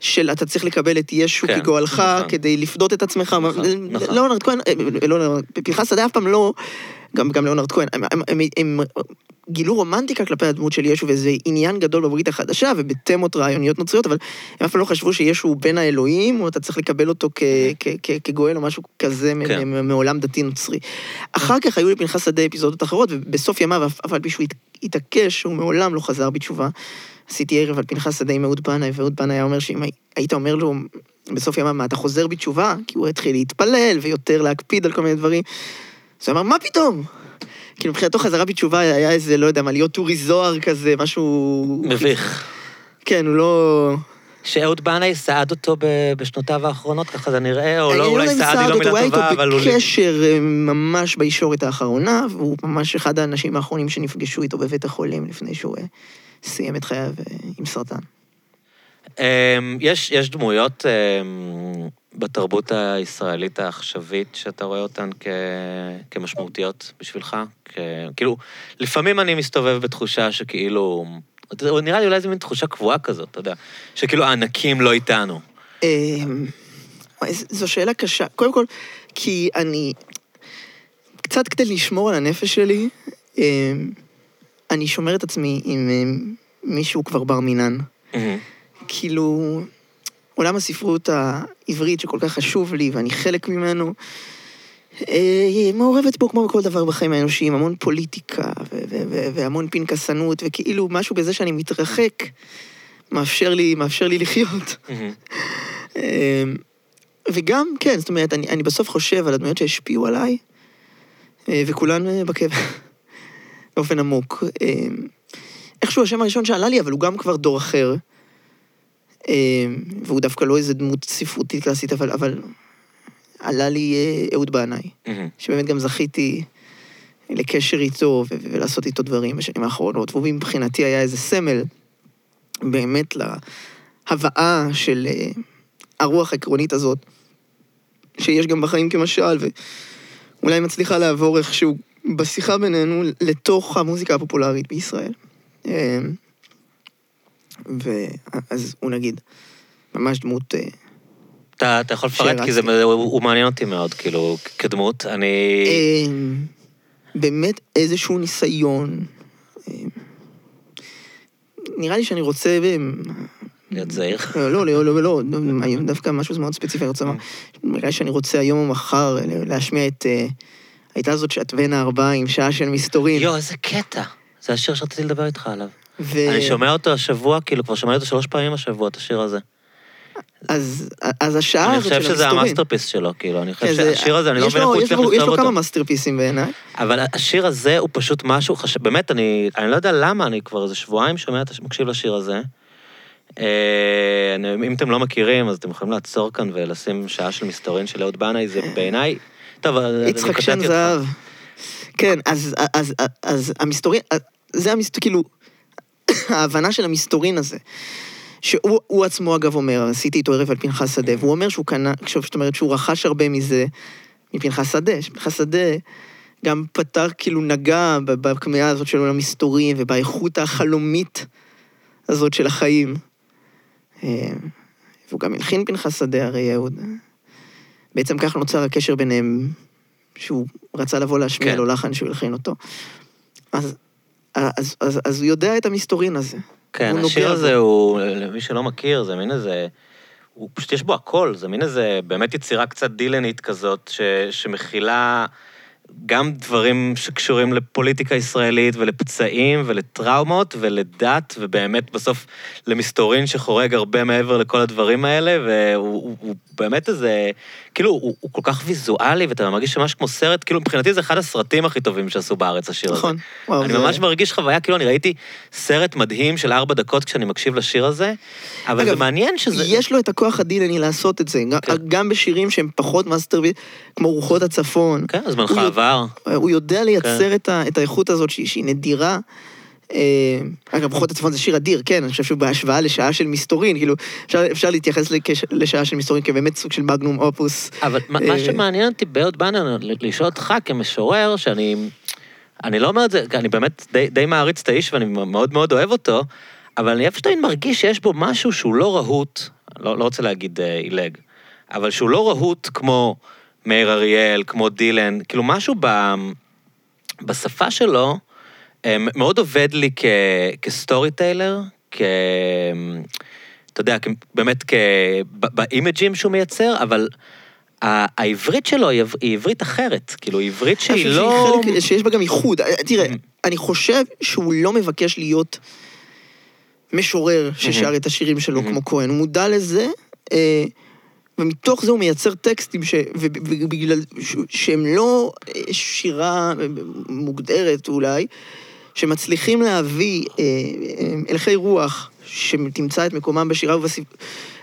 [0.00, 2.28] של אתה צריך לקבל את ישו כן, כגואלך נכון.
[2.28, 3.36] כדי לפדות את עצמך.
[3.42, 4.14] נכון, נכון.
[4.14, 6.52] ליאונרד כהן, אה, לא, פנחס שדה אף פעם לא,
[7.16, 8.80] גם, גם ליאונרד כהן, הם, הם, הם, הם
[9.50, 14.16] גילו רומנטיקה כלפי הדמות של ישו, וזה עניין גדול בברית החדשה ובתמות רעיוניות נוצריות, אבל
[14.60, 17.42] הם אף פעם לא חשבו שישו הוא בן האלוהים, או אתה צריך לקבל אותו כ,
[17.80, 19.86] כ, כ, כגואל או משהו כזה כן.
[19.88, 20.78] מעולם דתי נוצרי.
[21.32, 25.42] אחר כך היו לפנחס שדה אפיזודות אחרות, ובסוף ימיו, אף על פי שהוא הת- התעקש,
[25.42, 26.68] הוא מעולם לא חזר בתשובה.
[27.30, 30.32] עשיתי ערב על פנחס שדה עם אהוד בנאי, ואהוד בנאי היה אומר שאם הי- היית
[30.32, 30.74] אומר לו
[31.32, 32.74] בסוף ימיו, מה, אתה חוזר בתשובה?
[32.86, 35.42] כי הוא התחיל להתפלל ויותר להקפיד על כל מיני דברים.
[36.22, 37.02] אז הוא אמר, מה פתאום?
[37.82, 41.82] כאילו, מבחינתו חזרה בתשובה היה איזה, לא יודע מה, להיות אורי זוהר כזה, משהו...
[41.88, 42.44] מביך.
[43.04, 43.94] כן, הוא לא...
[44.44, 45.76] שאהוד בנאי סעד אותו
[46.16, 49.10] בשנותיו האחרונות, ככה זה נראה, או לא, אני אולי סעד היא לא מילה הוא היה
[49.10, 49.60] טובה, איתו אבל הוא...
[49.60, 55.54] בקשר אה, ממש בישורת האחרונה, והוא ממש אחד האנשים האחרונים שנפגשו איתו בבית החולים לפני
[55.54, 55.82] שהוא אה,
[56.42, 58.00] סיים את חייו אה, עם סרטן.
[59.18, 59.24] אמ,
[59.80, 65.26] יש, יש דמויות אמ, בתרבות הישראלית העכשווית שאתה רואה אותן כ,
[66.10, 67.36] כמשמעותיות בשבילך?
[67.64, 67.78] כ,
[68.16, 68.36] כאילו,
[68.80, 71.06] לפעמים אני מסתובב בתחושה שכאילו...
[71.62, 73.54] נראה לי אולי איזו מין תחושה קבועה כזאת, אתה יודע.
[73.94, 75.40] שכאילו הענקים לא איתנו.
[75.82, 76.46] אמ,
[77.30, 78.26] זו שאלה קשה.
[78.28, 78.64] קודם כל,
[79.14, 79.92] כי אני...
[81.22, 82.88] קצת כדי לשמור על הנפש שלי,
[83.38, 83.90] אמ,
[84.70, 86.34] אני שומר את עצמי עם אמ,
[86.64, 87.78] מישהו כבר בר מינן.
[88.88, 89.60] כאילו,
[90.34, 93.92] עולם הספרות העברית שכל כך חשוב לי, ואני חלק ממנו,
[95.08, 98.52] אה, מעורבת בו כמו בכל דבר בחיים האנושיים, המון פוליטיקה
[99.34, 102.22] והמון פנקסנות, וכאילו משהו בזה שאני מתרחק
[103.12, 104.76] מאפשר לי, מאפשר לי לחיות.
[104.88, 105.12] מהמם.
[105.96, 106.02] אמ,
[107.32, 110.38] וגם, כן, זאת אומרת, אני, אני בסוף חושב על הדמויות שהשפיעו עליי,
[111.48, 112.56] אה, וכולן אה, בקבר,
[113.76, 114.44] באופן עמוק.
[115.82, 117.94] איכשהו השם הראשון שעלה לי, אבל הוא גם כבר דור אחר,
[120.04, 122.38] והוא דווקא לא איזה דמות ספרותית קלאסית, אבל, אבל
[123.38, 125.28] עלה לי אה, אהוד בנאי, מהמם.
[125.38, 126.44] שבאמת גם זכיתי
[127.30, 131.62] לקשר איתו ו- ולעשות איתו דברים בשנים האחרונות, והוא מבחינתי היה איזה סמל
[132.62, 135.30] באמת להבאה של אה,
[136.00, 136.98] הרוח העקרונית הזאת,
[138.18, 139.38] שיש גם בחיים כמשל,
[140.42, 141.76] ואולי מצליחה לעבור איכשהו
[142.16, 145.12] בשיחה בינינו לתוך המוזיקה הפופולרית בישראל.
[147.58, 148.06] אה,
[148.50, 149.20] ואז הוא נגיד,
[149.94, 150.54] ממש דמות...
[150.54, 150.60] אה,
[151.56, 152.60] אתה, אתה יכול לפרט, כי זה.
[152.82, 155.06] הוא, הוא מעניין אותי מאוד, כאילו, כדמות.
[155.06, 155.64] אני...
[155.66, 156.12] אה,
[157.14, 159.04] באמת איזשהו ניסיון.
[159.68, 159.74] אה,
[161.76, 162.58] נראה לי שאני רוצה...
[162.62, 162.76] אה,
[163.70, 164.18] להיות זהיר.
[164.36, 165.22] לא, לא, לא, לא, לא,
[165.84, 167.18] דווקא משהו מאוד ספציפי, אני רוצה לומר,
[167.62, 170.06] נראה לי שאני רוצה היום או מחר להשמיע את...
[170.06, 170.26] אה,
[170.94, 173.22] הייתה זאת שעת בין הערביים, שעה של מסתורין.
[173.22, 174.02] יואו, איזה קטע.
[174.42, 175.68] זה השיר שרציתי לדבר איתך עליו.
[176.00, 179.38] ו- אני שומע אותו השבוע, כאילו, כבר שמעתי אותו שלוש פעמים השבוע, את השיר הזה.
[180.48, 180.88] אז
[181.20, 182.28] אז השעה אני הזאת של חושב שזה.
[182.28, 184.68] ה masterpiece שלו, כאילו, אני כן, חושב זה- שהשיר הזה, אני לא יש מבין איך
[184.68, 185.54] הוא יש הצליח לו- יש לכתוב לו כמה אותו.
[185.54, 186.52] מאסטרפיסים בעיניי.
[186.78, 188.76] אבל השיר הזה הוא פשוט משהו, חש...
[188.76, 192.40] באמת, אני, אני לא יודע למה, אני כבר איזה שבועיים שומע, מקשיב לשיר הזה.
[193.38, 193.44] אה,
[194.34, 198.02] אני- אם אתם לא מכירים, אז אתם יכולים לעצור כאן ולשים שעה של מסתורין של
[198.02, 199.18] אהוד בנאי, זה בעיניי...
[199.60, 200.66] טוב, אני יצחק קטעתי שן אותך.
[200.68, 201.04] זהב.
[201.98, 204.00] כן, אז, אז, אז, אז המסתורין,
[204.52, 205.22] זה המסתורין, כאילו,
[206.28, 207.58] ההבנה של המסתורין הזה,
[208.40, 211.92] שהוא הוא עצמו אגב אומר, עשיתי איתו ערב על פנחס שדה, והוא אומר שהוא קנה,
[212.22, 213.66] זאת אומרת שהוא רכש הרבה מזה
[214.34, 215.76] מפנחס שדה, שפנחס שדה
[216.44, 221.26] גם פתר, כאילו נגע ב- בכמיהה הזאת שלו למסתורים ובאיכות החלומית
[222.08, 222.94] הזאת של החיים.
[224.04, 224.32] אה,
[225.08, 226.74] והוא גם הלחין פנחס שדה, הרי אהוד.
[227.94, 229.48] בעצם ככה נוצר הקשר ביניהם,
[230.16, 230.46] שהוא
[230.76, 231.58] רצה לבוא להשמיע כן.
[231.58, 232.54] לו לחן שהוא הלחין אותו.
[233.52, 233.74] אז,
[234.34, 236.36] אז, אז, אז הוא יודע את המסתורין הזה.
[236.72, 237.60] כן, השיר הזה בו.
[237.60, 239.66] הוא, למי שלא מכיר, זה מין איזה...
[240.34, 245.26] הוא פשוט יש בו הכל, זה מין איזה באמת יצירה קצת דילנית כזאת, ש, שמכילה
[246.06, 252.26] גם דברים שקשורים לפוליטיקה ישראלית ולפצעים ולטראומות ולדת, ובאמת בסוף
[252.66, 257.30] למסתורין שחורג הרבה מעבר לכל הדברים האלה, והוא הוא, הוא באמת איזה...
[257.74, 261.18] כאילו, הוא, הוא כל כך ויזואלי, ואתה מרגיש ממש כמו סרט, כאילו מבחינתי זה אחד
[261.18, 262.98] הסרטים הכי טובים שעשו בארץ, השיר הזה.
[262.98, 263.16] נכון.
[263.64, 265.14] אני זה- ממש מרגיש חוויה, כאילו אני ראיתי
[265.52, 268.14] סרט מדהים של ארבע דקות כשאני מקשיב לשיר הזה,
[268.68, 269.64] אבל זה אגב, מעניין שזה...
[269.66, 271.74] יש לו את הכוח הדילני לעשות את זה, כן.
[271.88, 273.56] גם בשירים שהם פחות masterpiece,
[273.96, 275.04] כמו רוחות הצפון.
[275.08, 276.04] כן, זמנך עבר.
[276.34, 277.34] הוא יודע לייצר כן.
[277.34, 279.18] את, ה, את האיכות הזאת שהיא, שהיא נדירה,
[280.72, 283.94] אגב, ברכות הצפון זה שיר אדיר, כן, אני חושב שהוא בהשוואה לשעה של מסתורין, כאילו,
[284.26, 287.70] אפשר, אפשר להתייחס לקש, לשעה של מסתורין כבאמת סוג של מגנום אופוס.
[287.82, 289.60] אבל מה מה אה, שמעניין אותי באהוד בנאי,
[290.00, 291.76] לשאול אותך כמשורר, שאני...
[292.64, 295.72] אני לא אומר את זה, אני באמת די, די מעריץ את האיש ואני מאוד מאוד
[295.72, 296.22] אוהב אותו,
[296.78, 299.40] אבל אני שתמיד מרגיש שיש בו משהו שהוא לא רהוט,
[299.78, 301.18] לא, לא רוצה להגיד אה, עילג,
[301.72, 303.16] אבל שהוא לא רהוט כמו
[303.66, 306.14] מאיר אריאל, כמו דילן, כאילו משהו ב,
[307.22, 308.31] בשפה שלו אה,
[308.86, 310.04] מאוד עובד לי כ,
[310.62, 311.60] כסטורי טיילר,
[311.90, 312.02] כ...
[313.72, 314.74] אתה יודע, כ- באמת כ...
[315.32, 317.08] באימג'ים שהוא מייצר, אבל
[317.82, 321.60] העברית שלו היא עב- היא עברית אחרת, כאילו, היא עברית שהיא לא...
[321.64, 322.60] חלק, שיש בה גם ייחוד.
[322.60, 323.06] אה, תראה,
[323.44, 325.58] אני חושב שהוא לא מבקש להיות
[326.92, 329.08] משורר ששר את השירים שלו כמו כהן.
[329.08, 329.86] הוא מודע לזה,
[330.32, 330.64] אה,
[331.38, 336.52] ומתוך זה הוא מייצר טקסטים ש- ו- ו- בגלל ש- שהם לא אה, שירה
[337.08, 338.26] מוגדרת אולי,
[338.94, 344.16] שמצליחים להביא אה, אה, הלכי רוח שתמצא את מקומם בשירה ובספ-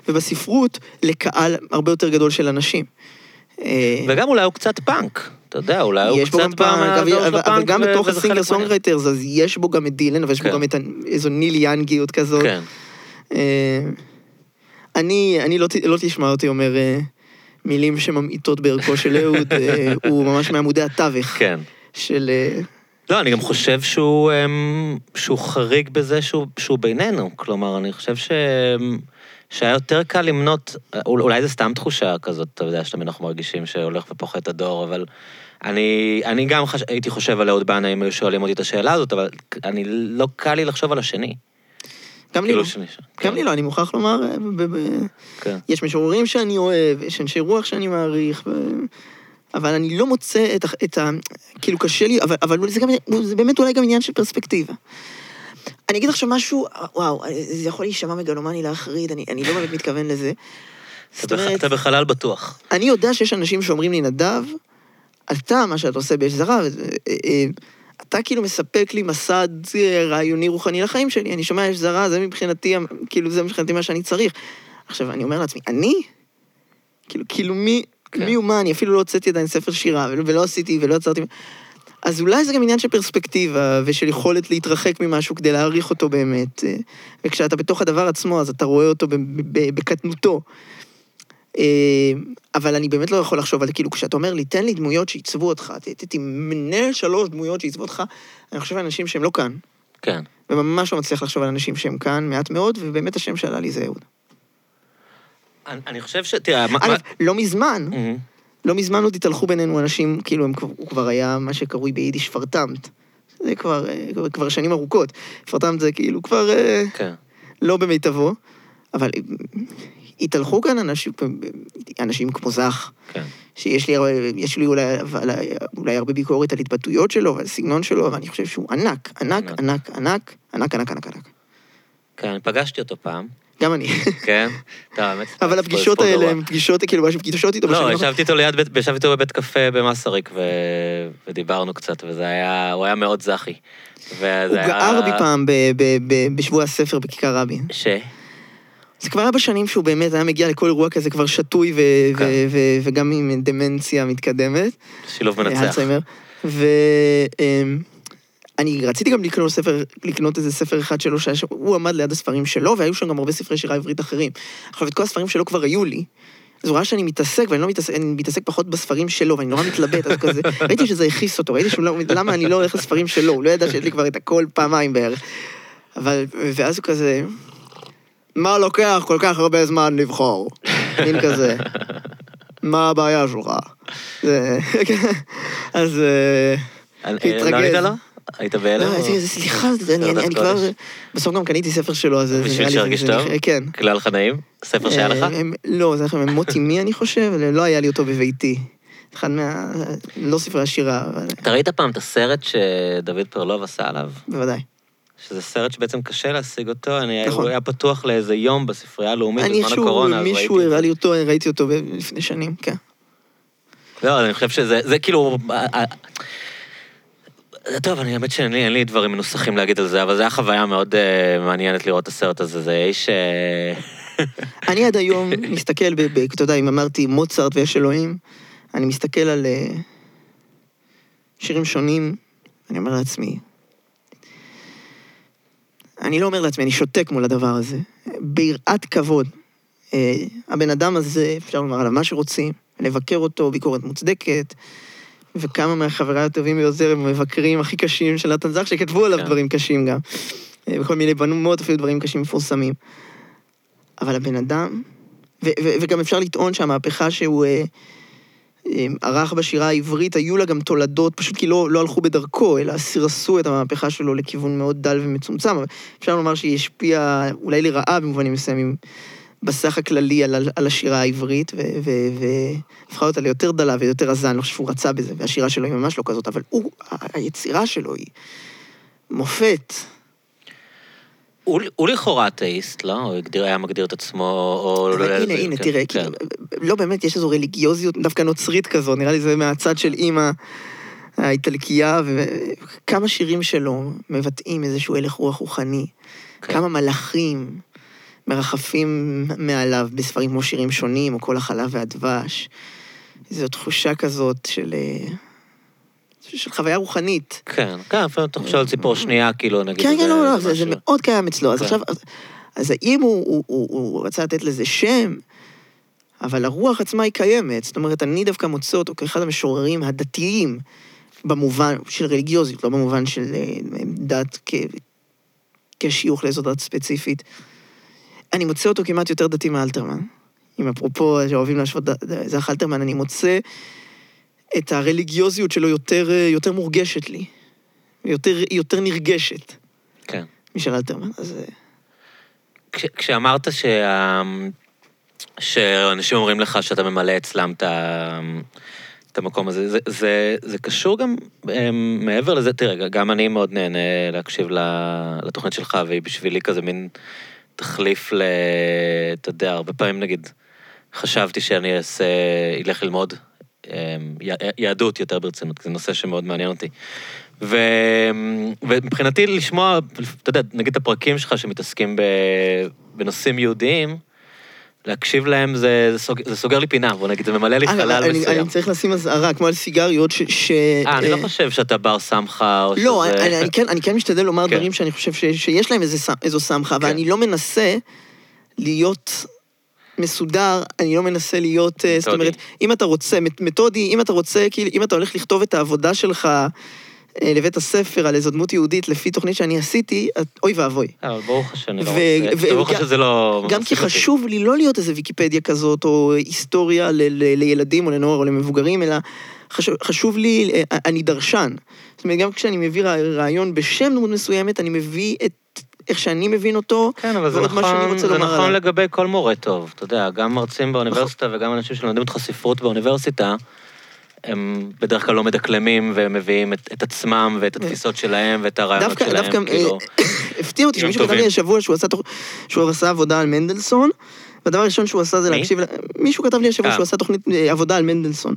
[0.08, 2.86] ובספרות לקהל הרבה יותר גדול של אנשים.
[3.62, 7.64] אה, וגם אולי הוא קצת פאנק, אתה יודע, אולי הוא קצת פעם, אבל, אבל, אבל
[7.64, 8.44] גם בתוך ה singer.
[8.44, 10.56] songwriters, אז יש בו גם את דילן, אבל יש בו כן.
[10.56, 10.76] גם את
[11.06, 12.44] איזו ניל יאנגיות כזאת.
[12.44, 12.60] כן.
[13.34, 13.82] אה,
[14.96, 17.00] אני, אני לא, לא תשמע אותי אומר אה,
[17.66, 21.60] מילים שממעיטות בערכו של אהוד, אה, הוא ממש מעמודי התווך כן.
[21.94, 22.30] של...
[23.12, 27.30] אה, לא, אני גם חושב שהוא, אמ, שהוא חריג בזה שהוא, שהוא בינינו.
[27.36, 28.32] כלומר, אני חושב ש...
[29.50, 33.66] שהיה יותר קל למנות, אול- אולי זו סתם תחושה כזאת, אתה יודע, שתמיד אנחנו מרגישים
[33.66, 35.06] שהולך ופוחת הדור, אבל
[35.64, 36.84] אני, אני גם חש...
[36.88, 39.30] הייתי חושב על אהוד בנאי אם היו שואלים אותי את השאלה הזאת, אבל
[39.64, 41.36] אני לא קל לי לחשוב על השני.
[42.36, 42.86] גם לי כאילו לא.
[43.24, 44.36] גם לי לא, אני מוכרח לומר, אה,
[45.42, 45.58] כן.
[45.70, 48.44] יש משוררים שאני אוהב, יש אנשי רוח שאני מעריך.
[49.54, 50.68] אבל אני לא מוצא את ה...
[50.84, 51.10] את ה
[51.62, 52.90] כאילו קשה לי, אבל, אבל זה, גם,
[53.24, 54.74] זה באמת אולי גם עניין של פרספקטיבה.
[55.90, 60.08] אני אגיד עכשיו משהו, וואו, זה יכול להישמע מגלומני להחריד, אני, אני לא באמת מתכוון
[60.08, 60.32] לזה.
[60.32, 61.32] אתה, זאת.
[61.32, 62.60] אומרת, אתה בחלל בטוח.
[62.72, 64.44] אני יודע שיש אנשים שאומרים לי, נדב,
[65.32, 66.68] אתה, מה שאתה עושה באש זרה, אה,
[67.26, 67.46] אה,
[68.02, 72.20] אתה כאילו מספק לי מסד אה, רעיוני רוחני לחיים שלי, אני שומע אש זרה, זה
[72.20, 72.76] מבחינתי,
[73.10, 74.34] כאילו זה מבחינתי מה שאני צריך.
[74.88, 76.02] עכשיו, אני אומר לעצמי, אני?
[77.10, 78.26] כאילו, כאילו מי, כן.
[78.26, 81.22] מי הוא מה, אני אפילו לא הוצאתי עדיין ספר שירה, ולא, ולא עשיתי, ולא יצרתי...
[82.04, 86.64] אז אולי זה גם עניין של פרספקטיבה, ושל יכולת להתרחק ממשהו כדי להעריך אותו באמת.
[86.64, 86.76] אה,
[87.26, 89.08] וכשאתה בתוך הדבר עצמו, אז אתה רואה אותו
[89.74, 90.42] בקטנותו.
[91.58, 92.12] אה,
[92.56, 95.48] אבל אני באמת לא יכול לחשוב על כאילו, כשאתה אומר לי, תן לי דמויות שעיצבו
[95.48, 95.74] אותך,
[96.10, 98.04] תמנה שלוש דמויות שעיצבו אותך,
[98.52, 99.56] אני חושב על אנשים שהם לא כאן,
[100.02, 100.22] כן.
[100.50, 103.86] וממש לא מצליח לחשוב על אנשים שהם כאן, מעט מאוד, ובאמת השם שעלה לי זה
[103.86, 104.06] אהוד.
[105.70, 106.36] אני, אני חושב ש...
[106.36, 106.80] תראה, מה...
[106.82, 107.88] אגב, לא מזמן.
[107.90, 108.18] מהמם.
[108.66, 110.48] לא מזמן עוד התהלכו בינינו אנשים, כאילו,
[110.78, 112.88] הוא כבר היה מה שקרוי ביידיש פרטמט.
[113.44, 115.12] זה כבר, אה, כבר- כבר שנים ארוכות.
[115.50, 117.14] פרטמט זה כאילו כבר אה, כן.
[117.62, 118.34] לא במיטבו,
[118.94, 119.22] אבל אה,
[120.22, 121.14] התהלכו כאן אנשים,
[122.00, 123.24] אנשים כמו זך, כן.
[123.56, 123.96] שיש לי,
[124.36, 125.30] יש לי אולי, אבל,
[125.78, 129.44] אולי הרבה ביקורת על התבטאויות שלו ועל הסגנון שלו, אבל אני חושב שהוא ענק, ענק,
[129.50, 129.60] ענק.
[129.60, 131.30] ענק, ענק, ענק, ענק, ענק, ענק.
[132.18, 133.28] כן, פגשתי אותו פעם.
[133.62, 133.88] גם אני.
[134.24, 134.50] כן?
[134.96, 135.28] טוב, האמת...
[135.42, 136.30] אבל זה הפגישות האלה.
[136.30, 139.72] הן פגישות, כאילו, משהו, פגישות איתו לא, בשנים ישבתי איתו ליד, ישבתי איתו בבית קפה
[139.72, 140.30] במסריק.
[141.28, 143.54] ודיברנו קצת, וזה היה, הוא היה מאוד זכי.
[144.20, 144.68] הוא.
[144.68, 145.46] גער בי פעם
[146.36, 147.66] בשבוע הספר בכיכר רבין.
[147.72, 147.88] ש?
[149.00, 151.74] זה כבר היה בשנים שהוא באמת היה מגיע לכל אירוע כזה כבר שתוי
[152.18, 152.26] כן.
[152.84, 154.74] וגם עם דמנציה מתקדמת.
[155.08, 155.64] שילוב מנצח.
[155.64, 156.00] אלצהיימר.
[158.60, 162.12] ואני רציתי גם לקנות ספר, לקנות איזה ספר אחד שלו, שהיה שם- הוא עמד ליד
[162.12, 164.32] הספרים שלו, והיו שם גם הרבה ספרי שירה עברית אחרים.
[164.70, 166.04] עכשיו, את כל הספרים שלו כבר היו לי.
[166.64, 169.64] אז הוא ראה שאני מתעסק, ואני לא מתעסק, אני מתעסק פחות בספרים שלו, ואני נורא
[169.64, 173.08] מתלבט, אז כזה, ראיתי שזה הכעיס אותו, ראיתי שהוא לא, למה אני לא הולך לספרים
[173.08, 175.22] שלו, הוא לא ידע שיש לי כבר את הכל פעמיים בערך.
[175.98, 177.24] אבל, ואז הוא כזה,
[178.36, 180.50] מה לוקח כל כך הרבה זמן לבחור?
[181.06, 181.56] מין כזה,
[182.64, 183.50] מה הבעיה שלך?
[185.74, 186.00] אז...
[186.00, 186.56] אה,
[187.06, 187.86] אני- התרגז.
[188.34, 188.40] לא?
[188.40, 188.92] היית בהלם?
[188.92, 190.36] לא, סליחה, זה- אני- קודש.
[190.36, 190.70] כבר...
[191.14, 192.70] בסוף גם קניתי ספר שלו, אז בשביל.
[192.70, 193.28] שירגיש טוב?
[193.28, 193.64] זה- כן.
[193.82, 194.38] לא לך נעים?
[194.66, 195.24] ספר שהיה לך?
[195.24, 198.60] אה, לא, זה היה מוטי מי, אני חושב, לא היה לי אותו בביתי.
[199.16, 199.72] אחד מה...
[200.18, 201.04] לא ספרי השירה,
[201.34, 204.12] אתה ראית פעם את הסרט שדוד פרלוב עשה עליו?
[204.28, 204.60] בוודאי.
[205.28, 207.48] שזה סרט שבעצם קשה להשיג אותו, אני, נכון.
[207.48, 210.82] היה פתוח לאיזה יום בספרייה הלאומית בזמן איכשהו, הקורונה, אז מישהו ראיתי את הראה.
[210.82, 212.76] לי אותו, ראיתי אותו לפני שנים, כן.
[214.04, 215.38] לא, אני חושב שזה זה כאילו...
[217.78, 220.66] טוב, אני האמת שאין לי, לי דברים מנוסחים להגיד על זה, אבל זו הייתה חוויה
[220.66, 222.62] מאוד uh, מעניינת לראות את הסרט הזה.
[222.62, 223.10] זה איש...
[223.10, 223.74] אה,
[224.70, 225.94] אני עד היום מסתכל,
[226.34, 228.18] אתה יודע, אם אמרתי מוצרט ויש אלוהים,
[228.74, 229.68] אני מסתכל על אה,
[231.40, 232.16] שירים שונים,
[232.70, 233.38] אני אומר לעצמי,
[236.02, 237.78] אני לא אומר לעצמי, אני שותק מול הדבר הזה.
[238.20, 239.28] ביראת כבוד.
[239.94, 240.14] אה,
[240.48, 244.54] הבן אדם הזה, אפשר לומר עליו מה שרוצים, לבקר אותו, ביקורת מוצדקת,
[245.40, 249.26] וכמה מהחבריי הטובים ביותר הם המבקרים הכי קשים של נתן זך, שכתבו עליו כן.
[249.26, 249.98] דברים קשים גם.
[250.68, 252.74] אה, וכל מיני בנומות, אפילו דברים קשים מפורסמים.
[254.02, 254.82] אבל הבן אדם,
[255.44, 257.64] ו- ו- וגם אפשר לטעון שהמהפכה שהוא אה,
[258.68, 262.78] אה, ערך בשירה העברית, היו לה גם תולדות, פשוט כי לא, לא הלכו בדרכו, אלא
[262.78, 265.58] סירסו את המהפכה שלו לכיוון מאוד דל ומצומצם.
[266.00, 268.76] אפשר לומר שהיא השפיעה אולי לרעה במובנים מסוימים
[269.44, 271.52] בסך הכללי על, על השירה העברית,
[272.90, 275.74] והפכה אותה ליותר דלה ויותר עזה, אני לא חושב שהוא רצה בזה, והשירה שלו היא
[275.74, 276.72] ממש לא כזאת, אבל הוא,
[277.14, 278.06] היצירה שלו היא
[279.12, 279.74] מופת.
[281.44, 282.94] הוא הוא לכאורה אתאיסט, לא?
[282.94, 284.24] הוא הגדיר- היה מגדיר את עצמו,
[284.64, 284.94] או...
[284.94, 286.00] אבל לא- הנה, הנה, כן, תראה, כן.
[286.04, 290.32] כאילו, לא באמת, יש איזו רליגיוזיות דווקא נוצרית כזאת, נראה לי זה מהצד של אימא
[291.18, 295.86] האיטלקייה, וכמה שירים שלו מבטאים איזשהו הלך רוח רוחני.
[296.42, 296.54] כן.
[296.54, 297.60] כמה מלאכים
[298.30, 302.50] מרחפים מעליו בספרים כמו שירים שונים, או כל החלב והדבש.
[303.32, 304.74] איזו תחושה כזאת של...
[304.74, 305.14] אה,
[306.22, 307.42] של חוויה רוחנית.
[307.46, 309.82] כן, כן, אפילו אתה חושב על ציפור שנייה, כאילו, נגיד.
[309.82, 310.66] כן, כן, לא, לא, זה.
[310.68, 311.54] מאוד קיים אצלו.
[311.54, 311.66] אז כן.
[311.66, 311.80] עכשיו,
[312.56, 315.16] אז- האם הוא, הוא, הוא, הוא רצה לתת לזה שם,
[316.22, 317.64] אבל הרוח עצמה היא קיימת.
[317.64, 320.60] זאת אומרת, אני דווקא מוצא אותו כאחד המשוררים הדתיים,
[321.26, 324.54] במובן של רליגיוזיות, לא במובן של אה, דת כ,
[325.80, 327.24] כשיוך לאיזו דת ספציפית.
[328.34, 330.00] אני מוצא אותו כמעט יותר דתי מאלתרמן.
[330.60, 331.84] אם אפרופו שאוהבים להשוות
[332.26, 333.40] זך אלתרמן, אני מוצא
[334.58, 337.26] את הרליגיוזיות שלו יותר, אה, יותר מורגשת לי.
[338.06, 339.54] יותר, יותר נרגשת.
[340.08, 340.24] כן.
[340.56, 341.36] משל אלתרמן, אז...
[341.38, 341.44] אה,
[342.72, 344.22] כש- כשאמרת שה...
[345.40, 348.20] שאנשים אומרים לך שאתה ממלא אצלם את ה...
[349.12, 351.16] את המקום הזה, זה, זה, זה קשור גם
[351.46, 351.50] um,
[352.02, 354.48] מעבר לזה, תראה, גם אני מאוד נהנה להקשיב
[355.24, 356.90] לתוכנית שלך, והיא בשבילי כזה מין
[357.60, 358.22] תחליף ל...
[359.14, 360.28] אתה יודע, הרבה פעמים נגיד,
[360.94, 362.06] חשבתי שאני אעשה,
[362.66, 363.14] אלך ללמוד
[364.22, 366.70] י- יהדות יותר ברצינות, כי זה נושא שמאוד מעניין אותי.
[367.42, 367.58] ו...
[368.62, 369.80] ומבחינתי לשמוע,
[370.24, 371.96] אתה יודע, נגיד את הפרקים שלך שמתעסקים.
[372.96, 373.98] בנושאים יהודיים,
[374.90, 376.20] להקשיב להם זה, זה, סוג...
[376.26, 378.40] זה סוגר לי פינה, בוא נגיד, זה ממלא לי אה, חלל אני- מסוים.
[378.40, 380.22] אני צריך לשים אזהרה, כמו על סיגריות, ש...
[380.30, 383.26] ש- אה, אני אה, לא חושב שאתה בר סמכה, או לא, שזה...
[383.26, 384.56] אני, אני, כן, אני כן משתדל לומר כן.
[384.56, 386.86] דברים שאני חושב ש, שיש להם איזה, איזו סמכה, כן.
[386.86, 387.78] ואני לא מנסה
[388.58, 389.26] להיות
[389.98, 392.24] מסודר, אני לא מנסה להיות, אה, זאת מתודי.
[392.24, 395.54] אומרת, אם אתה רוצה, מת- מתודי, אם אתה רוצה, כאילו, אם אתה הולך לכתוב את
[395.54, 396.28] העבודה שלך
[397.24, 400.88] לבית הספר על איזו דמות יהודית לפי תוכנית שאני עשיתי, את- אוי ואבוי.
[401.04, 402.00] אה, אבל ברוך השם, אני לא רוצה...
[402.74, 403.44] גם- השם שזה לא...
[403.50, 403.90] גם כי מפסיק אותי.
[403.94, 408.26] חשוב לי לא להיות איזה ויקיפדיה כזאת, או היסטוריה ל- ל- לילדים או לנוער או
[408.26, 408.96] למבוגרים, אלא
[409.54, 411.54] חשוב, לי, אה, אני דרשן.
[411.98, 415.32] זאת אומרת, גם כשאני מביא רע- רעיון בשם דמות מסוימת, אני מביא את
[415.90, 417.46] איך שאני מבין אותו, כן, אבל זה שאני
[417.86, 418.50] נכון, זה נכון עליו.
[418.50, 419.72] לגבי כל מורה טוב.
[419.76, 423.36] אתה יודע, גם מרצים באוניברסיטה וגם אנשים שלומדים איתך ספרות באוניברסיטה,
[424.24, 428.90] הם בדרך כלל לא מדקלמים והם מביאים את, את עצמם ואת התפיסות שלהם ואת הרעיונות
[428.90, 429.78] דווקא, שלהם, דווקא, כאילו...
[430.00, 430.06] אה,
[430.40, 431.26] הפתיע אותי שמישהו כתב לי.
[431.26, 431.88] השבוע שהוא עשה,
[432.48, 433.90] שהוא עשה עבודה על מנדלסון,
[434.46, 435.38] והדבר הראשון שהוא עשה זה מי?
[435.38, 435.60] להקשיב,
[435.98, 436.76] מישהו כתב לי השבוע אה.
[436.76, 438.36] שהוא עשה תוכנית אה, עבודה על מנדלסון.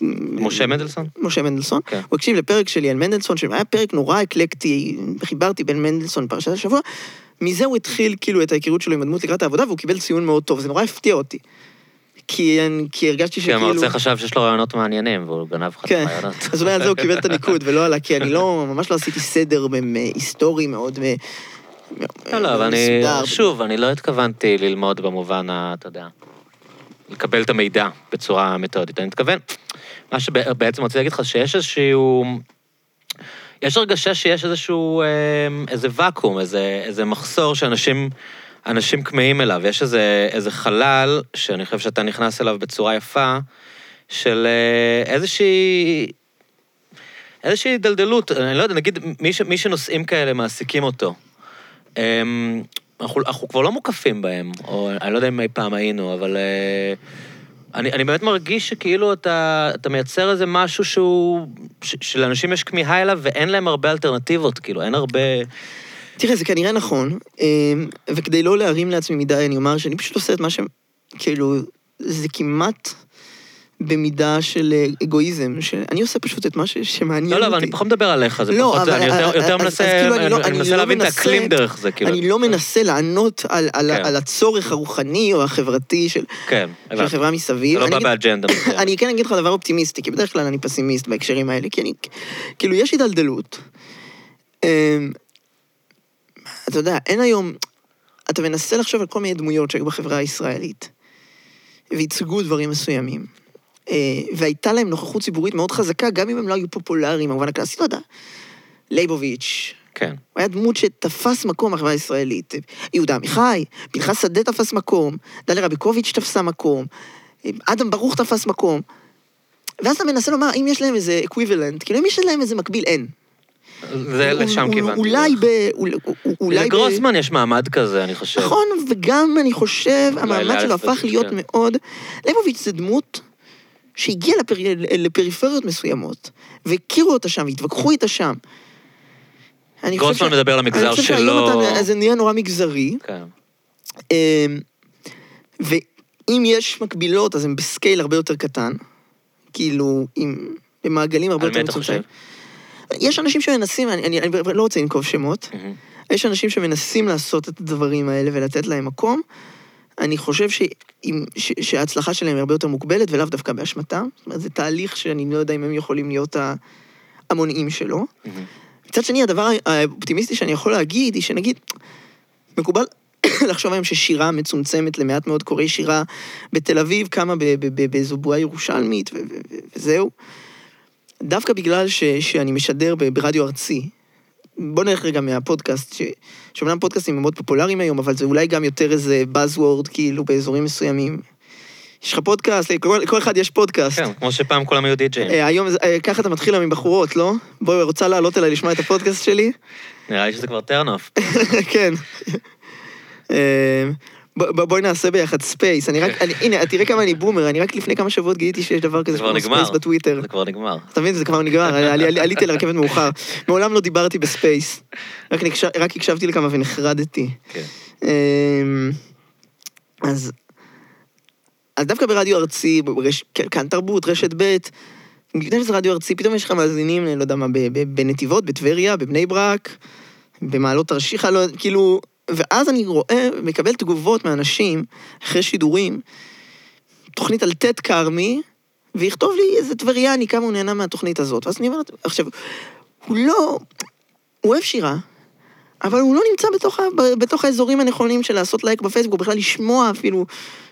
[0.00, 1.06] משה מנדלסון?
[1.18, 1.80] משה מנדלסון.
[1.86, 2.00] כן.
[2.08, 6.80] הוא הקשיב לפרק שלי על מנדלסון, שהיה פרק נורא אקלקטי, חיברתי בין מנדלסון לפרשת השבוע.
[7.40, 10.42] מזה הוא התחיל כאילו את ההיכרות שלו עם הדמות לקראת העבודה, והוא קיבל ציון מאוד
[10.42, 11.38] טוב, זה נורא הפתיע אותי.
[12.28, 12.58] כי,
[12.92, 13.70] כי הרגשתי כי שכאילו...
[13.70, 16.34] המרצה חשב שיש לו רעיונות מעניינים, והוא גנב לך את כן, הרעיונות.
[16.52, 18.00] אז אולי על זה הוא קיבל את הניקוד, ולא על ה...
[18.00, 19.66] כי אני לא, ממש לא עשיתי סדר
[20.14, 20.98] היסטורי מאוד
[22.32, 23.02] לא, לא, אבל אני...
[23.24, 25.74] שוב, אני לא התכוונתי ללמוד במובן ה...
[25.78, 26.06] אתה יודע,
[27.10, 28.98] לקבל את המידע בצורה מתודית.
[28.98, 29.38] אני מתכוון,
[30.12, 32.24] מה שבעצם רציתי להגיד לך, שיש איזשהו...
[33.62, 35.02] יש הרגשה שיש איזשהו...
[35.02, 35.06] אה,
[35.68, 38.10] איזה ואקום, איזה, איזה מחסור שאנשים...
[38.68, 43.38] אנשים כמהים אליו, יש איזה, איזה חלל שאני חושב שאתה נכנס אליו בצורה יפה,
[44.08, 46.06] של אה, איזושהי...
[47.44, 51.14] איזושהי הידלדלות, אני לא יודע, נגיד, מי, ש, מי שנושאים כאלה מעסיקים אותו.
[51.96, 52.62] אמ,
[53.00, 56.36] אנחנו, אנחנו כבר לא מוקפים בהם, או אני לא יודע אם אי פעם היינו, אבל
[56.36, 56.94] אה,
[57.74, 61.46] אני, אני באמת מרגיש שכאילו אתה, אתה מייצר איזה משהו שהוא,
[61.82, 65.20] ש, שלאנשים יש כמיהה אליו ואין להם הרבה אלטרנטיבות, כאילו, אין הרבה...
[66.18, 67.46] תראה, זה כנראה נכון, אמ,
[68.10, 70.60] וכדי לא להרים לעצמי מדי, אני אומר שאני פשוט עושה את מה ש...
[71.18, 71.54] כאילו,
[71.98, 72.88] זה כמעט
[73.80, 77.42] במידה של אה, אגואיזם, שאני עושה פשוט את מה ש- שמעניין לא, אותי.
[77.42, 79.60] לא, אבל אני פחות מדבר עליך, זה לא, פחות, אבל- אני יותר, אז- יותר אז-
[79.62, 81.90] מנסה, אז כאילו אני לא- אני אני מנסה לא להבין את מנסה- האקלים דרך זה,
[81.92, 82.10] כאילו.
[82.10, 84.04] אני לא מנסה לענות על, על, כן.
[84.04, 87.00] על הצורך הרוחני או החברתי של, כן, של.
[87.00, 87.72] החברה מסביב.
[87.74, 88.48] זה לא אני בא באג'נדה.
[88.82, 91.92] אני כן אגיד לך דבר אופטימיסטי, כי בדרך כלל אני פסימיסט בהקשרים האלה, כי אני,
[92.58, 93.58] כאילו, יש הידלדלות.
[96.68, 97.52] אתה יודע, אין היום...
[98.30, 100.88] אתה מנסה לחשוב על כל מיני דמויות שהיו בחברה הישראלית,
[101.90, 103.26] וייצגו דברים מסוימים.
[103.90, 103.96] אה,
[104.36, 107.84] והייתה להם נוכחות ציבורית מאוד חזקה, גם אם הם לא היו פופולריים, במובן הקלאסי, לא
[107.84, 107.98] יודע.
[108.90, 110.10] לייבוביץ', כן.
[110.10, 112.54] הוא היה דמות שתפס מקום בחברה הישראלית.
[112.94, 115.16] יהודה עמיחי, פנחס שדה תפס מקום,
[115.46, 116.86] דליה רביקוביץ' תפסה מקום,
[117.66, 118.80] אדם ברוך תפס מקום.
[119.82, 121.82] ואז אתה מנסה לומר, האם יש להם איזה equivalent?
[121.84, 123.06] כאילו, אם יש להם איזה מקביל, אין.
[123.92, 124.98] זה לשם כיוונתי.
[125.00, 125.46] אולי ב...
[125.74, 125.94] אול-
[126.40, 126.62] אולי ב...
[126.62, 128.40] לגרוסמן יש מעמד כזה, אני חושב.
[128.40, 131.36] נכון, וגם אני חושב, המעמד שלו הפך להיות כן.
[131.36, 131.76] מאוד...
[132.26, 133.20] ליבוביץ' זה דמות
[133.96, 134.54] שהגיעה לפר...
[134.98, 136.30] לפריפריות מסוימות,
[136.66, 138.34] והכירו אותה שם, והתווכחו איתה שם.
[139.86, 141.62] גרוסמן מדבר על המגזר שלו.
[141.82, 143.22] זה נהיה נורא מגזרי, כן.
[144.10, 144.16] אמ,
[145.60, 148.72] ואם יש מקבילות, אז הן בסקייל הרבה יותר קטן.
[149.52, 150.54] כאילו, עם...
[150.84, 152.02] במעגלים הרבה על יותר מי אתה מצומצמים.
[152.02, 152.14] חושב?
[153.00, 155.74] יש אנשים שמנסים, אני, אני, אני לא רוצה לנקוב שמות, מהמם.
[156.10, 159.20] יש אנשים שמנסים לעשות את הדברים האלה ולתת להם מקום.
[159.98, 160.62] אני חושב ש,
[161.04, 164.08] אם, ש, שההצלחה שלהם היא הרבה יותר מוגבלת ולאו דווקא באשמתם.
[164.16, 166.36] זאת אומרת, זה תהליך שאני לא יודע אם הם יכולים להיות
[167.30, 168.06] המונעים שלו.
[168.24, 168.44] מהמם.
[168.88, 171.60] מצד שני, הדבר האופטימיסטי שאני יכול להגיד, היא שנגיד,
[172.58, 172.84] מקובל
[173.48, 176.02] לחשוב היום ששירה מצומצמת למעט מאוד קוראי שירה
[176.52, 177.34] בתל אביב, קמה
[177.90, 180.10] באיזו בועה ירושלמית, ו- ו- ו- וזהו.
[181.22, 183.88] דווקא בגלל ש- שאני משדר ברדיו ארצי,
[184.58, 186.02] בוא נלך רגע מהפודקאסט, ש-
[186.54, 190.64] שאומנם פודקאסטים הם מאוד פופולריים היום, אבל זה אולי גם יותר איזה Buzzword, כאילו, באזורים
[190.64, 191.20] מסוימים.
[192.04, 193.98] יש לך פודקאסט, לכל, לכל אחד יש פודקאסט.
[193.98, 195.30] כן, כמו שפעם כולם היו די-ג'אים.
[195.30, 197.32] אה, היום, אה, ככה אתה מתחיל עם בחורות, לא?
[197.60, 199.52] בואי, רוצה לעלות אליי לשמוע את הפודקאסט שלי?
[200.10, 201.10] נראה לי שזה כבר turn off.
[201.72, 201.94] כן.
[203.30, 203.84] אה,
[204.38, 205.88] בואי נעשה ביחד space.
[205.88, 208.80] אני רק, אני- הנה, תראה כמה אני בומר, אני רק לפני כמה שבועות גיליתי שיש
[208.80, 209.40] דבר כזה נגמר.
[209.40, 210.18] space בטוויטר.
[210.22, 210.76] זה כבר נגמר.
[210.92, 213.10] אתה מבין, זה כבר נגמר, עלי- עלי- עליתי לרכבת מאוחר.
[213.48, 214.80] מעולם לא דיברתי ב space.
[215.32, 217.28] רק נקש- רק הקשבתי לכמה ונחרדתי.
[217.52, 217.62] כן.
[218.02, 218.90] אמ,
[220.02, 220.32] אז,
[221.76, 224.56] אז דווקא ברדיו ארצי, ברש, כאן תרבות, רשת ב',
[225.34, 227.46] לפני שזה רדיו ארצי, פתאום יש לך מאזינים, לא יודע מה,
[227.88, 229.76] בנתיבות, בטבריה, בבני ברק,
[230.42, 234.84] במעלות תרשיחא, לא, כאילו, ואז אני רואה, מקבל תגובות מאנשים,
[235.22, 236.00] אחרי שידורים,
[237.16, 238.42] תוכנית על ט' כרמי,
[238.94, 241.46] ויכתוב לי איזה טבריאני, כמה הוא נהנה מהתוכנית הזאת.
[241.46, 242.26] ואז אני אומרת, עכשיו,
[243.06, 243.58] הוא לא,
[244.40, 244.96] הוא אוהב שירה,
[245.84, 246.82] אבל הוא לא נמצא בתוך, ה,
[247.18, 250.26] בתוך האזורים הנכונים של לעשות לייק בפייסבוק, או בכלל לשמוע אפילו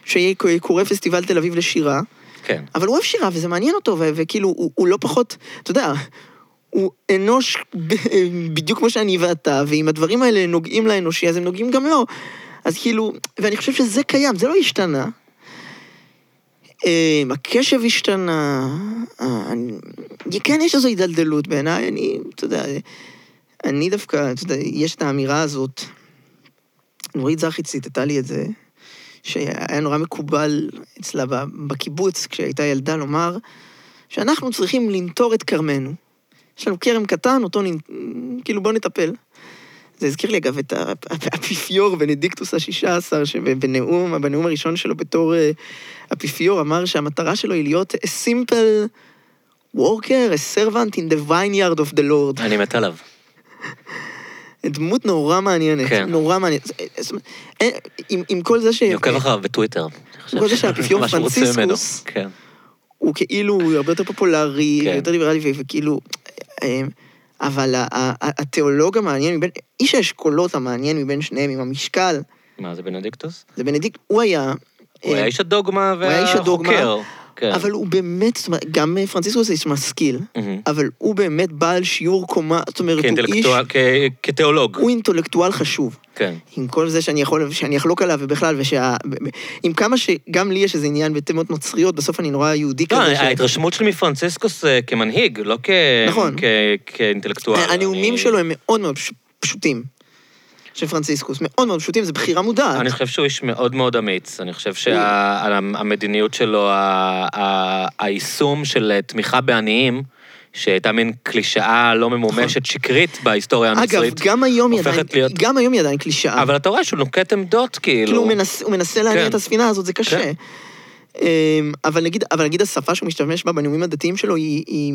[0.05, 2.01] שקורה פסטיבל תל אביב לשירה.
[2.45, 2.65] כן.
[2.75, 5.93] אבל הוא אוהב שירה, וזה מעניין אותו, וכאילו, הוא, הוא לא פחות, אתה יודע,
[6.71, 7.57] הוא אנוש
[8.55, 12.05] בדיוק כמו שאני ואתה, ואם הדברים האלה נוגעים לאנושי, אז הם נוגעים גם לו.
[12.65, 15.09] אז כאילו, ואני חושב שזה קיים, זה לא השתנה.
[16.87, 18.69] אה, הקשב השתנה,
[19.21, 19.53] אה,
[20.45, 22.65] כן, יש איזו הידלדלות בעיניי, אני, אתה יודע,
[23.65, 25.83] אני דווקא, אתה יודע, יש את האמירה הזאת,
[27.15, 28.47] נורית זרחי ציטטה לי את זה,
[29.23, 30.71] שהיה נורא מקובל
[31.01, 31.25] אצלה
[31.67, 33.37] בקיבוץ, כשהייתה ילדה, לומר
[34.09, 36.06] שאנחנו צריכים לנטור את כרמנו.
[36.59, 37.67] יש לנו כרם קטן, אותו נ...
[38.45, 39.13] כאילו בוא נטפל.
[39.99, 40.73] זה הזכיר לי אגב את
[41.11, 45.51] האפיפיור בנדיקטוס השישה עשר, שבנאום, בנאום הראשון שלו בתור אה,
[46.13, 48.89] אפיפיור, אמר שהמטרה שלו היא להיות a simple
[49.77, 52.41] worker, a servant in the vineyard of the Lord.
[52.41, 52.95] אני מת עליו.
[54.67, 56.09] דמות נורא מעניינת, כן.
[56.11, 56.71] נורא מעניינת.
[57.11, 57.23] אומרת,
[57.61, 57.73] אין-
[58.09, 58.83] עם, עם כל זה ש...
[58.83, 59.87] אני עוקב אחריו בטוויטר.
[60.25, 61.07] חושב כל זה שהאפיפיור.
[61.07, 62.29] פרנציסקוס- כן.
[62.99, 64.97] הוא כאילו הרבה יותר פופולרי, כן.
[64.97, 66.01] יותר ליברלי, וכאילו...
[66.63, 66.81] אה,
[67.41, 67.75] אבל
[68.23, 69.51] התיאולוג המעניין מבין,
[69.81, 72.21] איש האשכולות המעניין מבין שניהם, עם המשקל,
[72.59, 73.45] מה, זה בנדיקטוס?
[73.57, 74.53] זה בנדיקט, הוא היה...
[74.53, 74.55] הדוגמה
[75.05, 75.93] הוא היה איש הדוגמה,
[76.71, 76.99] והחוקר.
[77.37, 77.51] כן.
[77.53, 80.61] אבל הוא באמת, זאת אומרת, גם אה, פרנציסקוס זה איש משכיל, מהמם.
[80.67, 83.77] אבל הוא באמת בעל שיעור קומה, זאת אומרת, הוא איש, כ-
[84.23, 84.77] כתיאולוג.
[84.81, 85.97] הוא אינטלקטואל חשוב.
[86.15, 86.35] כן.
[86.57, 88.97] עם כל זה שאני יכול, שאני אחלוק עליו ובכלל, ושה...
[89.63, 93.15] עם כמה שגם לי יש איזה עניין בתמות נוצריות, בסוף אני נורא יהודי לא, כזה.
[93.17, 95.71] ש- ההתרשמות שלי מפרנציסקוס אה, כמנהיג, לא כ-
[96.09, 96.35] נכון.
[96.37, 96.43] כ-
[96.95, 97.61] כאינטלקטואל.
[97.71, 99.83] הנאומים אני- שלו הם מאוד מאוד פש- פשוטים.
[100.77, 102.81] של פרנציסקוס, מאוד מאוד פשוטים, זו בחירה מודעת.
[102.81, 104.41] אני חושב שהוא איש מאוד מאוד אמיץ.
[104.41, 110.03] אני חושב שהמדיניות שלו, ה- ה- היישום של תמיכה בעניים,
[110.53, 113.83] שהייתה מין קלישאה לא ממומשת, שקרית בהיסטוריה נכון.
[113.83, 114.27] אגב, הנוצרית.
[114.27, 116.43] גם היום היא עדיין, להיות- גם היום היא עדיין קלישאה.
[116.43, 118.07] אבל אתה רואה שהוא נוקט עמדות, כאילו.
[118.07, 119.29] כאילו הוא מנסה, הוא מנסה להניע כן.
[119.29, 120.19] את הספינה הזאת, זה קשה.
[120.23, 120.33] כן.
[121.23, 124.93] אמ, אבל נגיד, אבל נגיד השפה שהוא משתמש בה בנאומים הדתיים שלו היא, היא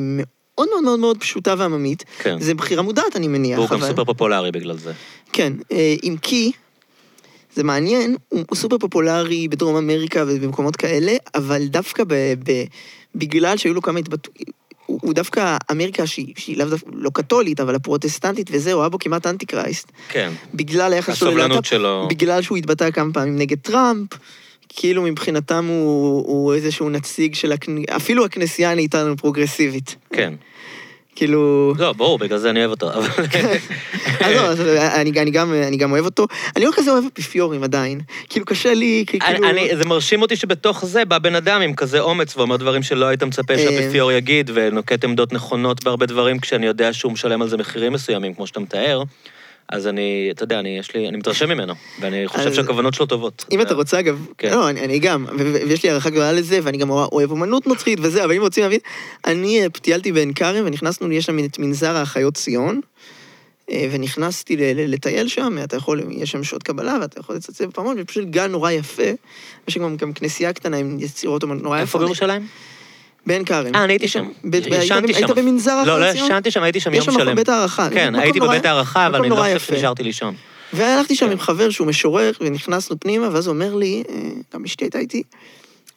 [0.62, 2.04] מאוד מאוד מאוד מאוד פשוטה ועממית.
[2.20, 2.40] כן.
[2.40, 3.60] זה בחירה מודעת, אני מניח.
[3.60, 4.92] והוא גם אבל- סופר פופולרי בגלל זה.
[5.34, 6.52] כן, אה, אם כי,
[7.56, 12.14] זה מעניין, הוא, סופר פופולרי בדרום אמריקה ובמקומות כאלה, אבל דווקא ב,
[12.44, 12.64] ב,
[13.16, 14.50] בגלל שהיו לו כמה התבטאויות,
[14.86, 19.00] הוא, דווקא אמריקה שהיא, שהיא לאו דווקא לא קתולית, אבל הפרוטסטנטית וזה, הוא היה בו
[19.00, 19.92] כמעט אנטי קרייסט.
[20.10, 20.32] כן.
[20.54, 22.08] בגלל היחס שלו הסובלנות ללהט"ב, שלו.
[22.10, 24.10] בגלל שהוא התבטא כמה פעמים נגד טראמפ,
[24.70, 27.84] כאילו מבחינתם הוא, הוא איזשהו נציג של הכנ...
[27.96, 29.96] אפילו הכנסייה נהייתה לנו פרוגרסיבית.
[30.14, 30.34] כן.
[31.22, 31.74] כאילו...
[31.78, 32.92] לא, ברור, בגלל זה אני אוהב אותו.
[32.92, 33.06] אז
[34.36, 36.28] לא, אז אני, אני, גם, אני גם אוהב אותו.
[36.56, 38.02] אני לא כזה אוהב אפיפיורים עדיין.
[38.30, 39.26] כאילו, קשה לי, כאילו...
[39.26, 42.84] אני, אני, זה מרשים אותי שבתוך זה בא בן אדם עם כזה אומץ ואומר דברים
[42.84, 43.58] שלא היית מצפה אה.
[43.58, 48.34] שהאפיפיור יגיד, ונוקט עמדות נכונות בהרבה דברים, כשאני יודע שהוא משלם על זה מחירים מסוימים,
[48.34, 49.04] כמו שאתה מתאר.
[49.72, 53.06] אז אני, אתה יודע, אני, יש לי, אני מתרשם ממנו, ואני חושב אז- שהכוונות שלו
[53.06, 53.46] טובות.
[53.52, 54.52] אם אתה רוצה, אגב, כן.
[54.52, 58.24] לא, אני, אני גם, ויש לי הערכה גדולה לזה, ואני גם אוהב אומנות נוצרית וזה,
[58.24, 58.80] אבל אם רוצים להבין,
[59.26, 62.82] אני אה, טיילתי בעין כרם ונכנסנו, יש שם את מנזר האחיות ציון,
[63.72, 68.26] אה, ונכנסתי לטייל שם, אתה יכול, יש שם שעות קבלה, ואתה יכול לצלצל בפעמון, ופשוט
[68.30, 69.04] גן נורא יפה,
[69.68, 72.02] יש שם גם כנסייה קטנה עם יצירות אומנות נורא איפה יפות.
[72.02, 72.42] בירושלים?
[73.26, 73.76] בעין כרם.
[73.76, 74.26] אה, אני הייתי שם.
[74.54, 75.36] היית- ישנתי היית שם.
[75.36, 76.12] במנזר האחיות לא, לא?
[76.12, 77.36] ישנתי שם, הייתי שם יש יום שם שלם.
[77.36, 77.90] בית הערכה.
[77.90, 79.60] כן, הייתי בבית הערכה, אבל אני לא חושב.
[79.60, 80.36] שנשארתי לישון.
[80.74, 81.32] והלכתי שם כן.
[81.32, 84.16] עם חבר שהוא משורר, ונכנסנו פנימה, ואז הוא אומר לי, אה,
[84.54, 85.24] גם אשתי הייתה איתי,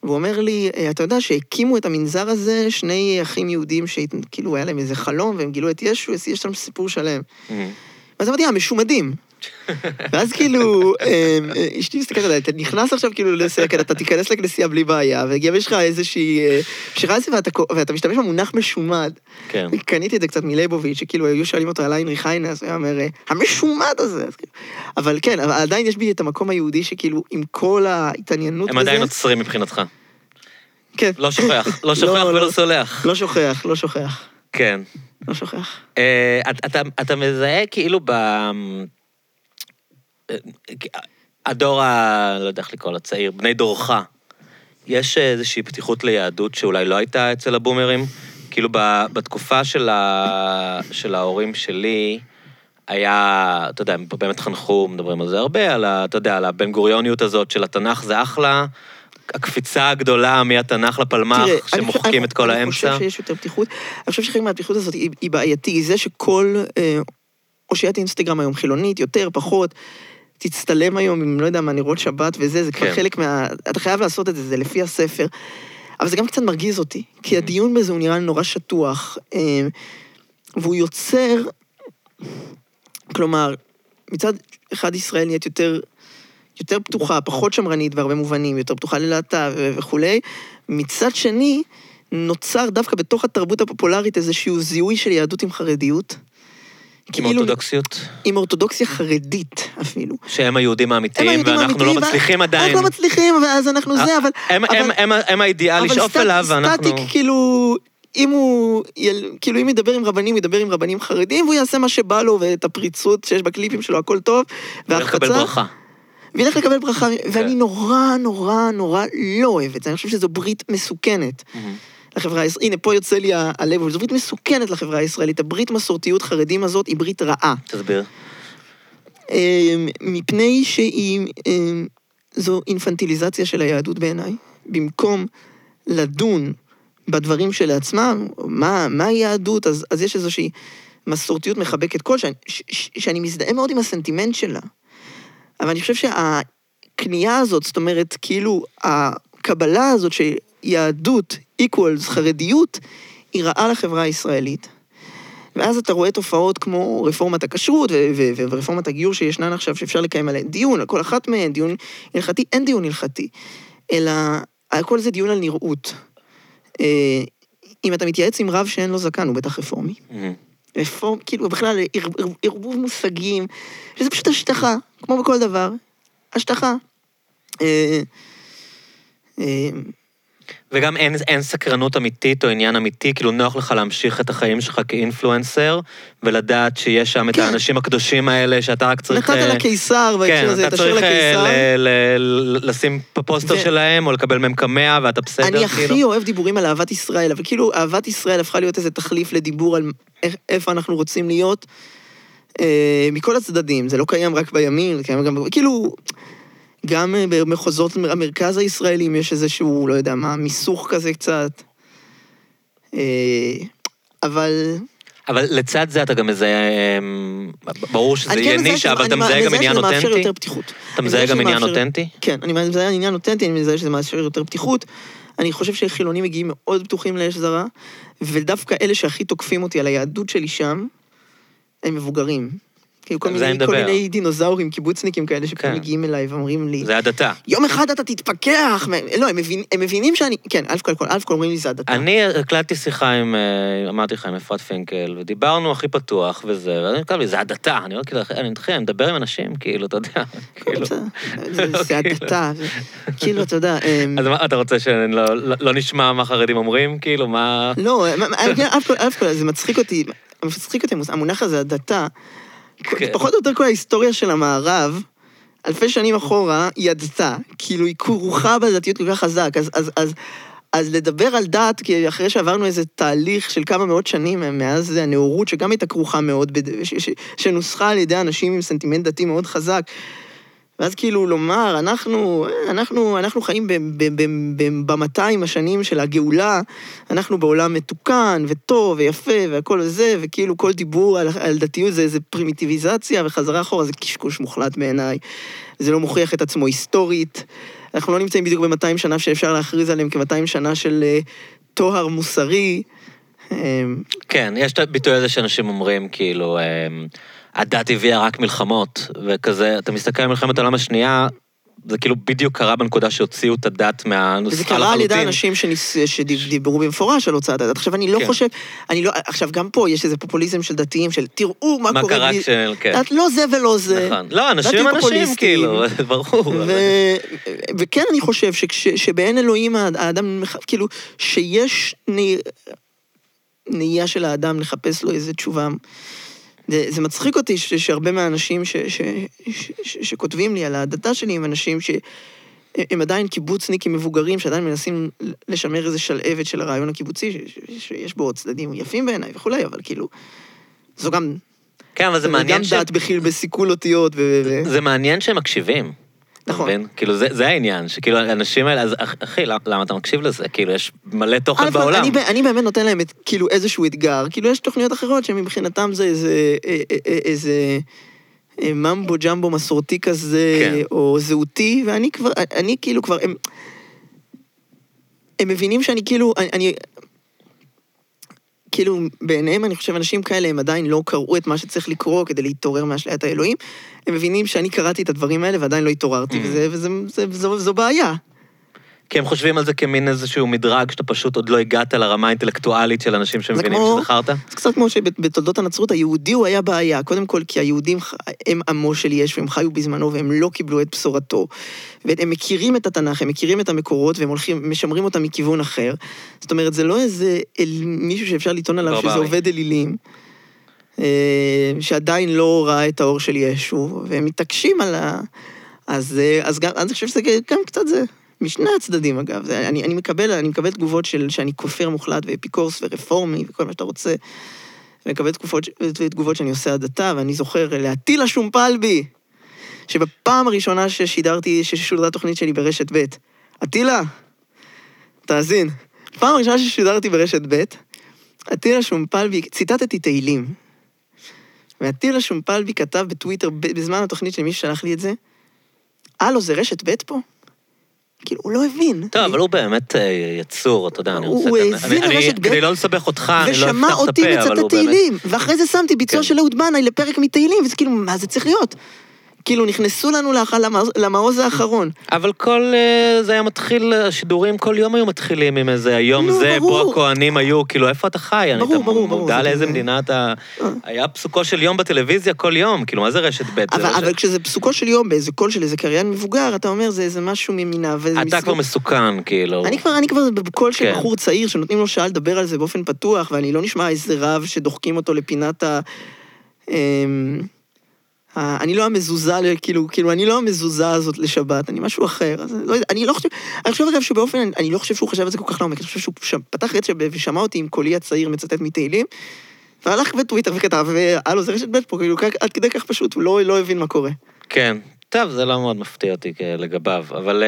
[0.03, 4.65] והוא אומר לי, אה, אתה יודע שהקימו את המנזר הזה שני אחים יהודים שכאילו היה
[4.65, 7.21] להם איזה חלום, והם גילו את ישו, יש שם סיפור שלם.
[7.51, 7.69] אה,
[8.21, 9.13] ואז אמרתי, אה, משומדים.
[10.13, 11.39] ואז כאילו, אה,
[11.81, 15.55] אשתי מסתכלת עליי, אתה נכנס עכשיו כאילו לנסיעה, כן, אתה תיכנס לכנסייה בלי בעיה, וגם
[15.55, 16.41] יש לך איזושהי...
[16.41, 16.61] אה,
[16.97, 17.31] שירה לזה
[17.77, 19.13] ואתה משתמש במונח משומד.
[19.49, 19.67] כן.
[19.87, 22.77] קניתי את זה קצת מלייבוביץ', שכאילו היו שואלים אותו על היינריך היינה, אז הוא היה
[22.77, 24.25] אומר, "אה, המשומד הזה.
[24.39, 24.53] כאילו-
[24.97, 28.81] אבל כן, אבל עדיין יש בי את המקום היהודי שכאילו, עם כל ההתעניינות הם בזה...
[28.91, 29.83] עדיין עוצרים מבחינתך.
[30.97, 31.11] כן.
[31.19, 32.51] לא שוכח, לא שוכח לא, ולא לא.
[32.51, 33.07] סולח.
[33.07, 34.23] לא שוכח, לא שוכח,
[34.53, 34.81] כן.
[35.29, 35.69] לא שוכח.
[35.99, 36.41] אה,
[37.01, 38.13] אתה- מזהה כאילו ב...
[41.47, 42.37] הדור ה...
[42.41, 43.91] לא יודע איך לקרוא לו, צעיר, בני דורך,
[44.87, 48.05] יש איזושהי פתיחות ליהדות שאולי לא הייתה אצל הבומרים?
[48.51, 50.81] כאילו ב- בתקופה של, ה...
[50.93, 52.21] של ההורים שלי,
[52.89, 56.05] היה, אתה יודע, הם באמת חנכו, מדברים על זה הרבה, על ה...
[56.05, 58.67] אתה יודע, על הבן גוריוניות הזאת של התנ"ך זה אחלה,
[59.35, 62.73] הקפיצה הגדולה מהתנ"ך לפלמ"ח, תראה, אני שמוחקים חושב- את כל אני האמצע.
[62.73, 63.69] חושב שיש יותר פתיחות.
[63.97, 65.83] אני חושב שחלק מהפתיחות הזאת היא, היא בעייתי.
[65.83, 66.99] זה שכל אה,
[67.71, 69.75] אושיית אינסטגרם היום חילונית, יותר, פחות,
[70.39, 72.95] תצטלם היום עם, לא יודע מה, נרות שבת וזה, זה כבר כן.
[72.95, 73.47] חלק מה...
[73.71, 75.27] אתה חייב לעשות את זה, זה לפי הספר.
[76.01, 79.69] אבל זה גם קצת מרגיז אותי, כי הדיון בזה הוא נראה לי נורא שטוח, אה,
[80.57, 81.37] והוא יוצר...
[83.15, 83.55] כלומר,
[84.11, 84.33] מצד
[84.73, 85.81] אחד ישראל נהיית יותר...
[86.61, 90.21] יותר פתוחה, פחות שמרנית בהרבה מובנים, יותר פתוחה ללהט"ב וכולי.
[90.69, 91.63] מצד שני,
[92.13, 96.17] נוצר דווקא בתוך התרבות הפופולרית איזשהו זיהוי של יהדות עם חרדיות.
[97.09, 100.17] עם כאילו- אורתודוקסיות, עם אורתודוקסיה חרדית אפילו.
[100.27, 102.65] שהם היהודים הם האמיתיים, היהודים ואנחנו לא האמיתיים, מצליחים ו- עדיין.
[102.65, 104.31] אנחנו לא מצליחים, ואז אנחנו זה, אבל...
[104.49, 106.75] הם- אבל- הם- הם- הם האידיאל אבל לשאוף אליו, ואנחנו...
[106.89, 107.77] סטטיק, כאילו,
[108.17, 111.89] אם הוא, יל- כאילו, אם ידבר עם רבנים, ידבר עם רבנים חרדים, והוא יעשה מה
[111.89, 114.45] שבא לו, ואת הפריצות שיש בקליפים שלו, הכל טוב,
[114.89, 115.65] ולקבל והחפצה, ברכה.
[116.35, 117.29] וילך לקבל ברכה, כן.
[117.33, 119.05] ואני נורא, נורא, נורא
[119.43, 121.43] לא אוהב את זה, אני חושב שזו ברית מסוכנת.
[122.17, 125.41] לחברה הישראלית, הנה, פה יוצא לי הלב, אבל זו ברית מסוכנת לחברה הישראלית.
[125.41, 127.55] הברית מסורתיות חרדים הזאת היא ברית רעה.
[127.69, 128.05] תסביר.
[129.31, 131.27] אמ, מפני שהיא...
[131.47, 131.87] אמ,
[132.35, 134.37] זו אינפנטיליזציה של היהדות בעיניי.
[134.67, 135.27] במקום
[135.87, 136.53] לדון
[137.09, 140.51] בדברים שלעצמם, מה, מה היהדות, אז, אז יש איזושהי
[141.07, 144.61] מסורתיות מחבקת קול, שאני, ש, ש, שאני מזדהה מאוד עם הסנטימנט שלה.
[145.61, 152.79] אבל אני חושב שהקנייה הזאת, זאת אומרת, כאילו, הקבלה הזאת שיהדות equals חרדיות,
[153.33, 154.69] היא רעה לחברה הישראלית.
[155.57, 160.01] ואז אתה רואה תופעות כמו רפורמת הכשרות ו- ו- ו- ורפורמת הגיור שישנן עכשיו, שאפשר
[160.01, 161.77] לקיים עליהן דיון, על כל אחת מהן, דיון
[162.15, 163.29] הלכתי, אין דיון הלכתי,
[163.93, 164.11] אלא
[164.73, 165.95] הכל זה דיון על נראות.
[166.81, 167.23] אה,
[167.85, 169.95] אם אתה מתייעץ עם רב שאין לו זקן, הוא בטח רפורמי.
[170.77, 173.47] רפורם, כאילו, בכלל, ער- ער- ערבוב מושגים,
[173.97, 175.71] שזה פשוט השטחה, כמו בכל דבר.
[176.33, 176.75] השטחה.
[180.73, 184.81] וגם אין, אין סקרנות אמיתית או עניין אמיתי, כאילו נוח לך להמשיך את החיים שלך
[184.89, 185.81] כאינפלואנסר,
[186.23, 187.43] ולדעת שיש שם את כן.
[187.43, 189.31] האנשים הקדושים האלה, שאתה רק צריך...
[189.31, 191.45] נתת אה, לקיסר, בהקשר כן, הזה, אתה תשאיר צריך אה, לקיסר.
[191.45, 195.85] ל- ל- ל- לשים פוסטר ו- שלהם, או לקבל מהם קמע, ואתה בסדר, אני כאילו.
[195.95, 199.77] הכי אוהב דיבורים על אהבת ישראל, אבל כאילו אהבת ישראל הפכה להיות איזה תחליף לדיבור
[199.77, 199.91] על
[200.23, 201.67] איך- איפה אנחנו רוצים להיות,
[202.61, 203.89] אה, מכל הצדדים.
[203.89, 205.37] זה לא קיים רק בימין, זה קיים גם...
[205.51, 205.95] כאילו,
[206.87, 211.63] גם אה, במחוזות המרכז הישראלים יש איזשהו, לא יודע מה, מיסוך כזה קצת.
[212.95, 213.55] אה,
[214.23, 214.77] אבל...
[215.29, 217.51] אבל לצד זה אתה גם מזהה, אמ,
[217.93, 220.19] ברור שזה כן יהיה מזהה נישה, אבל אתה מזהה גם מזהה עניין שזה מאפשר אותנטי?
[220.19, 220.73] יותר פתיחות.
[220.95, 222.09] אתה מזהה גם עניין אותנטי?
[222.21, 224.85] כן, אני מזהה עניין אותנטי, אני מזהה שזה מאפשר יותר פתיחות.
[225.39, 227.65] אני חושב שחילונים מגיעים מאוד פתוחים לאש זרה,
[228.23, 230.87] ודווקא אלה שהכי תוקפים אותי על היהדות שלי שם,
[231.83, 232.51] הם מבוגרים.
[233.07, 233.73] כאילו כל מיני, כל.
[233.77, 235.79] מיני דינוזאורים, קיבוצניקים כאלה, שפתאום כן.
[235.79, 237.33] מגיעים אליי ואומרים לי, זה הדתה.
[237.49, 238.89] יום אחד אתה תתפכח.
[239.19, 240.37] לא, הם, מבין, הם מבינים שאני...
[240.51, 241.93] כן, אלף כל, אלף כל אומרים לי זה הדתה.
[241.95, 247.05] אני הקלטתי שיחה עם, אה, אמרתי לך, עם אפרת פינקל, ודיברנו הכי פתוח וזה, ואני
[247.05, 247.79] כתב לי, זה הדתה.
[247.85, 250.11] אני אומר, כאילו, אני מתחיל, אני מדבר עם אנשים, כאילו, אתה יודע,
[250.65, 250.87] כאילו.
[250.87, 250.97] זה-
[251.53, 252.09] כאילו.
[252.11, 252.53] הדתה.
[253.17, 253.79] כאילו, אתה יודע...
[253.79, 256.99] אמ, אז מה, אתה רוצה שלא לא- לא נשמע מה חרדים אומרים?
[256.99, 257.73] כאילו, מה...
[257.77, 258.07] לא,
[258.75, 260.05] אלף כל, אלף כל, זה מצחיק אותי,
[260.45, 262.07] מצחיק אותי המונח הזה, הדתה.
[262.83, 263.07] כן.
[263.13, 265.03] פחות או יותר כל ההיסטוריה של המערב,
[265.67, 267.37] אלפי שנים אחורה, היא הדתה.
[267.59, 269.51] כאילו, היא כרוכה בדתיות כל כך חזק.
[269.57, 270.15] אז, אז, אז,
[270.73, 275.49] אז לדבר על דת, כי אחרי שעברנו איזה תהליך של כמה מאות שנים מאז הנאורות,
[275.49, 276.85] שגם הייתה כרוכה מאוד, בד...
[276.85, 279.83] ש, ש, שנוסחה על ידי אנשים עם סנטימנט דתי מאוד חזק,
[280.79, 283.67] ואז כאילו לומר, אנחנו, אנחנו, אנחנו חיים
[284.87, 286.61] ב-200 השנים של הגאולה,
[287.11, 292.21] אנחנו בעולם מתוקן וטוב ויפה והכל זה, וכאילו כל דיבור על, על דתיות זה איזה
[292.21, 295.19] פרימיטיביזציה וחזרה אחורה, זה קשקוש מוחלט בעיניי.
[295.79, 297.45] זה לא מוכיח את עצמו היסטורית.
[297.95, 301.19] אנחנו לא נמצאים בדיוק ב-200 שנה שאפשר להכריז עליהם כ-200 שנה של אה,
[301.75, 302.83] טוהר מוסרי.
[303.53, 303.83] אה,
[304.29, 307.07] כן, יש את הביטוי הזה שאנשים אומרים, כאילו, אמ,
[307.55, 311.29] הדת הביאה רק מלחמות, וכזה, אתה מסתכל על מלחמת העולם השנייה,
[311.89, 314.77] זה כאילו בדיוק קרה בנקודה שהוציאו את הדת מהנוסחה לחלוטין.
[314.77, 315.97] קרה על ידי אנשים שניס...
[316.07, 317.77] שדיברו במפורש על הוצאת הדת.
[317.77, 318.27] עכשיו, אני לא כן.
[318.27, 318.47] חושב,
[318.91, 322.15] אני לא, עכשיו, גם פה יש איזה פופוליזם של דתיים, של תראו מה, מה קורה
[322.15, 322.43] קרה בלי...
[322.43, 322.49] כש...
[322.81, 322.93] כן.
[322.93, 324.09] דת לא זה ולא זה.
[324.11, 324.29] נכון.
[324.31, 325.35] לא, אנשים הם אנשים.
[325.37, 326.49] כאילו, ברור.
[326.49, 326.73] ו...
[327.79, 328.89] וכן, אני חושב שכש...
[328.89, 330.87] שבאין אלוהים האדם, כאילו,
[331.19, 331.95] שיש.
[333.69, 335.69] נהייה של האדם לחפש לו איזה תשובה.
[336.69, 337.75] זה, זה מצחיק אותי ש...
[337.75, 338.77] שהרבה מהאנשים ש...
[338.77, 339.01] ש...
[339.51, 339.73] ש...
[339.83, 339.99] ש...
[340.03, 341.91] שכותבים לי על ההדתה שלי הם אנשים ש...
[342.91, 345.11] הם עדיין קיבוצניקים מבוגרים שעדיין מנסים
[345.49, 347.37] לשמר איזה שלהבת של הרעיון הקיבוצי, ש...
[347.47, 347.89] ש...
[347.89, 350.09] שיש בו צדדים יפים בעיניי וכולי, אבל כאילו,
[350.97, 351.37] זו גם,
[351.95, 352.73] כן, אבל זה גם מעניין ש...
[352.73, 354.13] דת בחיל בסיכול אותיות.
[354.17, 354.43] ו...
[354.65, 356.04] זה מעניין שהם מקשיבים.
[356.45, 356.67] אתה נכון.
[356.67, 356.87] מבין?
[356.97, 360.49] כאילו, זה, זה העניין, שכאילו, האנשים האלה, אז אח- אחי, למה, למה אתה מקשיב לזה?
[360.49, 362.05] כאילו, יש מלא תוכן בעולם.
[362.05, 366.05] אני, אני באמת נותן להם את, כאילו איזשהו אתגר, כאילו יש תוכניות אחרות שמבחינתם זה
[366.05, 367.79] איזה, אה, אה, אה, איזה
[368.63, 370.83] ממבו ג'מבו מסורתי כזה, כן.
[370.91, 373.35] או זהותי, ואני כבר, אני כאילו כבר, הם,
[375.41, 376.75] הם מבינים שאני כאילו, אני, אני,
[378.75, 382.43] כאילו בעיניהם אני חושב אנשים כאלה הם עדיין לא קראו את מה שצריך לקרוא כדי
[382.43, 383.57] להתעורר מאשליית האלוהים,
[384.07, 386.47] הם מבינים שאני קראתי את הדברים האלה ועדיין לא התעוררתי, Mm.
[386.47, 388.15] וזה, וזה, זה, זו, זו בעיה.
[389.11, 393.01] כי הם חושבים על זה כמין איזשהו מדרג שאתה פשוט עוד לא הגעת לרמה האינטלקטואלית
[393.01, 394.27] של אנשים שמבינים כמו- שזכרת.
[394.27, 397.99] זה קצת כמו שבתולדות הנצרות היהודי הוא היה בעיה, קודם כל כי היהודים
[398.47, 401.47] הם עמו של יש והם חיו בזמנו והם לא קיבלו את בשורתו.
[402.05, 405.95] והם מכירים את התנ"ך, הם מכירים את המקורות והם הולכים, משמרים אותם מכיוון אחר.
[406.41, 409.25] זאת אומרת, זה לא איזה אל, מישהו שאפשר לטעון עליו שזה ברברי.
[409.25, 409.97] עובד אלילים,
[410.99, 415.21] אה, שעדיין לא ראה את האור של ישו, והם מתעקשים על ה...
[415.87, 417.21] אז, אה, אז גם, אני חושב שזה
[417.51, 418.03] גם קצת זה.
[418.41, 422.83] משני הצדדים אגב, זה, אני, אני, מקבל, אני מקבל תגובות של שאני כופר מוחלט ואפיקורס
[422.83, 424.15] ורפורמי וכל מה שאתה רוצה.
[425.05, 425.69] ואני מקבל תגובות,
[426.11, 429.05] תגובות שאני עושה הדתה, ואני זוכר להטיל השומפל בי,
[429.89, 433.05] שבפעם הראשונה ששידרתי, ששודרה התוכנית שלי ברשת ב',
[433.65, 434.03] אטילה,
[435.27, 435.71] תאזין,
[436.19, 437.65] פעם ראשונה ששידרתי ברשת ב',
[438.53, 440.55] אטילה שומפלבי, ציטטתי תהילים.
[441.81, 445.13] ואטילה שומפלבי כתב בטוויטר, בזמן התוכנית של מי ששלח לי את זה,
[446.21, 447.19] הלו, זה רשת ב' פה?
[448.25, 449.09] כאילו, הוא לא הבין.
[449.11, 450.01] טוב, אבל הוא באמת אה,
[450.41, 451.49] יצור, אתה יודע, אני רוצה...
[451.49, 454.09] הוא האזין אני- אני- לרשת ב' כדי לא לסבך אותך, אני לא ושמע אפתח את
[454.09, 454.91] אותי הפה, אבל הוא מצטט באמת...
[454.91, 456.25] תהילים, ואחרי זה שמתי ביצוע כן.
[456.25, 458.75] של אהוד בנאי לפרק מתהילים, וזה כאילו, מה זה צריך להיות?
[459.45, 460.55] כאילו, נכנסו לנו לאח-
[460.99, 461.91] למעוז- האחרון.
[462.13, 462.73] אבל כל...
[462.75, 466.83] אה, זה היה מתחיל, השידורים כל יום היו מתחילים עם איזה היום נו, זה, ברור.
[466.85, 468.51] בו הכוהנים היו, כאילו, איפה אתה חי?
[468.59, 470.35] ברור, אתה ברור, ברור, מודע זה לאיזה מדינה אתה...
[470.61, 470.67] אה.
[470.85, 473.65] היה פסוקו של יום בטלוויזיה כל יום, כאילו, מה זה רשת ב'?
[473.73, 476.91] אבל, רשת- אבל כשזה פסוקו של יום באיזה קול של איזה קריין מבוגר, אתה אומר,
[476.91, 479.65] זה איזה משהו ממינה, וזה אתה כבר מסוכן, כאילו.
[479.67, 480.93] אני כבר, אני כבר בקול של כן.
[480.93, 484.45] בחור צעיר, שנותנים לו שעה לדבר על זה באופן פתוח, ואני לא נשמע איזה רב
[484.45, 485.81] שדוחקים אותו לפינת ה...
[488.37, 489.33] אמ, אני לא המזוזה,
[489.63, 492.37] כאילו, כאילו, אני לא המזוזה הזאת לשבת, אני משהו אחר.
[492.43, 493.29] אז לא אני לא חושב,
[493.67, 495.87] אני חושב אגב שבאופן, אני, לא חושב שהוא חשב על זה כל כך לעומק, אני
[495.87, 499.07] חושב שהוא ש- פתח רצף ושמע אותי עם קולי הצעיר מצטט מתהילים,
[499.87, 503.43] והלך בטוויטר וכתב, והלו, זה רשת ב' פה, כאילו, עד כדי כך פשוט, הוא לא,
[503.43, 504.11] לא הבין מה קורה.
[504.49, 504.77] כן.
[505.09, 507.43] טוב, זה לא מאוד מפתיע אותי לגביו, אבל...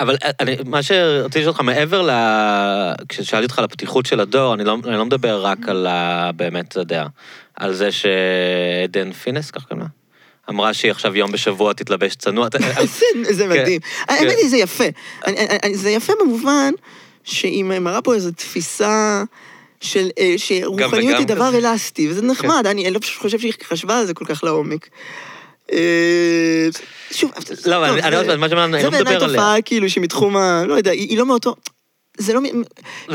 [0.00, 2.10] אבל אני, מה שרציתי לשאול אותך, מעבר ל...
[3.08, 6.30] כששאלתי אותך על הפתיחות של הדור, אני לא, אני לא מדבר רק על ה...
[6.36, 7.06] באמת, אתה יודע,
[7.56, 9.86] על זה שעדן פינס, כך קוראים לה?
[10.50, 12.48] אמרה שהיא עכשיו יום בשבוע תתלבש צנוע.
[13.30, 13.80] זה- כן, מדהים.
[14.08, 14.84] האמת היא, זה יפה.
[15.72, 16.72] זה יפה במובן
[17.24, 19.22] שהיא מראה פה איזו תפיסה
[19.80, 21.50] של אה, שרוחניות היא דבר.
[21.52, 21.56] כן.
[21.66, 24.88] אלסטי, וזה נחמד, אני אני לא חושב שהיא חשבה על זה כל כך לעומק.
[27.14, 27.32] שוב,
[27.66, 29.36] לא, אבל אני- זה- עוד פעם, מה שאמרנו, אני זה לא מדבר בעיניי עליה.
[29.38, 30.64] תופעה כאילו שמתחום ה...
[30.66, 31.54] לא יודע, היא לא מאותו...
[32.18, 32.40] זה לא...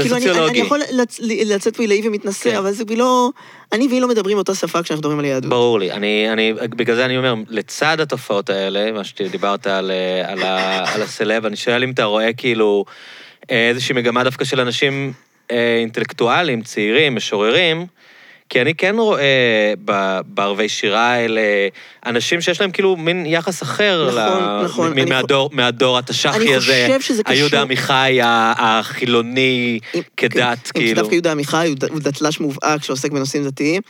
[0.01, 0.15] כאילו,
[0.47, 2.55] אני- יכול לצ- לצאת פה עילאי ומתנשא, כן.
[2.55, 3.29] אבל זה לא...
[3.73, 5.49] אני והיא לא מדברים אותה שפה כשאנחנו מדברים על יהדות.
[5.49, 5.91] ברור לי.
[5.91, 10.39] אני, אני, בגלל זה אני אומר, לצד התופעות האלה, מה שדיברת על, אה, על,
[10.95, 12.85] על הסלב, אני שואל אם אתה רואה כאילו
[13.49, 15.13] איזושהי מגמה דווקא של אנשים
[15.51, 17.85] אה, אינטלקטואלים, צעירים, משוררים,
[18.49, 19.73] כי אני כן רואה
[20.27, 21.41] בערבי שירה האלה
[22.05, 24.89] אנשים שיש להם כאילו מין יחס אחר, נכון, נכון.
[24.93, 30.57] מין אני מהדור, מהדור התש"חי אני הזה, חושב שזה קשור- היהודה עמיחי החילוני אם- כדת,
[30.73, 31.01] כן, כאילו.
[31.01, 33.81] דווקא יהודה עמיחי הוא דתל"ש מובהק שעוסק בנושאים דתיים.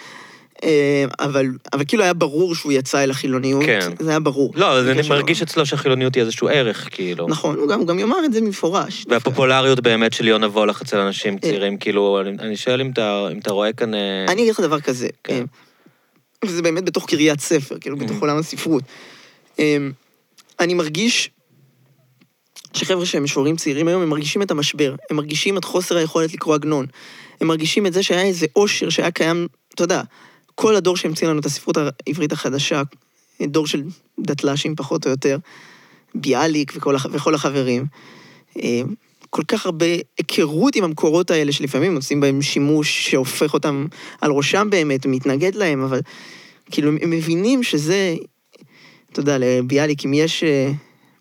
[0.63, 3.89] אה, אבל, אבל כאילו היה ברור שהוא יצא אל החילוניות, כן.
[3.99, 4.53] זה היה ברור.
[4.55, 7.27] לא, אז אני מרגיש אצלו שהחילוניות היא איזשהו ערך, כאילו.
[7.27, 9.05] נכון, הוא גם, הוא גם יאמר את זה במפורש.
[9.09, 11.39] והפופולריות באמת של יונה וולך אצל אנשים אה.
[11.39, 13.93] צעירים, כאילו, אני, אני שואל אם אתה, אם אתה רואה כאן...
[13.93, 15.45] אה, אני אגיד לך דבר כזה, כן.
[16.45, 18.21] וזה באמת בתוך קריאת ספר, כאילו, בתוך Mhm.
[18.21, 18.83] עולם הספרות.
[20.59, 21.29] אני מרגיש
[22.73, 26.55] שחבר'ה שהם משוררים צעירים היום, הם מרגישים את המשבר, הם מרגישים את חוסר היכולת לקרוא
[26.55, 26.85] עגנון.
[27.41, 30.01] הם מרגישים את זה שהיה איזה עושר שהיה קיים, אתה יודע,
[30.61, 32.81] כל הדור שהמציא לנו את הספרות העברית החדשה,
[33.41, 33.83] דור של
[34.19, 35.37] דתל"שים פחות או יותר,
[36.15, 37.85] ביאליק וכל, הח- וכל החברים.
[38.63, 38.81] אה,
[39.29, 39.85] כל כך הרבה
[40.17, 43.85] היכרות עם המקורות האלה, שלפעמים עושים בהם שימוש שהופך אותם
[44.21, 45.99] על ראשם באמת, ומתנגד להם, אבל
[46.71, 48.15] כאילו, הם מבינים שזה,
[49.11, 50.71] אתה יודע, לביאליק, אם יש אה,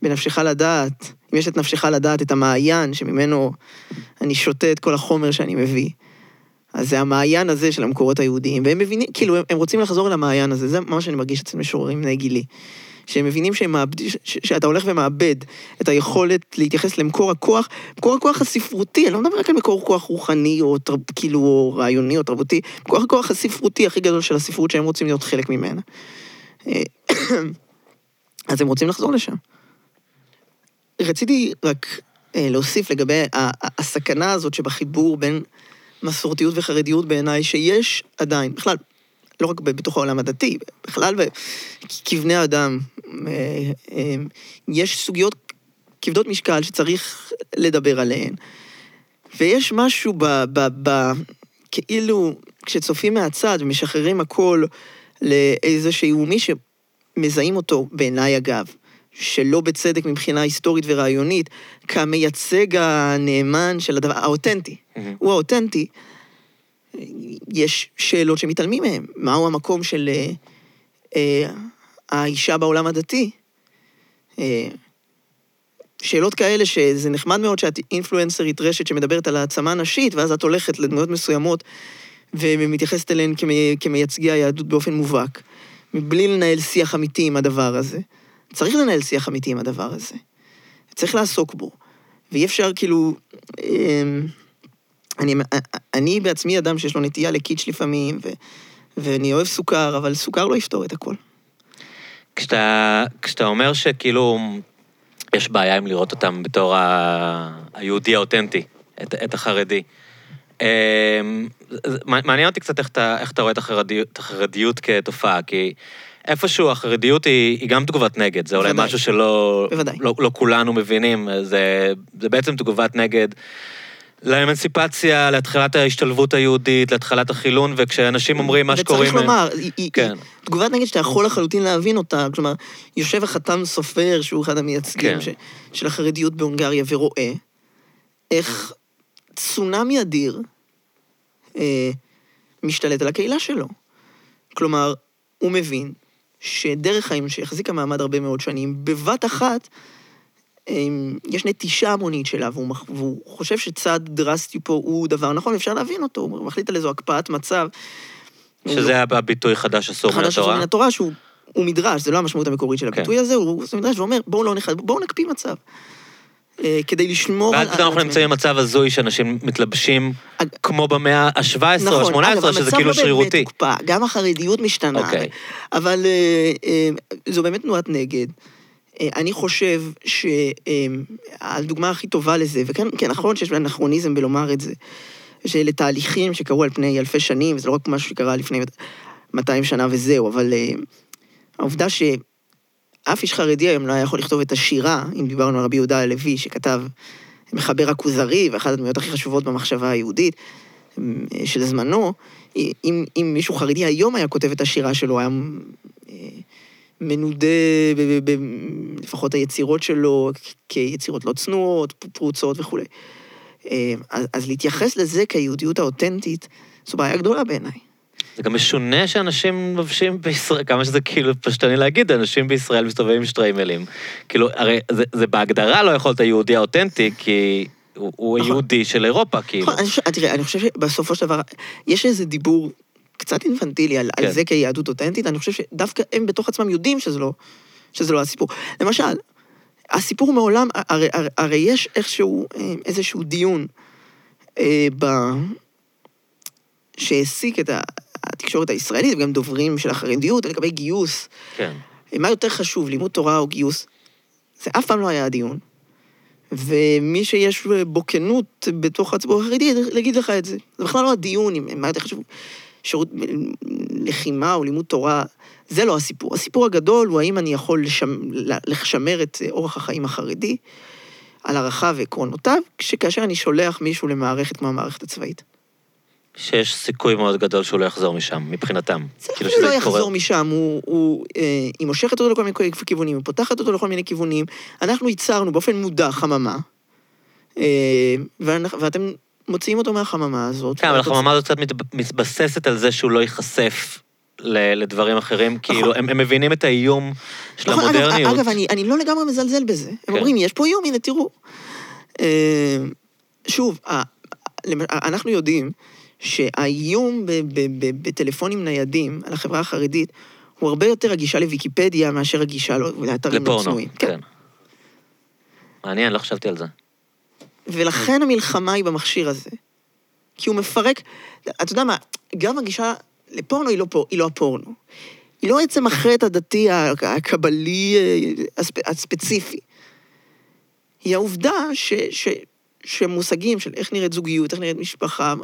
[0.03, 3.53] בנפשך לדעת, אם יש את נפשך לדעת, את המעיין שממנו
[4.21, 5.91] אני שותה את כל החומר שאני מביא,
[6.75, 10.13] אז זה המעיין הזה של המקורות היהודיים, והם מבינים, כאילו, הם, הם רוצים לחזור אל
[10.13, 12.45] המעיין הזה, זה מה שאני מרגיש אצל משוררים בני גילי.
[13.09, 15.37] שהם מבינים שהם מאבד, ש, ש, שאתה הולך ומאבד
[15.83, 17.69] את היכולת להתייחס למקור הכוח,
[17.99, 21.75] מקור הכוח הספרותי, אני לא מדבר רק על מקור כוח רוחני או תרב, כאילו או
[21.77, 25.81] רעיוני או תרבותי, מקור הכוח הספרותי הכי גדול של הספרות שהם רוצים להיות חלק ממנה.
[26.67, 26.83] אה,
[28.49, 29.35] אז הם רוצים לחזור לשם.
[31.03, 31.87] רציתי רק
[32.37, 33.23] אה, להוסיף לגבי
[33.79, 35.43] הסכנה הזאת שבחיבור בין
[36.03, 38.77] מסורתיות וחרדיות בעיניי, שיש עדיין, בכלל,
[39.41, 41.15] לא רק בתוך העולם הדתי, בכלל
[42.05, 42.79] כבני אדם,
[43.27, 43.33] אה,
[43.93, 44.15] אה,
[44.69, 45.35] יש סוגיות
[46.03, 48.35] כבדות משקל שצריך לדבר עליהן.
[49.39, 50.25] ויש משהו ב...
[50.53, 51.13] ב, ב
[51.71, 52.35] כאילו,
[52.67, 54.65] כשצופים מהצד ומשחררים הכל
[55.23, 58.67] לאיזשהו מי שמזהים אותו, בעיניי אגב,
[59.21, 61.51] שלא בצדק מבחינה היסטורית ורעיונית,
[61.89, 64.77] כמייצג הנאמן של הדבר, האותנטי.
[64.97, 65.15] מהמם.
[65.19, 65.87] הוא האותנטי,
[67.55, 69.07] יש שאלות שמתעלמים מהן.
[69.17, 70.31] מהו המקום של אה,
[71.17, 71.51] אה,
[72.09, 73.31] האישה בעולם הדתי?
[74.39, 74.69] אה,
[76.03, 80.79] שאלות כאלה שזה נחמד מאוד שאת אינפלואנסרית רשת שמדברת על העצמה נשית, ואז את הולכת
[80.79, 81.65] לדמויות מסוימות
[82.35, 85.43] ומתייחסת אליהן כמי, כמייצגי היהדות באופן מובהק,
[85.95, 87.99] מבלי לנהל שיח אמיתי עם הדבר הזה.
[88.53, 90.15] צריך לנהל שיח אמיתי עם הדבר הזה.
[90.95, 91.71] צריך לעסוק בו.
[92.33, 93.15] ואי אפשר כאילו...
[93.63, 94.27] אמ,
[95.19, 95.35] אני,
[95.95, 98.29] אני בעצמי אדם שיש לו נטייה לקיץ' לפעמים, ו,
[98.97, 101.15] ואני אוהב סוכר, אבל סוכר לא יפתור את הכל.
[102.37, 104.39] כשאתה, כשאתה אומר שכאילו
[105.35, 107.61] יש בעיה עם לראות אותם בתור ה...
[107.75, 108.63] היהודי האותנטי,
[109.03, 109.83] את, את החרדי.
[110.63, 111.49] אמ,
[112.07, 115.75] מעניין אותי קצת איך אתה, איך אתה רואה את החרדיות, את החרדיות כתופעה, כי
[116.29, 118.71] איפשהו החרדיות היא, היא גם תגובת נגד, זה אולי.
[118.75, 119.69] משהו שלא.
[120.01, 123.29] לא, לא כולנו מבינים, זה, זה בעצם תגובת נגד.
[124.23, 129.11] לאמנסיפציה, להתחלת ההשתלבות היהודית, להתחלת החילון, וכשאנשים אומרים מה שקוראים...
[129.11, 130.11] וצריך לומר, היא, כן.
[130.11, 132.53] היא תגובת נגד שאתה יכול לחלוטין להבין אותה, כלומר,
[132.97, 135.21] יושב החתם סופר, שהוא אחד המייצגים כן.
[135.21, 135.29] ש,
[135.73, 137.33] של החרדיות בהונגריה, ורואה
[138.31, 138.73] איך
[139.39, 140.43] צונאמי אדיר
[141.57, 141.91] אה,
[142.63, 143.67] משתלט על הקהילה שלו.
[144.57, 144.95] כלומר,
[145.39, 145.93] הוא מבין
[146.41, 149.69] שדרך חיים שהחזיקה מעמד הרבה מאוד שנים, בבת אחת,
[150.69, 150.75] אה,
[151.29, 155.75] יש נטישה המונית שלה, והוא, מח- והוא חושב שצעד דרסטי פה הוא דבר נכון, אפשר
[155.75, 157.69] להבין אותו, הוא מחליט על איזו הקפאת מצב.
[158.69, 160.57] שזה הביטוי חדש אסור מן חדש אסור התורה.
[160.57, 161.13] מן התורה, שהוא
[161.53, 162.93] הוא מדרש, זה לא המשמעות המקורית של כן.
[162.93, 164.69] הביטוי הזה, הוא עושה מדרש ואומר, בואו לא נח...
[164.69, 165.55] בואו נקפיא מצב.
[166.65, 167.67] אה, כדי לשמור על...
[167.67, 170.13] ואז פתאום אנחנו נמצאים במצב הזוי שאנשים מתלבשים
[170.63, 173.31] כמו במאה ה-17 או נכון, ה-18, אגב, שזה המצב כאילו לא שרירותי.
[173.31, 175.29] באמת הוקפא, גם החרדיות משתנה, אוקיי.
[175.73, 176.91] אבל אה, אה,
[177.29, 178.27] זו באמת תנועת נגד.
[179.17, 184.73] אני חושב שהדוגמה הכי טובה לזה, וכן, כן, נכון שיש אנכרוניזם בלומר את זה,
[185.47, 188.61] שאלה תהליכים שקרו על פני אלפי שנים, וזה לא רק משהו שקרה לפני
[189.35, 190.53] 200 שנה וזהו, אבל,
[191.59, 191.87] העובדה
[193.09, 196.01] שאף איש חרדי היום לא היה יכול לכתוב את השירה, אם דיברנו על רבי יהודה
[196.01, 196.83] הלוי, שכתב
[197.53, 200.37] מחבר הכוזרי, ואחת הדמויות הכי חשובות במחשבה היהודית
[201.45, 202.13] של זמנו,
[202.57, 205.29] אם, אם מישהו חרדי היום היה כותב את השירה שלו, היה
[206.09, 206.15] אה,
[207.01, 207.47] מנודה,
[207.97, 208.39] ב, ב, ב,
[209.03, 210.31] לפחות היצירות שלו,
[210.69, 212.85] כיצירות לא צנועות, פרוצות וכולי.
[213.71, 216.49] אה, אז, אז להתייחס לזה כיהודיות האותנטית,
[216.87, 217.88] זו בעיה גדולה בעיניי.
[218.39, 223.25] זה גם משונה שאנשים לובשים בישראל, כמה שזה כאילו פשטני להגיד, אנשים בישראל מסתובבים עם
[223.25, 223.87] שטריימלים.
[224.29, 227.67] כאילו, הרי זה, זה בהגדרה לא יכול להיות היהודי האותנטי, כי
[227.97, 228.51] הוא, הוא נכון.
[228.51, 229.67] היהודי של אירופה, כאילו.
[229.67, 231.41] נכון, אני, תראה, אני חושב שבסופו של דבר,
[231.87, 232.73] יש איזה דיבור
[233.17, 234.25] קצת אינפנטילי על, כן.
[234.25, 237.33] על זה כיהדות אותנטית, אני חושב שדווקא הם בתוך עצמם יודעים שזה לא,
[237.93, 238.49] שזה לא הסיפור.
[238.81, 239.05] למשל,
[239.91, 243.67] הסיפור מעולם, הרי, הרי, הרי יש איכשהו אה, איזשהו דיון
[244.59, 245.07] אה, ב...
[246.99, 247.71] שהעסיק את
[248.33, 251.29] התקשורת הישראלית, וגם דוברים של החרדיות, לגבי גיוס.
[251.57, 251.73] כן.
[252.19, 253.87] מה יותר חשוב, לימוד תורה או גיוס?
[254.63, 255.59] זה אף פעם לא היה הדיון.
[256.53, 260.57] ומי שיש בו כנות בתוך הציבור החרדי, יגיד לך את זה.
[260.79, 262.23] זה בכלל לא הדיון, מה יותר חשוב,
[262.83, 263.09] שירות
[263.91, 265.25] לחימה או לימוד תורה,
[265.69, 266.35] זה לא הסיפור.
[266.35, 268.17] הסיפור הגדול הוא האם אני יכול לשמר,
[268.67, 270.57] לשמר את אורח החיים החרדי
[271.45, 275.43] על ערכיו ועקרונותיו, כשכאשר אני שולח מישהו למערכת כמו המערכת הצבאית.
[276.39, 279.07] שיש סיכוי מאוד גדול שהוא לא יחזור משם, מבחינתם.
[279.21, 280.11] זה כאילו לא יחזור קורה...
[280.11, 281.43] משם, הוא, הוא, אה,
[281.79, 284.45] היא מושכת אותו לכל מיני כיוונים, היא פותחת אותו לכל מיני כיוונים.
[284.83, 286.57] אנחנו ייצרנו באופן מודע חממה,
[287.59, 289.13] אה, ואתם
[289.49, 290.81] מוציאים אותו מהחממה הזאת.
[290.81, 291.57] כן, אבל החממה הזאת קצת
[291.95, 293.99] מתבססת על זה שהוא לא ייחשף
[294.41, 295.75] לדברים אחרים, נכון.
[295.75, 297.13] כאילו, הם, הם מבינים את האיום
[297.57, 298.33] של נכון, המודרניות.
[298.33, 299.91] אגב, אגב אני, אני לא לגמרי מזלזל בזה.
[299.91, 300.13] הם כן.
[300.13, 301.31] אומרים, יש פה איום, הנה, תראו.
[302.21, 302.77] אה,
[303.49, 303.81] שוב,
[304.91, 305.71] אנחנו יודעים
[306.19, 307.27] שהאיום
[308.03, 310.13] בטלפונים ניידים על החברה החרדית
[310.59, 313.89] הוא הרבה יותר הגישה לוויקיפדיה מאשר הגישה לאתרים לא צנועים.
[313.89, 314.07] כן.
[314.07, 314.21] כן.
[315.85, 316.65] מעניין, לא חשבתי על זה.
[317.67, 319.51] ולכן המלחמה היא במכשיר הזה.
[320.37, 321.03] כי הוא מפרק,
[321.63, 321.97] אתה יודע מה,
[322.39, 322.95] גם הגישה
[323.31, 324.75] לפורנו היא לא, פור, היא לא הפורנו.
[325.43, 326.71] היא לא עצם החטא הדתי
[327.03, 329.59] הקבלי אה, הספציפי.
[331.05, 332.29] היא העובדה ש, ש,
[332.89, 335.35] שמושגים של איך נראית זוגיות, איך נראית משפחה,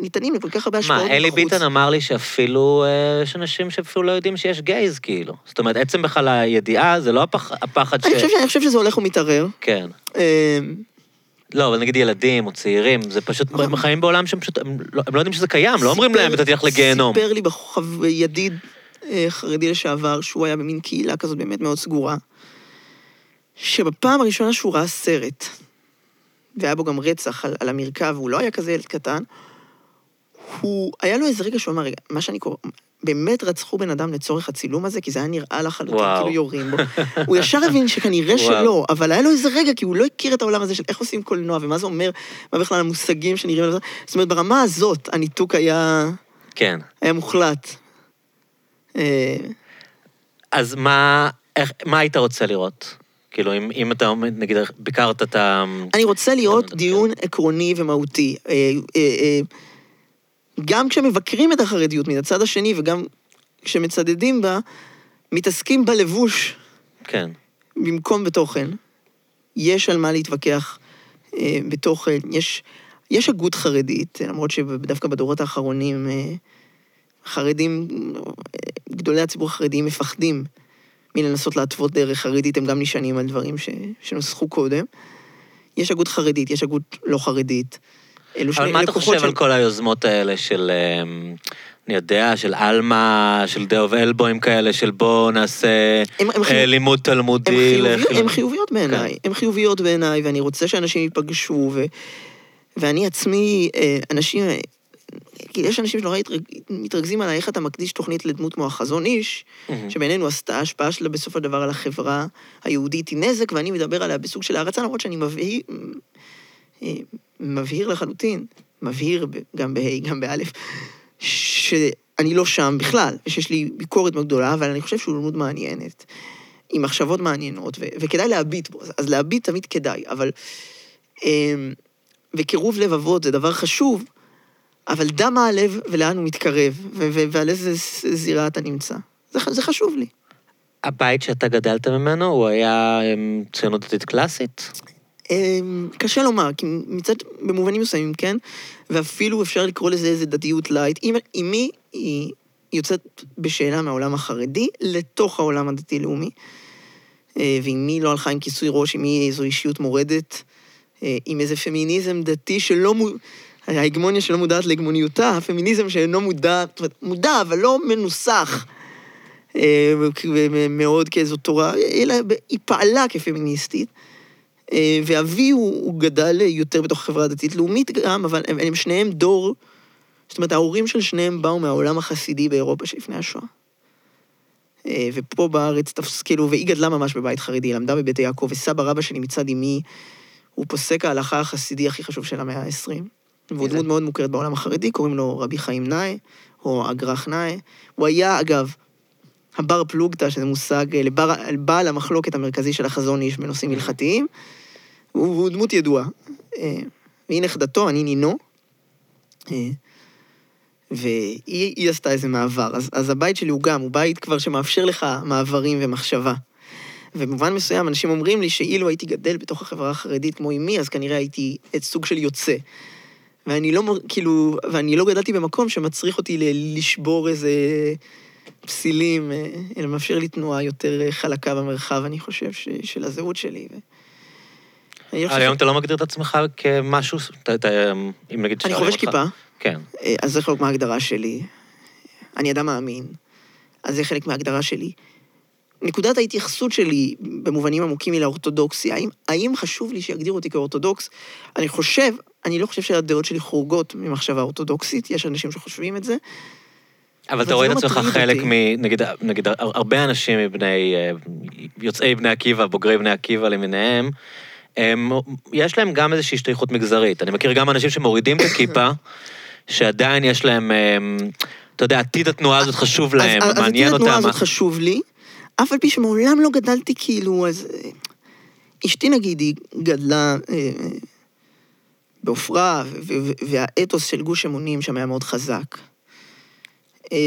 [0.00, 1.10] ניתנים לכל כך הרבה השפעות בחוץ.
[1.10, 5.34] מה, אלי ביטון אמר לי שאפילו, אה, יש אנשים שאפילו לא יודעים שיש גייז, כאילו.
[5.46, 8.22] זאת אומרת, עצם בכלל הידיעה, זה לא הפח, הפחד אני ש...
[8.22, 9.46] חושב, אני חושב שזה הולך ומתערער.
[9.60, 9.86] כן.
[10.16, 10.20] אמ,
[11.54, 13.76] לא, אבל נגיד ילדים או צעירים, זה פשוט, הם נכון.
[13.76, 16.44] חיים בעולם שהם פשוט, הם לא, הם לא יודעים שזה קיים, לא אומרים להם, אתה
[16.44, 17.14] תלך לגיהנום.
[17.14, 17.42] סיפר לי
[18.08, 18.52] ידיד
[19.10, 22.16] אה, חרדי לשעבר, שהוא היה במין קהילה כזאת באמת מאוד סגורה,
[23.56, 25.44] שבפעם הראשונה שהוא ראה סרט,
[26.56, 29.22] והיה בו גם רצח על, על המרכב, והוא לא היה כזה ילד קטן,
[30.60, 32.56] הוא, היה לו איזה רגע שהוא אמר, רגע, מה שאני קורא,
[33.04, 36.76] באמת רצחו בן אדם לצורך הצילום הזה, כי זה היה נראה לחלוטין כאילו יורים בו.
[37.26, 40.42] הוא ישר הבין שכנראה שלא, אבל היה לו איזה רגע, כי הוא לא הכיר את
[40.42, 42.10] העולם הזה של איך עושים קולנוע, ומה זה אומר,
[42.52, 43.72] מה בכלל המושגים שנראים...
[44.06, 46.10] זאת אומרת, ברמה הזאת, הניתוק היה...
[46.54, 46.80] כן.
[47.02, 47.68] היה מוחלט.
[48.96, 49.36] אה,
[50.52, 52.94] אז מה, איך, מה היית רוצה לראות?
[53.36, 55.64] כאילו, אם, אם אתה, נגיד, ביקרת את ה...
[55.94, 58.36] אני רוצה לראות דיון עקרוני ומהותי.
[58.48, 59.40] אה, אה, אה,
[60.64, 63.04] גם כשמבקרים את החרדיות מן הצד השני, וגם
[63.62, 64.58] כשמצדדים בה,
[65.32, 66.56] מתעסקים בלבוש.
[67.04, 67.30] כן.
[67.76, 68.70] במקום בתוכן.
[69.56, 70.78] יש על מה להתווכח
[71.68, 72.18] בתוכן.
[72.32, 72.62] יש,
[73.10, 76.08] יש הגות חרדית, למרות שדווקא בדורות האחרונים,
[77.26, 77.88] חרדים,
[78.90, 80.44] גדולי הציבור החרדיים מפחדים
[81.16, 83.68] מלנסות להתוות דרך חרדית, הם גם נשענים על דברים ש...
[84.02, 84.84] שנוסחו קודם.
[85.76, 87.78] יש הגות חרדית, יש הגות לא חרדית.
[88.36, 89.24] אלו אבל מה אתה חושב של...
[89.24, 90.70] על כל היוזמות האלה של,
[91.02, 91.34] אמ,
[91.86, 95.68] אני יודע, של עלמה, של דאוב אלבוים כאלה, של בוא נעשה
[96.18, 96.60] הם, הם חיוב...
[96.60, 97.80] לימוד תלמודי?
[97.84, 99.34] הן חיוביות, חיוביות בעיניי, הן כן.
[99.34, 101.84] חיוביות בעיניי, ואני רוצה שאנשים ייפגשו, ו...
[102.76, 104.44] ואני עצמי, אה, אנשים,
[105.48, 106.18] כי יש אנשים שנורא
[106.70, 109.72] מתרכזים על איך אתה מקדיש תוכנית לדמות כמו החזון איש, mm-hmm.
[109.88, 112.26] שבינינו ההשפעה שלה בסופו של דבר על החברה
[112.64, 115.62] היהודית היא נזק, ואני מדבר עליה בסוג של הערצה, למרות שאני מבהיר,
[116.82, 116.92] אה,
[117.40, 118.46] מבהיר לחלוטין,
[118.82, 119.26] מבהיר
[119.56, 120.52] גם בה', גם באלף,
[121.18, 126.04] שאני לא שם בכלל, ושיש לי ביקורת מאוד גדולה, אבל אני חושב שהוא לימוד מעניינת,
[126.72, 130.30] עם מחשבות מעניינות, ו- וכדאי להביט בו, אז להביט תמיד כדאי, אבל...
[131.24, 131.54] אה,
[132.36, 134.04] וקירוב לבבות זה דבר חשוב,
[134.88, 136.74] אבל דע מה הלב ולאן הוא מתקרב,
[137.30, 137.72] ועל איזה
[138.12, 138.94] זירה אתה נמצא.
[139.30, 140.06] זה, זה חשוב לי.
[140.84, 144.70] הבית שאתה גדלת ממנו, הוא היה אמ, ציונות דתית קלאסית?
[145.30, 148.36] אמ, קשה לומר, כי מצד, במובנים מסוימים כן,
[148.90, 150.98] ואפילו אפשר לקרוא לזה איזה דתיות lite.
[151.36, 152.32] אמי היא
[152.72, 156.30] יוצאת בשאלה מהעולם החרדי לתוך העולם הדתי-לאומי.
[157.38, 160.42] אה, ועם מי לא הלכה עם כיסוי ראש, עם מי איזו אישיות מורדת,
[161.02, 162.98] אה, עם איזה פמיניזם דתי שלא מ...
[163.66, 168.66] ההגמוניה שלא מודעת להגמוניותה, הפמיניזם שאינו מודע, זאת אומרת, מודע, אבל לא מנוסח
[169.56, 169.94] אה,
[170.70, 172.14] מאוד כאיזו תורה, אלא
[172.48, 173.88] היא פעלה כפמיניסטית.
[175.04, 179.54] ואבי הוא, הוא גדל יותר בתוך החברה הדתית-לאומית גם, אבל הם, הם שניהם דור,
[180.28, 183.44] זאת אומרת, ההורים של שניהם באו מהעולם החסידי באירופה שלפני השואה.
[184.86, 185.92] אה, ופה בארץ,
[186.24, 189.80] כאילו, והיא גדלה ממש בבית חרדי, למדה בבית יעקב, וסבא רבא שלי מצד אמי,
[190.54, 193.15] הוא פוסק ההלכה החסידי הכי חשוב של המאה ה-20.
[193.50, 196.18] והוא דמות מאוד מוכרת בעולם החרדי, קוראים לו רבי חיים נאי,
[196.64, 197.58] או אגרח נאי.
[197.94, 198.74] הוא היה, אגב,
[199.56, 204.26] הבר פלוגתא, שזה מושג, אה, לבר, בעל המחלוקת המרכזי של החזון איש בנושאים הלכתיים.
[205.12, 206.04] הוא, הוא דמות ידועה.
[206.58, 206.78] אה,
[207.28, 208.38] והיא נכדתו, אני נינו.
[210.90, 212.70] והיא עשתה איזה מעבר.
[212.76, 216.34] אז, אז הבית שלי הוא גם, הוא בית כבר שמאפשר לך מעברים ומחשבה.
[217.14, 221.16] ובמובן מסוים, אנשים אומרים לי שאילו הייתי גדל בתוך החברה החרדית כמו אמי, אז כנראה
[221.16, 222.56] הייתי את סוג של יוצא.
[223.46, 227.50] ואני לא, כאילו, ואני לא גדלתי במקום שמצריך אותי לשבור איזה
[228.60, 229.46] פסילים, אה,
[229.76, 233.68] אלא מאפשר לי תנועה יותר אה, חלקה במרחב, אני חושב, ש, של הזהות שלי.
[233.72, 233.76] ו...
[235.12, 237.18] היום אתה לא מגדיר את עצמך כמשהו,
[238.34, 238.62] אם נגיד...
[238.64, 239.24] אני חובש כיפה.
[239.58, 239.80] כן.
[240.02, 241.42] אה, אז זה חלק מההגדרה שלי.
[242.36, 243.06] אני אדם מאמין,
[243.84, 244.92] אז זה חלק מההגדרה שלי.
[245.86, 248.94] נקודת ההתייחסות שלי במובנים עמוקים היא לאורתודוקסיה.
[248.94, 251.10] האם, האם חשוב לי שיגדירו אותי כאורתודוקס?
[251.56, 252.12] אני חושב,
[252.44, 256.16] אני לא חושב שהדעות שלי חורגות ממחשבה אורתודוקסית, יש אנשים שחושבים את זה.
[257.30, 258.52] אבל אתה רואה את לא עצמך חלק מ...
[258.78, 260.94] נגיד, נגיד, הרבה אנשים מבני...
[260.94, 261.10] אה,
[261.80, 264.10] יוצאי בני עקיבא, בוגרי בני עקיבא למיניהם,
[264.76, 265.12] הם,
[265.52, 267.22] יש להם גם איזושהי השתייכות מגזרית.
[267.22, 268.88] אני מכיר גם אנשים שמורידים את הכיפה,
[269.68, 271.18] שעדיין יש להם, אמ,
[271.76, 273.62] אתה יודע, עתיד התנועה הזאת חשוב להם, מעניין אותם.
[273.62, 275.00] אז עתיד התנועה הזאת חשוב לי,
[275.56, 277.66] אף על פי שמעולם לא גדלתי כאילו, אז...
[277.74, 277.90] אה,
[278.86, 280.70] אשתי נגיד, היא גדלה אה,
[282.22, 282.84] בעופרה,
[283.48, 285.78] והאתוס של גוש אמונים שם היה מאוד חזק.
[287.12, 287.18] אה,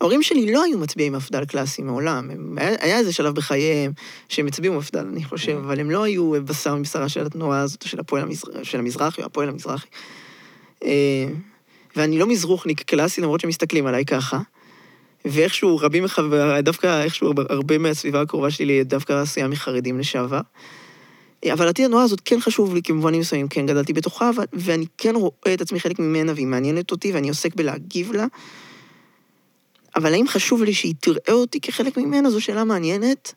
[0.00, 2.30] ההורים שלי לא היו מצביעי מפד"ל קלאסי מעולם.
[2.30, 3.92] הם, היה, היה איזה שלב בחייהם
[4.28, 8.00] שהם הצביעו מפד"ל, אני חושב, אבל הם לא היו בשר מבשרה של התנועה הזאת, של
[8.00, 9.88] הפועל המזרחי, של המזרחי או הפועל המזרחי.
[10.84, 11.26] אה,
[11.96, 14.40] ואני לא מזרוחניק קלאסי, למרות שמסתכלים עליי ככה.
[15.24, 20.40] ואיכשהו רבים מחבר, דווקא איכשהו הרבה מהסביבה הקרובה שלי דווקא עשייה מחרדים לשעבר.
[21.52, 25.54] אבל עתיד התנועה הזאת כן חשוב לי, כמובנים מסוימים כן גדלתי בתוכה, ואני כן רואה
[25.54, 28.26] את עצמי חלק ממנה והיא מעניינת אותי ואני עוסק בלהגיב לה.
[29.96, 32.30] אבל האם חשוב לי שהיא תראה אותי כחלק ממנה?
[32.30, 33.34] זו שאלה מעניינת.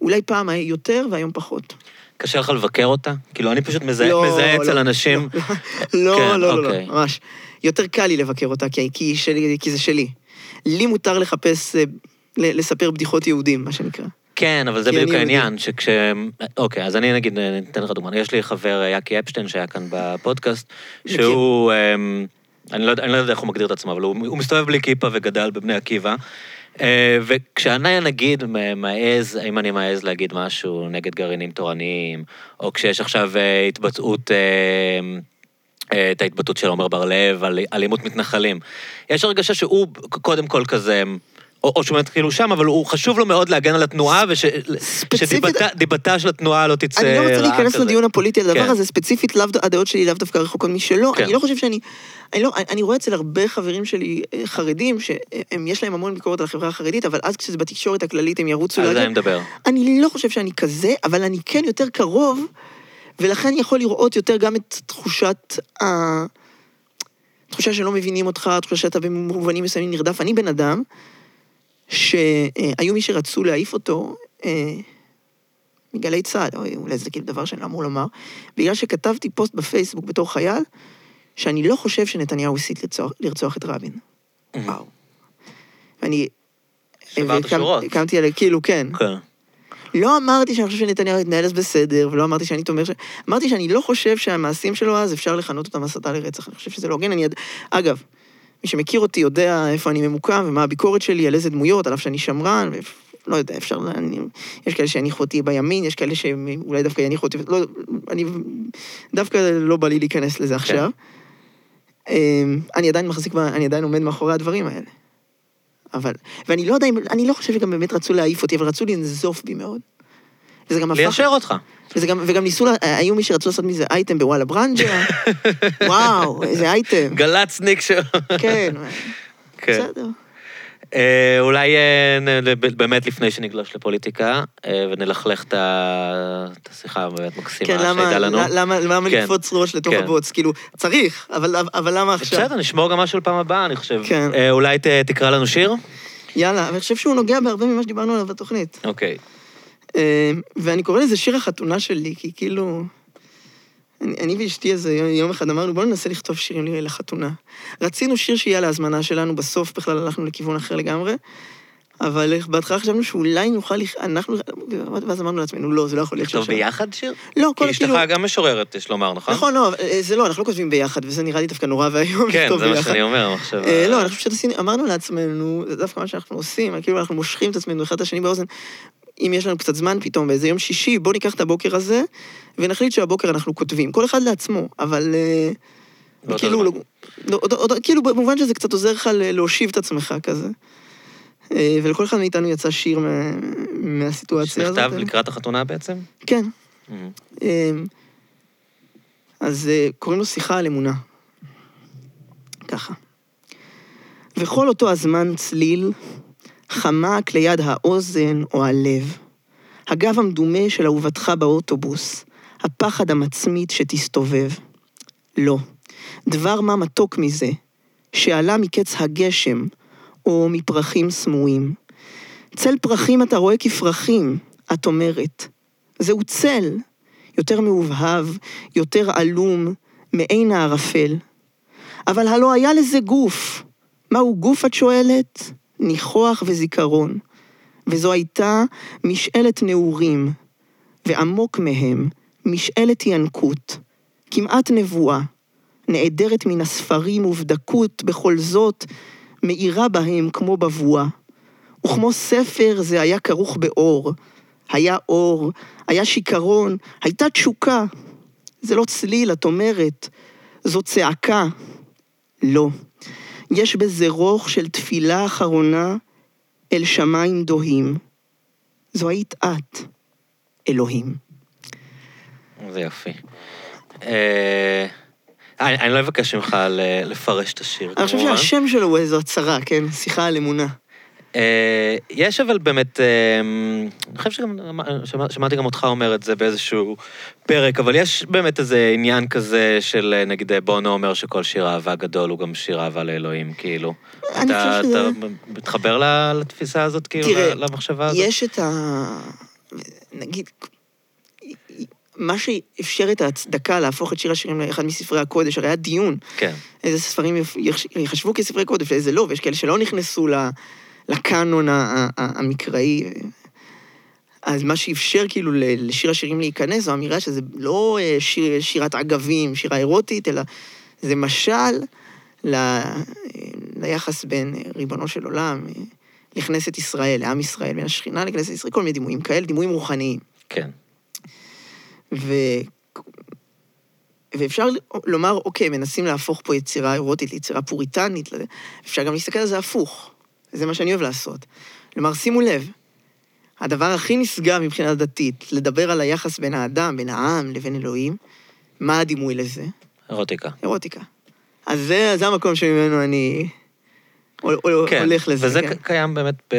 [0.00, 1.74] אולי פעם יותר והיום פחות.
[2.16, 3.14] קשה לך לבקר אותה?
[3.34, 5.28] כאילו, אני פשוט מזהה, לא, מזהה לא, אצל אנשים...
[5.94, 6.86] לא, כן, לא, לא, לא, אוקיי.
[6.86, 7.20] ממש.
[7.62, 10.08] יותר קל לי לבקר אותה, כי, כי, שלי, כי זה שלי.
[10.66, 11.84] לי מותר לחפש, אה,
[12.36, 14.06] לספר בדיחות יהודים, מה שנקרא.
[14.36, 15.88] כן, אבל זה בדיוק העניין, שכש...
[16.56, 17.38] אוקיי, אז אני נגיד,
[17.70, 18.16] אתן לך דוגמא.
[18.16, 20.66] יש לי חבר, יאקי אפשטיין, שהיה כאן בפודקאסט,
[21.06, 21.72] שהוא...
[21.72, 22.26] אמ,
[22.72, 24.80] אני לא, אני לא יודע איך הוא מגדיר את עצמו, אבל הוא, הוא מסתובב בלי
[24.80, 26.14] כיפה וגדל בבני עקיבא.
[26.80, 28.44] אה, וכשאני נגיד
[28.76, 32.24] מעז, אם אני מעז להגיד משהו נגד גרעינים תורניים,
[32.60, 35.18] או כשיש עכשיו אה, התבצעות, אה,
[35.92, 38.60] את ההתבטאות של עמר בר-לב על אלימות מתנחלים,
[39.10, 41.02] יש הרגשה שהוא קודם כל כזה...
[41.64, 46.28] או, או שהוא מתחיל שם, אבל הוא חשוב לו מאוד להגן על התנועה, ושדיבתה של
[46.28, 47.20] התנועה לא תצא רעה כזה.
[47.20, 48.70] אני לא רוצה להיכנס לדיון הפוליטי על הדבר כן.
[48.70, 49.32] הזה, ספציפית,
[49.62, 51.12] הדעות שלי לאו דווקא רחוקות משלו.
[51.12, 51.24] כן.
[51.24, 51.78] אני לא חושב שאני...
[52.34, 56.44] אני, לא, אני רואה אצל הרבה חברים שלי אה, חרדים, שיש להם המון ביקורת על
[56.44, 58.82] החברה החרדית, אבל אז כשזה בתקשורת הכללית הם ירוצו.
[58.82, 59.40] על זה אני מדבר.
[59.66, 62.46] אני לא חושב שאני כזה, אבל אני כן יותר קרוב,
[63.20, 65.86] ולכן יכול לראות יותר גם את תחושת ה...
[67.50, 70.20] תחושה שלא מבינים אותך, תחושה שאתה במובנים מסוימים נרדף.
[70.20, 70.82] אני בן אדם
[71.88, 74.74] שהיו מי שרצו להעיף אותו אה,
[75.94, 78.06] מגלי צה"ל, אולי זה כאילו דבר שאני לא אמור לומר,
[78.56, 80.62] בגלל שכתבתי פוסט בפייסבוק בתור חייל,
[81.36, 83.92] שאני לא חושב שנתניהו הסית לרצוח, לרצוח את רבין.
[84.56, 84.86] וואו.
[86.02, 86.28] ואני...
[87.14, 87.84] שברת שורות.
[87.84, 88.86] קמתי עליה, כאילו, כן.
[88.98, 89.14] כן.
[90.00, 92.90] לא אמרתי שאני חושב שנתניהו התנהל אז בסדר, ולא אמרתי שאני תומך ש...
[93.28, 96.48] אמרתי שאני לא חושב שהמעשים שלו אז אפשר לכנות אותם הסתה לרצח.
[96.48, 97.12] אני חושב שזה לא הוגן.
[97.12, 97.26] אני...
[97.70, 98.02] אגב,
[98.64, 102.00] מי שמכיר אותי יודע איפה אני ממוקם ומה הביקורת שלי, על איזה דמויות, על אף
[102.00, 102.70] שאני שמרן,
[103.26, 103.78] ולא יודע, אפשר...
[103.94, 104.18] אני...
[104.66, 107.38] יש כאלה שיניחו אותי בימין, יש כאלה שאולי דווקא יניחו אותי...
[107.48, 107.58] לא,
[108.10, 108.24] אני...
[109.14, 110.90] דווקא לא בא לי להיכנס לזה עכשיו.
[112.10, 114.86] אמ, אני עדיין מחזיק, אני עדיין עומד מאחורי הדברים האלה.
[115.94, 116.12] אבל,
[116.48, 119.42] ואני לא יודע אם, אני לא חושב שגם באמת רצו להעיף אותי, אבל רצו לנזוף
[119.44, 119.80] בי מאוד.
[120.70, 121.00] וזה גם הפך...
[121.00, 121.54] ליישר אותך.
[121.96, 125.04] וזה גם, וגם ניסו, היו מי שרצו לעשות מזה אייטם בוואלה ברנג'ה.
[125.88, 127.14] וואו, איזה אייטם.
[127.14, 127.92] גלצניק ש...
[128.38, 128.74] כן.
[129.58, 129.82] כן.
[129.86, 130.06] בסדר.
[130.94, 138.18] אה, אולי אה, באמת לפני שנגלוש לפוליטיקה, אה, ונלכלך את השיחה הבאמת מקסימה כן, שהייתה
[138.18, 138.38] לנו.
[138.50, 139.16] למה, למה כן.
[139.22, 140.02] לקפוץ ראש לתוך כן.
[140.02, 140.30] הבוץ?
[140.30, 141.28] כאילו, צריך,
[141.74, 142.40] אבל, למה עכשיו?
[142.40, 144.02] בסדר, נשמור גם משהו לפעם הבאה, אני חושב.
[144.04, 144.50] כן.
[144.50, 145.74] אולי תקרא לנו שיר?
[146.36, 148.80] יאללה, אני חושב שהוא נוגע בהרבה ממה שדיברנו עליו בתוכנית.
[148.84, 149.16] אוקיי.
[150.56, 152.84] ואני קורא לזה שיר החתונה שלי, כי כאילו...
[154.00, 157.30] אני, אני ואשתי איזה יום, יום אחד אמרנו, בואו ננסה לכתוב שירים לחתונה.
[157.80, 161.14] רצינו שיר שיהיה להזמנה שלנו, בסוף בכלל הלכנו לכיוון אחר לגמרי,
[162.00, 164.36] אבל בהתחלה חשבנו שאולי נוכל, לכ- אנחנו,
[165.06, 166.54] ואז אמרנו לעצמנו, לא, זה לא יכול להיות שיר לכתוב.
[166.56, 167.14] ביחד שיר?
[167.36, 169.34] לא, כל כי אשתך גם משוררת, יש לומר, נכון?
[169.34, 171.88] נכון, לא, אבל, אה, זה לא, אנחנו לא כותבים ביחד, וזה נראה לי דווקא נורא
[171.92, 172.90] ואיום כן, לכתוב זה מה ביחד.
[172.90, 173.64] שאני אומר, עכשיו...
[173.64, 177.50] אה, לא, אני חושב שעשינו, אמרנו לעצמנו, זה דווקא מה שאנחנו עושים, כאילו אנחנו מושכים
[177.50, 178.44] את עצמנו אחד את השני באוזן.
[179.20, 182.02] אם יש לנו קצת זמן פתאום, באיזה יום שישי, בוא ניקח את הבוקר הזה,
[182.58, 183.92] ונחליט שהבוקר אנחנו כותבים.
[183.92, 185.14] כל אחד לעצמו, אבל...
[185.14, 185.50] אה,
[186.24, 186.62] באותו כאילו.
[186.62, 186.80] לא,
[187.28, 190.48] לא, עוד- כאילו, במובן שזה קצת עוזר לך להושיב את עצמך כזה.
[191.52, 193.32] אה, ולכל אחד מאיתנו יצא שיר מה-
[193.72, 194.76] מהסיטואציה הזאת.
[194.78, 195.94] שנכתב לקראת החתונה בעצם?
[196.26, 196.44] כן.
[196.88, 196.92] Mhm.
[197.42, 197.70] אה,
[199.40, 200.92] אז קוראים לו שיחה על אמונה.
[202.68, 202.94] ככה.
[204.36, 205.92] וכל אותו הזמן צליל,
[206.70, 209.16] חמק ליד האוזן או הלב.
[209.88, 212.24] הגב המדומה של אהובתך באוטובוס,
[212.60, 214.50] הפחד המצמית שתסתובב.
[215.38, 215.58] לא,
[216.28, 217.50] דבר מה מתוק מזה,
[218.12, 219.66] שעלה מקץ הגשם,
[220.26, 221.74] או מפרחים סמויים.
[222.56, 224.38] צל פרחים אתה רואה כפרחים,
[224.72, 225.46] את אומרת.
[225.98, 226.76] זהו צל,
[227.38, 228.26] יותר מאובהב,
[228.76, 229.74] יותר עלום,
[230.12, 231.16] מעין הערפל.
[232.06, 233.62] אבל הלא היה לזה גוף.
[234.10, 235.52] מהו גוף, את שואלת?
[235.80, 237.18] ניחוח וזיכרון.
[237.86, 238.64] וזו הייתה
[239.04, 240.32] משאלת נעורים,
[241.06, 242.08] ועמוק מהם
[242.46, 243.78] משאלת ינקות,
[244.30, 245.20] כמעט נבואה,
[245.88, 248.84] נעדרת מן הספרים ובדקות בכל זאת,
[249.42, 251.06] מאירה בהם כמו בבואה.
[251.86, 254.12] וכמו ספר זה היה כרוך באור.
[254.70, 255.52] היה אור,
[255.88, 257.84] היה שיכרון, הייתה תשוקה.
[258.62, 260.08] זה לא צליל, את אומרת,
[260.64, 261.46] זו צעקה.
[262.42, 262.68] לא.
[263.50, 265.96] יש בזה רוך של תפילה אחרונה
[266.72, 267.98] אל שמיים דוהים.
[268.92, 269.78] זו היית את,
[270.68, 271.25] אלוהים.
[272.70, 273.12] זה יופי.
[274.02, 274.86] אה,
[275.60, 276.56] אני אני לא אבקש ממך
[277.04, 278.18] לפרש את השיר, אני חושב.
[278.18, 279.90] שהשם שלו הוא איזו הצהרה, כן?
[279.90, 280.66] שיחה על אמונה.
[281.36, 283.40] אה, יש אבל באמת, אה,
[284.10, 284.58] אני חושב שגם,
[285.04, 286.96] שמע- שמעתי גם אותך אומר את זה באיזשהו
[287.46, 291.94] פרק, אבל יש באמת איזה עניין כזה של, אה, נגיד, בונו אומר שכל שיר אהבה
[291.94, 293.94] גדול הוא גם שיר אהבה לאלוהים, כאילו.
[294.36, 296.02] אני אתה- חושב שזה- אתה מתחבר
[296.34, 298.24] לתפיסה הזאת, כאילו, תראה, למחשבה הזאת?
[298.28, 298.70] יש את ה...
[300.12, 300.50] נגיד,
[302.16, 306.54] מה שאפשר את ההצדקה להפוך את שיר השירים לאחד מספרי הקודש, הרי היה דיון כן.
[306.84, 307.36] איזה ספרים
[307.96, 310.28] ייחשבו כספרי קודש ואיזה לא, ויש כאלה שלא נכנסו
[311.08, 311.66] לקאנון
[312.18, 313.04] המקראי.
[314.42, 319.54] אז מה שאפשר כאילו לשיר השירים להיכנס, זו אמירה שזה לא אה, שיר, שירת עגבים,
[319.54, 320.42] שירה אירוטית, אלא
[321.02, 321.52] זה משל
[322.44, 322.96] ל, אה,
[323.82, 325.66] ליחס בין אה, ריבונו של עולם
[326.36, 330.18] לכנסת ישראל, לעם ישראל, בין השכינה לכנסת ישראל, כל מיני דימויים כאלה, דימויים רוחניים.
[330.48, 330.70] כן.
[332.14, 332.34] ו...
[334.34, 334.66] ואפשר
[335.06, 338.28] לומר, אוקיי, מנסים להפוך פה יצירה אירוטית ליצירה פוריטנית.
[338.84, 340.10] אפשר גם להסתכל על זה הפוך.
[340.52, 341.46] זה מה שאני אוהב לעשות.
[341.92, 342.68] כלומר, שימו לב,
[343.60, 348.16] הדבר הכי נשגב מבחינה דתית, לדבר על היחס בין האדם, בין העם לבין אלוהים,
[348.80, 349.64] מה הדימוי לזה?
[350.10, 350.50] אירוטיקה.
[350.62, 351.00] אירוטיקה.
[351.66, 353.48] אז זה, זה המקום שממנו אני
[354.88, 355.74] כן, הולך לזה, וזה כן.
[355.74, 356.56] ק- קיים באמת ב...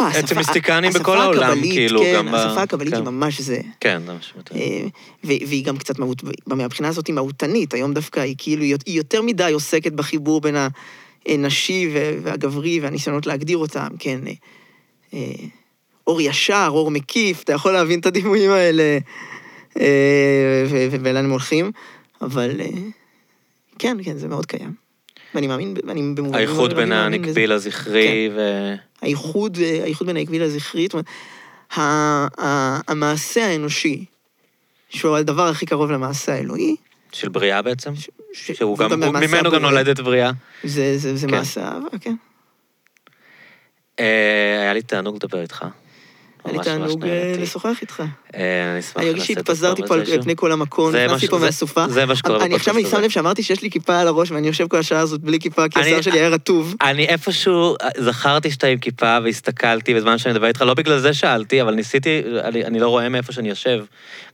[0.00, 3.00] אה, אצל השפה- מיסטיקנים בכל העולם, כאילו, כן, גם ב- השפה הקבלית כן.
[3.00, 3.60] היא ממש זה.
[3.80, 4.54] כן, זה משהו יותר.
[4.56, 4.86] אה,
[5.24, 5.94] והיא גם קצת
[6.46, 10.56] מהבחינה הזאת היא מהותנית, היום דווקא היא כאילו, היא יותר מדי עוסקת בחיבור בין
[11.26, 11.90] הנשי
[12.22, 14.20] והגברי והניסיונות להגדיר אותם, כן.
[14.26, 14.32] אה,
[15.14, 15.20] אה,
[16.06, 18.98] אור ישר, אור מקיף, אתה יכול להבין את הדימויים האלה
[19.80, 21.70] אה, ו- ו- ולאן הם הולכים,
[22.22, 22.66] אבל אה,
[23.78, 24.83] כן, כן, זה מאוד קיים.
[25.34, 27.30] ואני מאמין, ואני במובנים האיחוד רבים בין מאמין בזה.
[27.30, 28.40] הנקבי לזכרי, ו...
[29.02, 31.06] האיחוד, אה, האיחוד בין העקבי לזכרי, זאת אומרת,
[32.88, 34.04] המעשה האנושי,
[34.88, 36.76] שהוא הדבר הכי קרוב למעשה האלוהי,
[37.12, 37.92] של בריאה בעצם?
[38.32, 39.62] שהוא גם, ממנו גם.
[39.62, 40.30] נולדת בריאה.
[40.64, 41.30] זה כן.
[41.30, 42.14] מעשה אהבה, כן.
[44.00, 45.64] אה, היה לי תענוג לדבר איתך.
[46.44, 47.34] היה לי תענוג אה.
[47.38, 48.02] לשוחח איתך.
[48.34, 50.22] אה, אני אשמח אני לעשות שהתפזרתי פה על.
[50.22, 51.88] פני כל המקום, נכנסתי פה מהסופה.
[51.88, 53.00] זה מה שקורה אני עכשיו אני שם.
[53.00, 55.80] לב שאמרתי שיש לי כיפה על הראש ואני יושב כל השעה הזאת בלי כיפה, כי
[55.80, 56.74] השיער שלי היה רטוב.
[56.82, 61.62] אני איפשהו זכרתי שאתה עם כיפה והסתכלתי בזמן שאני מדבר איתך, לא בגלל זה שאלתי,
[61.62, 63.84] אבל ניסיתי, אני, אני לא רואה מאיפה שאני יושב.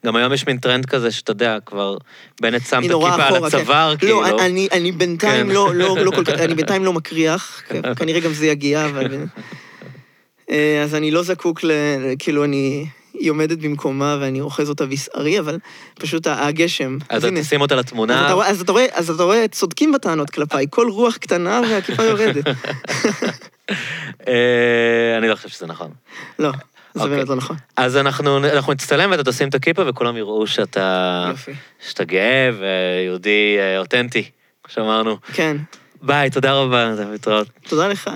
[0.07, 1.97] גם היום יש מין טרנד כזה שאתה יודע, כבר
[2.41, 3.45] בנט שם את הכיפה על כן.
[3.45, 4.23] הצוואר, כאילו.
[4.23, 5.53] לא, אני- אני בינתיים כן.
[5.53, 7.62] לא, לא, לא כל כך, אני בינתיים לא מקריח,
[7.97, 9.07] כנראה גם זה יגיע, אבל...
[10.51, 11.70] אה, אז אני לא זקוק ל...
[12.18, 12.86] כאילו, אני...
[13.20, 15.59] היא עומדת במקומה ואני אוחז אותה בשערי, אבל
[15.94, 16.98] פשוט הגשם.
[17.09, 17.40] אז הנה.
[17.40, 18.27] תשים אותה אז לתמונה.
[18.27, 22.44] אתה אז אתה רואה, אז אתה רואה, צודקים בטענות כלפיי, כל רוח קטנה והכיפה יורדת.
[24.28, 25.90] אה, אני לא חושב שזה נכון.
[26.39, 26.51] לא,
[26.94, 27.16] זה אוקיי.
[27.16, 27.56] באמת לא נכון.
[27.77, 28.39] אז אנחנו,
[28.72, 31.52] נצטלם ואתה תשים את הכיפה וכולם יראו שאתה, יופי.
[31.89, 34.31] שאתה גאה ויהודי אה, אותנטי,
[34.64, 35.16] כמו שאמרנו.
[35.32, 35.56] כן,
[36.02, 37.48] ביי, תודה רבה, זה להתראות.
[37.68, 38.10] תודה לך.